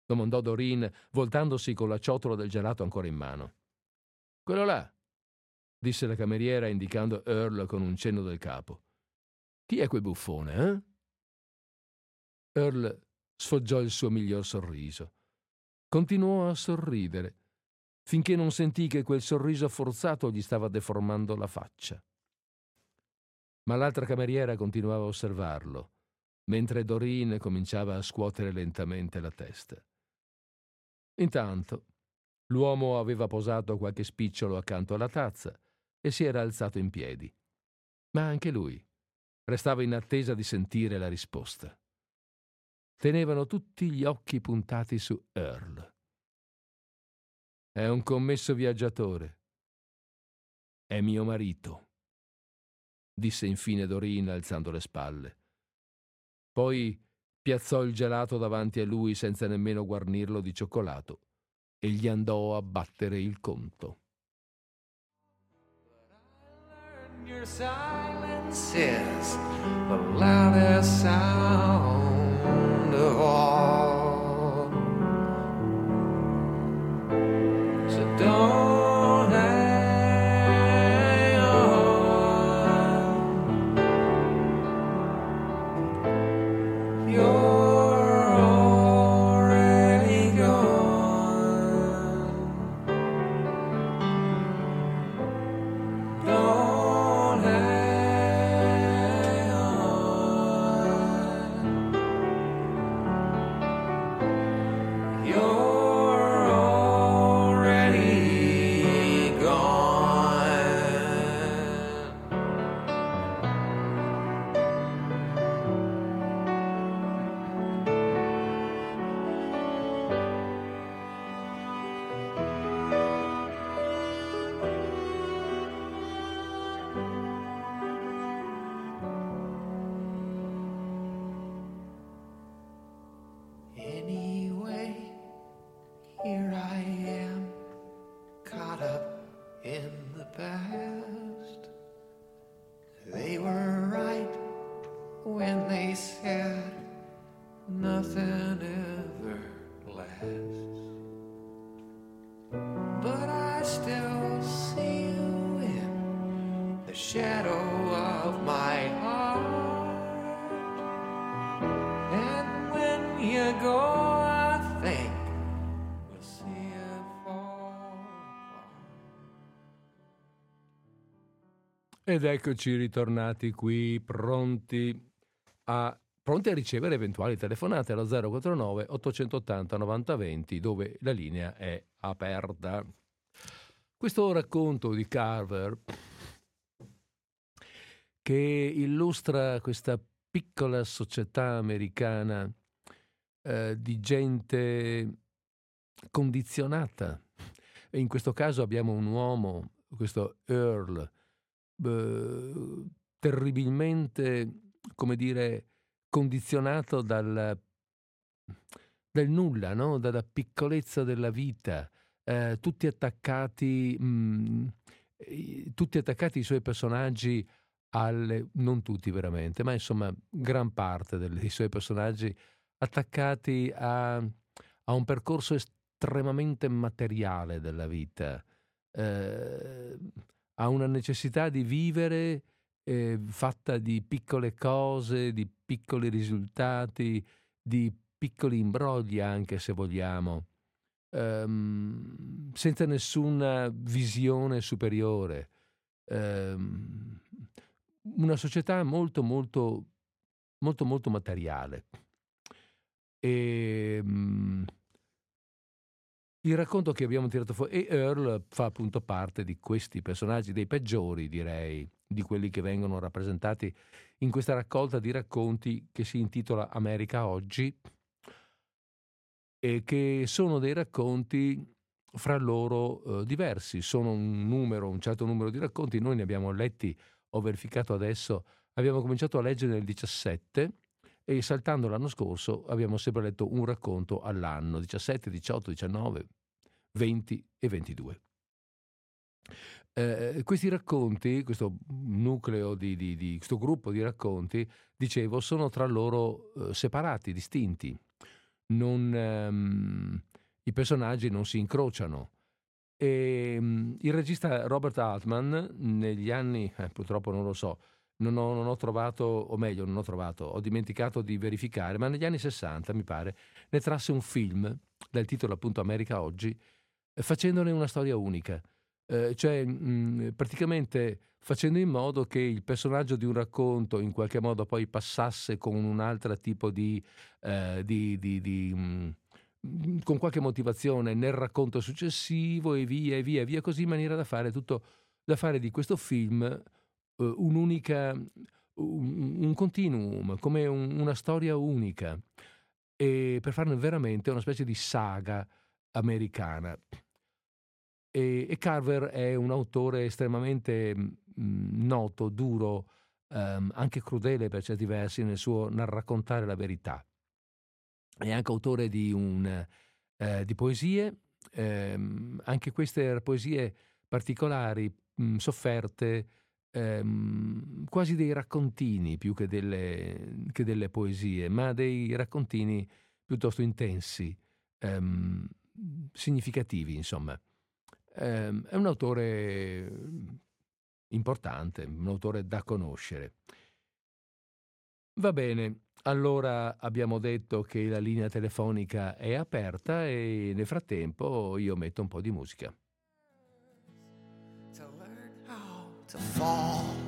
domandò 0.05 0.41
Doreen, 0.41 0.89
voltandosi 1.11 1.73
con 1.73 1.89
la 1.89 1.99
ciotola 1.99 2.35
del 2.35 2.49
gelato 2.49 2.83
ancora 2.83 3.07
in 3.07 3.15
mano. 3.15 3.56
Quello 4.47 4.63
là, 4.63 4.89
disse 5.77 6.07
la 6.07 6.15
cameriera 6.15 6.69
indicando 6.69 7.25
Earl 7.25 7.65
con 7.65 7.81
un 7.81 7.97
cenno 7.97 8.21
del 8.21 8.37
capo. 8.37 8.85
Chi 9.65 9.79
è 9.79 9.89
quel 9.89 9.99
buffone, 9.99 10.55
eh? 10.55 10.81
Earl 12.57 13.07
sfoggiò 13.35 13.81
il 13.81 13.89
suo 13.89 14.09
miglior 14.09 14.45
sorriso. 14.45 15.15
Continuò 15.89 16.47
a 16.47 16.55
sorridere, 16.55 17.39
finché 18.03 18.37
non 18.37 18.51
sentì 18.51 18.87
che 18.87 19.03
quel 19.03 19.21
sorriso 19.21 19.67
forzato 19.67 20.31
gli 20.31 20.41
stava 20.41 20.69
deformando 20.69 21.35
la 21.35 21.47
faccia. 21.47 22.01
Ma 23.63 23.75
l'altra 23.75 24.05
cameriera 24.05 24.55
continuava 24.55 25.03
a 25.03 25.07
osservarlo, 25.07 25.91
mentre 26.45 26.85
Doreen 26.85 27.37
cominciava 27.37 27.97
a 27.97 28.01
scuotere 28.01 28.53
lentamente 28.53 29.19
la 29.19 29.29
testa. 29.29 29.75
Intanto, 31.15 31.87
l'uomo 32.47 32.99
aveva 32.99 33.27
posato 33.27 33.77
qualche 33.77 34.03
spicciolo 34.03 34.57
accanto 34.57 34.93
alla 34.93 35.09
tazza 35.09 35.59
e 35.99 36.11
si 36.11 36.23
era 36.23 36.41
alzato 36.41 36.77
in 36.79 36.89
piedi. 36.89 37.31
Ma 38.11 38.27
anche 38.27 38.51
lui 38.51 38.83
restava 39.45 39.83
in 39.83 39.93
attesa 39.93 40.33
di 40.33 40.43
sentire 40.43 40.97
la 40.97 41.07
risposta 41.07 41.77
tenevano 42.97 43.45
tutti 43.45 43.91
gli 43.91 44.03
occhi 44.03 44.41
puntati 44.41 44.97
su 44.97 45.19
Earl. 45.31 45.95
È 47.71 47.87
un 47.87 48.01
commesso 48.01 48.55
viaggiatore. 48.55 49.37
È 50.85 50.99
mio 51.01 51.23
marito, 51.23 51.89
disse 53.13 53.45
infine 53.45 53.85
Dorina 53.85 54.33
alzando 54.33 54.71
le 54.71 54.79
spalle. 54.79 55.37
Poi 56.51 56.99
piazzò 57.39 57.83
il 57.83 57.93
gelato 57.93 58.37
davanti 58.37 58.79
a 58.79 58.85
lui 58.85 59.13
senza 59.13 59.47
nemmeno 59.47 59.85
guarnirlo 59.85 60.41
di 60.41 60.53
cioccolato 60.53 61.26
e 61.79 61.89
gli 61.89 62.07
andò 62.07 62.55
a 62.55 62.61
battere 62.61 63.19
il 63.19 63.39
conto. 63.39 63.97
Your 67.25 67.45
silence 67.45 68.73
is 68.73 69.37
the 69.89 69.97
loudest 70.17 71.01
sound 71.01 71.36
Ed 172.09 172.23
eccoci 172.23 172.77
ritornati 172.77 173.51
qui 173.51 173.99
pronti 173.99 174.97
a, 175.65 175.99
pronti 176.23 176.49
a 176.49 176.53
ricevere 176.53 176.95
eventuali 176.95 177.35
telefonate 177.35 177.91
allo 177.91 178.05
049 178.05 178.85
880 178.87 179.75
9020 179.75 180.59
dove 180.61 180.95
la 181.01 181.11
linea 181.11 181.57
è 181.57 181.83
aperta. 181.99 182.81
Questo 183.97 184.31
racconto 184.31 184.93
di 184.93 185.05
Carver 185.05 185.77
che 188.21 188.71
illustra 188.73 189.59
questa 189.59 189.99
piccola 190.31 190.85
società 190.85 191.57
americana 191.57 192.49
eh, 193.41 193.75
di 193.77 193.99
gente 193.99 195.17
condizionata. 196.09 197.21
E 197.89 197.99
in 197.99 198.07
questo 198.07 198.31
caso 198.31 198.61
abbiamo 198.61 198.93
un 198.93 199.07
uomo, 199.07 199.71
questo 199.89 200.37
Earl, 200.45 201.15
eh, 201.83 202.85
terribilmente, 203.19 204.51
come 204.95 205.15
dire, 205.15 205.65
condizionato 206.09 207.01
dal, 207.01 207.57
dal 209.11 209.27
nulla, 209.27 209.73
no? 209.73 209.97
dalla 209.97 210.23
piccolezza 210.23 211.03
della 211.03 211.29
vita, 211.31 211.89
eh, 212.23 212.57
tutti 212.59 212.87
attaccati, 212.87 213.97
mh, 213.99 214.73
i- 215.29 215.73
tutti 215.73 215.97
attaccati 215.97 216.39
i 216.39 216.43
suoi 216.43 216.61
personaggi 216.61 217.47
alle, 217.91 218.49
non 218.53 218.81
tutti 218.83 219.09
veramente, 219.11 219.63
ma 219.63 219.73
insomma 219.73 220.13
gran 220.29 220.71
parte 220.73 221.17
dei 221.17 221.49
suoi 221.49 221.69
personaggi 221.69 222.33
attaccati 222.79 223.71
a, 223.75 224.17
a 224.17 224.93
un 224.93 225.03
percorso 225.05 225.55
estremamente 225.55 226.67
materiale 226.67 227.59
della 227.59 227.87
vita, 227.87 228.43
eh, 228.91 229.97
a 230.59 230.69
una 230.69 230.87
necessità 230.87 231.49
di 231.49 231.63
vivere 231.63 232.43
eh, 232.83 233.19
fatta 233.27 233.77
di 233.77 234.01
piccole 234.01 234.53
cose, 234.53 235.33
di 235.33 235.47
piccoli 235.65 236.09
risultati, 236.09 237.25
di 237.61 237.91
piccoli 238.17 238.59
imbrogli 238.59 239.19
anche 239.19 239.59
se 239.59 239.73
vogliamo, 239.73 240.47
ehm, 241.11 242.53
senza 242.53 242.85
nessuna 242.85 243.69
visione 243.71 244.61
superiore. 244.61 245.49
Ehm, 246.05 247.19
una 248.15 248.35
società 248.37 248.81
molto 248.83 249.21
molto 249.21 249.85
molto 250.59 250.85
molto 250.85 251.09
materiale. 251.09 251.85
E, 253.19 253.97
ehm, 253.99 254.65
il 256.41 256.55
racconto 256.55 256.91
che 256.91 257.03
abbiamo 257.03 257.27
tirato 257.27 257.53
fuori, 257.53 257.85
e 257.85 257.95
Earl 257.95 258.43
fa 258.47 258.65
appunto 258.65 259.01
parte 259.01 259.43
di 259.43 259.57
questi 259.59 260.01
personaggi, 260.01 260.53
dei 260.53 260.67
peggiori 260.67 261.27
direi, 261.27 261.89
di 262.07 262.21
quelli 262.21 262.49
che 262.49 262.61
vengono 262.61 262.99
rappresentati 262.99 263.73
in 264.19 264.31
questa 264.31 264.53
raccolta 264.53 264.99
di 264.99 265.11
racconti 265.11 265.87
che 265.91 266.05
si 266.05 266.19
intitola 266.19 266.69
America 266.69 267.27
Oggi 267.27 267.75
e 269.59 269.83
che 269.83 270.23
sono 270.25 270.59
dei 270.59 270.73
racconti 270.73 271.75
fra 272.13 272.37
loro 272.37 273.21
eh, 273.21 273.25
diversi, 273.25 273.81
sono 273.81 274.11
un 274.11 274.47
numero, 274.47 274.89
un 274.89 275.01
certo 275.01 275.25
numero 275.25 275.49
di 275.49 275.59
racconti, 275.59 275.99
noi 275.99 276.15
ne 276.15 276.21
abbiamo 276.21 276.51
letti, 276.51 276.95
ho 277.31 277.41
verificato 277.41 277.93
adesso, 277.93 278.45
abbiamo 278.73 279.01
cominciato 279.01 279.37
a 279.37 279.41
leggere 279.41 279.73
nel 279.73 279.83
17 279.83 280.71
e 281.29 281.41
saltando 281.41 281.89
l'anno 281.89 282.07
scorso 282.07 282.65
abbiamo 282.67 282.95
sempre 282.95 283.21
letto 283.21 283.51
un 283.51 283.65
racconto 283.65 284.21
all'anno, 284.21 284.79
17, 284.79 285.29
18, 285.29 285.71
19, 285.71 286.27
20 286.97 287.45
e 287.59 287.67
22. 287.67 288.21
Eh, 289.91 290.41
questi 290.45 290.69
racconti, 290.69 291.43
questo 291.43 291.79
nucleo 291.89 292.75
di, 292.75 292.95
di, 292.95 293.17
di, 293.17 293.35
questo 293.35 293.57
gruppo 293.57 293.91
di 293.91 294.01
racconti, 294.01 294.65
dicevo, 294.95 295.41
sono 295.41 295.67
tra 295.67 295.85
loro 295.85 296.53
eh, 296.53 296.73
separati, 296.73 297.33
distinti. 297.33 297.97
Non, 298.67 299.13
ehm, 299.13 300.21
I 300.63 300.71
personaggi 300.71 301.29
non 301.29 301.45
si 301.45 301.59
incrociano. 301.59 302.29
E, 302.95 303.55
ehm, 303.57 303.97
il 303.99 304.13
regista 304.13 304.65
Robert 304.65 304.97
Altman, 304.97 305.75
negli 305.75 306.31
anni, 306.31 306.71
eh, 306.77 306.87
purtroppo 306.87 307.31
non 307.31 307.43
lo 307.43 307.53
so, 307.53 307.79
non 308.17 308.37
ho, 308.37 308.53
non 308.53 308.67
ho, 308.67 308.75
trovato, 308.75 309.23
o 309.23 309.57
meglio, 309.57 309.85
non 309.85 309.97
ho 309.97 310.03
trovato, 310.03 310.45
ho 310.45 310.59
dimenticato 310.59 311.21
di 311.21 311.37
verificare, 311.37 311.97
ma 311.97 312.07
negli 312.07 312.25
anni 312.25 312.39
60, 312.39 312.93
mi 312.93 313.03
pare, 313.03 313.35
ne 313.69 313.79
trasse 313.79 314.11
un 314.11 314.21
film 314.21 314.75
dal 315.11 315.25
titolo 315.25 315.53
appunto 315.53 315.81
America 315.81 316.21
Oggi, 316.21 316.57
eh, 317.13 317.21
facendone 317.21 317.71
una 317.71 317.87
storia 317.87 318.15
unica. 318.15 318.61
Eh, 319.05 319.35
cioè 319.35 319.63
mh, 319.63 319.89
mm, 319.89 320.27
praticamente 320.29 321.19
facendo 321.39 321.79
in 321.79 321.87
modo 321.87 322.25
che 322.25 322.39
il 322.39 322.61
personaggio 322.63 323.15
di 323.15 323.23
un 323.23 323.33
racconto 323.33 323.99
in 323.99 324.11
qualche 324.11 324.41
modo 324.41 324.65
poi 324.65 324.85
passasse 324.85 325.57
con 325.57 325.75
un 325.75 326.01
altro 326.01 326.37
tipo 326.39 326.69
di, 326.71 327.01
eh, 327.41 327.83
di, 327.85 328.19
di, 328.19 328.41
di 328.41 328.73
mh, 328.75 329.15
mm, 329.65 329.99
con 330.03 330.17
qualche 330.17 330.41
motivazione 330.41 331.13
nel 331.13 331.33
racconto 331.33 331.79
successivo 331.79 332.73
e 332.73 332.85
via 332.85 333.15
e 333.15 333.23
via 333.23 333.41
e 333.41 333.45
via 333.45 333.61
così 333.61 333.83
in 333.83 333.89
maniera 333.89 334.15
da 334.15 334.23
fare 334.23 334.51
tutto 334.51 334.83
da 335.23 335.35
fare 335.35 335.59
di 335.59 335.71
questo 335.71 335.97
film 335.97 336.63
un'unica 337.17 338.11
un, 338.11 339.37
un 339.43 339.53
continuum 339.53 340.37
come 340.39 340.65
un, 340.67 340.99
una 340.99 341.15
storia 341.15 341.55
unica 341.55 342.19
e 342.95 343.39
per 343.41 343.53
farne 343.53 343.75
veramente 343.75 344.31
una 344.31 344.41
specie 344.41 344.63
di 344.63 344.75
saga 344.75 345.47
americana 345.91 346.77
e, 348.17 348.47
e 348.49 348.57
Carver 348.57 349.03
è 349.03 349.35
un 349.35 349.51
autore 349.51 350.05
estremamente 350.05 350.95
mh, 350.95 351.17
mm, 351.39 351.85
noto, 351.85 352.29
duro, 352.29 352.89
ehm, 353.29 353.71
anche 353.75 354.01
crudele 354.01 354.47
per 354.47 354.63
certi 354.63 354.85
versi 354.85 355.23
nel 355.23 355.37
suo 355.37 355.69
nel 355.69 355.85
raccontare 355.85 356.47
la 356.47 356.55
verità. 356.55 357.05
È 358.17 358.31
anche 358.31 358.51
autore 358.51 358.89
di, 358.89 359.11
un, 359.11 359.65
eh, 360.17 360.45
di 360.45 360.55
poesie, 360.55 361.15
ehm, 361.51 362.41
anche 362.45 362.71
queste 362.71 363.21
poesie 363.21 363.75
particolari, 364.07 364.91
mh, 365.15 365.23
mm, 365.23 365.35
sofferte, 365.35 366.27
ehm, 366.77 367.85
quasi 367.85 368.15
dei 368.15 368.33
raccontini 368.33 369.17
più 369.17 369.33
che 369.33 369.47
delle, 369.47 370.45
che 370.51 370.63
delle, 370.63 370.89
poesie, 370.89 371.49
ma 371.49 371.73
dei 371.73 372.15
raccontini 372.15 372.87
piuttosto 373.25 373.61
intensi, 373.61 374.35
ehm, 374.79 375.47
significativi, 376.13 376.95
insomma. 376.95 377.39
Eh, 378.15 378.61
è 378.69 378.75
un 378.75 378.85
autore 378.85 379.91
importante, 381.09 381.83
un 381.83 382.07
autore 382.07 382.47
da 382.47 382.63
conoscere. 382.63 383.33
Va 385.19 385.33
bene, 385.33 385.81
allora 386.03 386.77
abbiamo 386.77 387.17
detto 387.17 387.63
che 387.63 387.87
la 387.87 387.99
linea 387.99 388.29
telefonica 388.29 389.17
è 389.17 389.33
aperta 389.33 390.07
e 390.07 390.51
nel 390.55 390.65
frattempo 390.65 391.57
io 391.57 391.75
metto 391.75 392.01
un 392.01 392.07
po' 392.07 392.21
di 392.21 392.31
musica. 392.31 392.73
To 396.09 396.17
fall. 396.17 397.06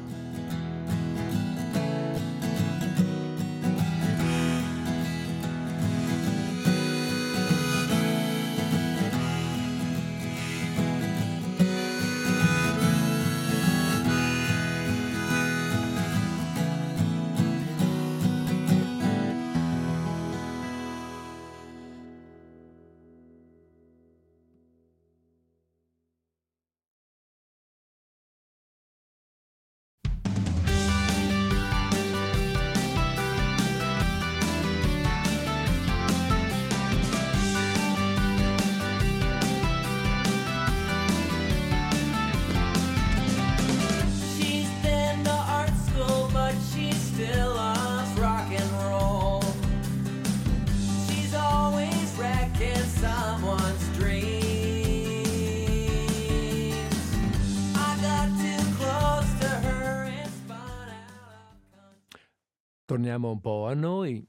Torniamo 63.10 63.34
un 63.34 63.42
po' 63.42 63.66
a 63.66 63.74
noi. 63.74 64.24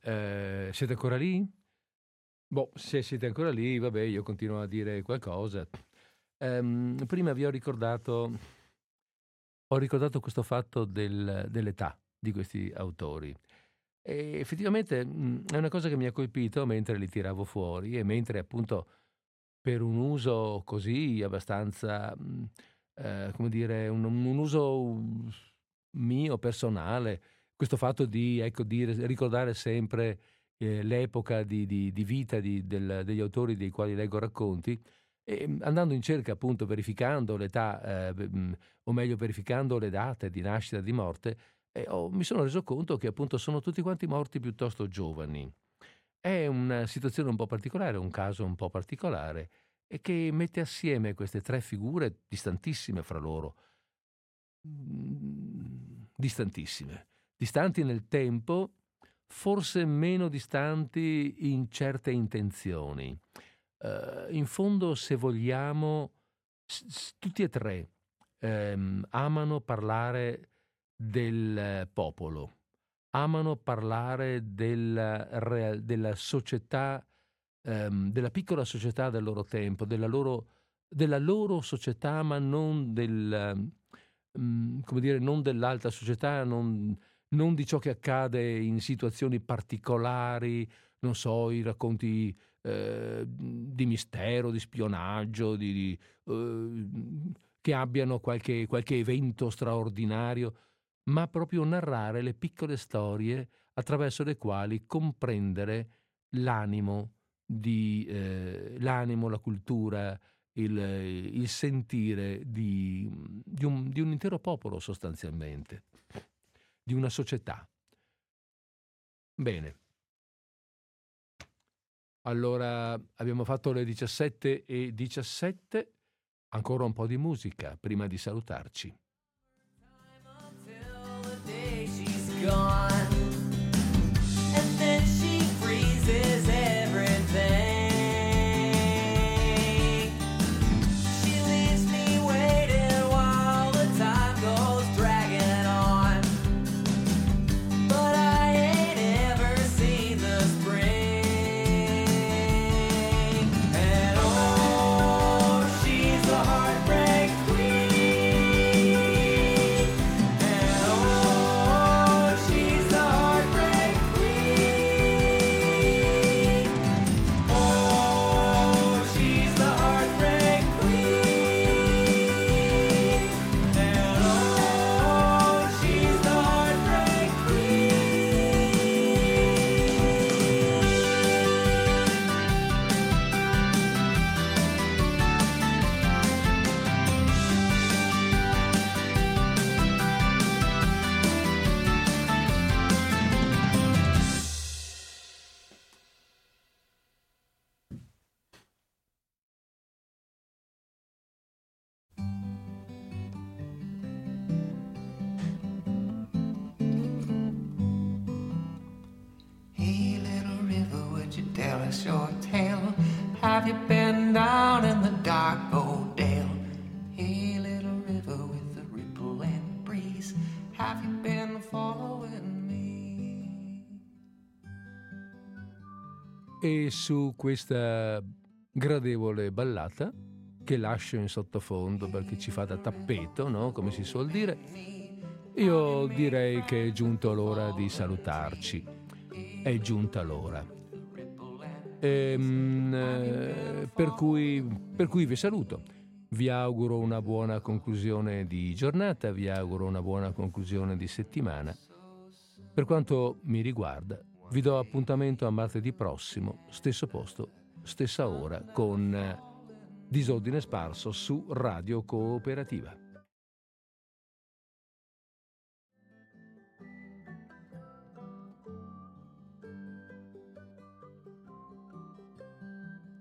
Eh, 0.00 0.70
siete 0.72 0.94
ancora 0.94 1.18
lì? 1.18 1.46
Boh, 2.46 2.70
se 2.74 3.02
siete 3.02 3.26
ancora 3.26 3.50
lì, 3.50 3.78
vabbè, 3.78 4.00
io 4.00 4.22
continuo 4.22 4.62
a 4.62 4.66
dire 4.66 5.02
qualcosa. 5.02 5.68
Eh, 6.38 6.94
prima 7.06 7.34
vi 7.34 7.44
ho 7.44 7.50
ricordato, 7.50 8.32
ho 9.66 9.76
ricordato 9.76 10.20
questo 10.20 10.42
fatto 10.42 10.86
del, 10.86 11.48
dell'età 11.50 11.98
di 12.18 12.32
questi 12.32 12.72
autori. 12.74 13.36
E 14.00 14.38
effettivamente 14.38 15.04
mh, 15.04 15.44
è 15.52 15.58
una 15.58 15.68
cosa 15.68 15.90
che 15.90 15.96
mi 15.96 16.06
ha 16.06 16.12
colpito 16.12 16.64
mentre 16.64 16.96
li 16.96 17.10
tiravo 17.10 17.44
fuori 17.44 17.98
e 17.98 18.04
mentre 18.04 18.38
appunto 18.38 18.88
per 19.60 19.82
un 19.82 19.96
uso 19.98 20.62
così 20.64 21.20
abbastanza, 21.22 22.16
mh, 22.16 22.44
eh, 22.94 23.32
come 23.36 23.50
dire, 23.50 23.88
un, 23.88 24.02
un 24.04 24.38
uso 24.38 24.98
mio 25.98 26.38
personale, 26.38 27.20
questo 27.56 27.76
fatto 27.76 28.06
di, 28.06 28.40
ecco, 28.40 28.62
di 28.62 28.84
ricordare 29.06 29.54
sempre 29.54 30.18
eh, 30.58 30.82
l'epoca 30.82 31.42
di, 31.42 31.66
di, 31.66 31.92
di 31.92 32.04
vita 32.04 32.40
del, 32.40 33.02
degli 33.04 33.20
autori 33.20 33.56
dei 33.56 33.70
quali 33.70 33.94
leggo 33.94 34.18
racconti, 34.18 34.80
e 35.24 35.46
mm, 35.48 35.62
andando 35.62 35.94
in 35.94 36.02
cerca 36.02 36.32
appunto 36.32 36.66
verificando 36.66 37.36
l'età, 37.36 38.12
eh, 38.14 38.56
o 38.84 38.92
meglio 38.92 39.16
verificando 39.16 39.78
le 39.78 39.90
date 39.90 40.30
di 40.30 40.40
nascita 40.40 40.78
e 40.78 40.82
di 40.82 40.92
morte, 40.92 41.36
eh, 41.72 41.86
oh, 41.88 42.08
mi 42.10 42.24
sono 42.24 42.42
reso 42.42 42.62
conto 42.62 42.96
che 42.96 43.08
appunto 43.08 43.38
sono 43.38 43.60
tutti 43.60 43.82
quanti 43.82 44.06
morti 44.06 44.38
piuttosto 44.40 44.86
giovani. 44.86 45.50
È 46.20 46.46
una 46.46 46.86
situazione 46.86 47.28
un 47.30 47.36
po' 47.36 47.46
particolare, 47.46 47.96
un 47.98 48.10
caso 48.10 48.44
un 48.44 48.54
po' 48.54 48.70
particolare, 48.70 49.50
e 49.86 50.00
che 50.00 50.30
mette 50.32 50.60
assieme 50.60 51.14
queste 51.14 51.40
tre 51.40 51.60
figure 51.60 52.20
distantissime 52.28 53.02
fra 53.02 53.18
loro. 53.18 53.56
Mm, 54.66 56.04
distantissime, 56.16 57.08
distanti 57.44 57.84
nel 57.84 58.08
tempo, 58.08 58.72
forse 59.26 59.84
meno 59.84 60.28
distanti 60.28 61.50
in 61.52 61.68
certe 61.68 62.10
intenzioni. 62.10 63.14
Uh, 63.76 64.32
in 64.32 64.46
fondo, 64.46 64.94
se 64.94 65.14
vogliamo, 65.14 66.12
s- 66.64 67.14
tutti 67.18 67.42
e 67.42 67.50
tre 67.50 67.90
ehm, 68.38 69.04
amano 69.10 69.60
parlare 69.60 70.52
del 70.96 71.86
popolo, 71.92 72.60
amano 73.10 73.56
parlare 73.56 74.40
del, 74.54 75.82
della 75.82 76.14
società, 76.14 77.06
ehm, 77.62 78.10
della 78.10 78.30
piccola 78.30 78.64
società 78.64 79.10
del 79.10 79.22
loro 79.22 79.44
tempo, 79.44 79.84
della 79.84 80.06
loro, 80.06 80.46
della 80.88 81.18
loro 81.18 81.60
società, 81.60 82.22
ma 82.22 82.38
non, 82.38 82.94
del, 82.94 83.70
um, 84.32 84.82
dire, 84.98 85.18
non 85.18 85.42
dell'alta 85.42 85.90
società, 85.90 86.42
non, 86.44 86.98
non, 87.28 87.54
di 87.54 87.66
ciò 87.66 87.78
che 87.78 87.90
accade 87.90 88.58
in 88.58 88.80
situazioni 88.80 89.40
particolari, 89.40 90.68
non 91.00 91.14
so, 91.14 91.50
i 91.50 91.62
racconti 91.62 92.36
eh, 92.62 93.24
di 93.26 93.86
mistero, 93.86 94.50
di 94.50 94.60
spionaggio, 94.60 95.56
di, 95.56 95.72
di, 95.72 95.98
eh, 96.26 96.86
che 97.60 97.74
abbiano 97.74 98.20
qualche, 98.20 98.66
qualche 98.66 98.96
evento 98.96 99.50
straordinario 99.50 100.54
ma 101.04 101.26
proprio 101.28 101.64
narrare 101.64 102.22
le 102.22 102.34
piccole 102.34 102.76
storie 102.76 103.48
attraverso 103.74 104.22
le 104.22 104.36
quali 104.36 104.84
comprendere 104.86 105.90
l'animo, 106.36 107.12
di, 107.44 108.06
eh, 108.08 108.76
l'animo 108.78 109.28
la 109.28 109.38
cultura, 109.38 110.18
il, 110.52 110.78
il 110.78 111.48
sentire 111.48 112.42
di, 112.46 113.10
di, 113.44 113.64
un, 113.64 113.90
di 113.90 114.00
un 114.00 114.12
intero 114.12 114.38
popolo 114.38 114.78
sostanzialmente, 114.78 115.84
di 116.84 116.94
una 116.94 117.08
società. 117.08 117.68
Bene. 119.34 119.78
Allora 122.26 122.92
abbiamo 122.92 123.44
fatto 123.44 123.72
le 123.72 123.84
17 123.84 124.64
e 124.64 124.94
17, 124.94 125.94
ancora 126.50 126.84
un 126.84 126.92
po' 126.92 127.06
di 127.06 127.16
musica 127.16 127.76
prima 127.76 128.06
di 128.06 128.16
salutarci. 128.16 128.96
gone. 132.44 132.93
E 226.64 226.90
su 226.90 227.34
questa 227.36 228.24
gradevole 228.72 229.52
ballata, 229.52 230.10
che 230.64 230.78
lascio 230.78 231.16
in 231.16 231.28
sottofondo 231.28 232.08
perché 232.08 232.38
ci 232.38 232.50
fa 232.50 232.64
da 232.64 232.78
tappeto, 232.78 233.50
no? 233.50 233.70
come 233.70 233.90
si 233.90 234.02
suol 234.02 234.28
dire, 234.30 234.56
io 235.56 236.06
direi 236.06 236.64
che 236.64 236.86
è 236.86 236.92
giunto 236.92 237.34
l'ora 237.34 237.70
di 237.72 237.90
salutarci. 237.90 238.82
È 239.62 239.78
giunta 239.78 240.22
l'ora. 240.22 240.66
Ehm, 242.00 242.94
eh, 242.94 243.90
per, 243.94 244.14
cui, 244.14 244.66
per 244.96 245.08
cui 245.08 245.26
vi 245.26 245.36
saluto. 245.36 245.82
Vi 246.30 246.48
auguro 246.48 246.96
una 246.96 247.20
buona 247.20 247.60
conclusione 247.60 248.46
di 248.46 248.74
giornata, 248.74 249.32
vi 249.32 249.50
auguro 249.50 249.84
una 249.84 250.00
buona 250.00 250.32
conclusione 250.32 250.96
di 250.96 251.08
settimana. 251.08 251.76
Per 252.72 252.86
quanto 252.86 253.40
mi 253.42 253.60
riguarda, 253.60 254.18
vi 254.50 254.60
do 254.60 254.78
appuntamento 254.78 255.46
a 255.46 255.50
martedì 255.50 255.92
prossimo, 255.92 256.64
stesso 256.70 257.06
posto, 257.06 257.50
stessa 257.82 258.28
ora, 258.28 258.62
con 258.72 259.38
Disordine 260.08 260.60
Sparso 260.60 261.12
su 261.12 261.46
Radio 261.48 262.02
Cooperativa. 262.04 263.03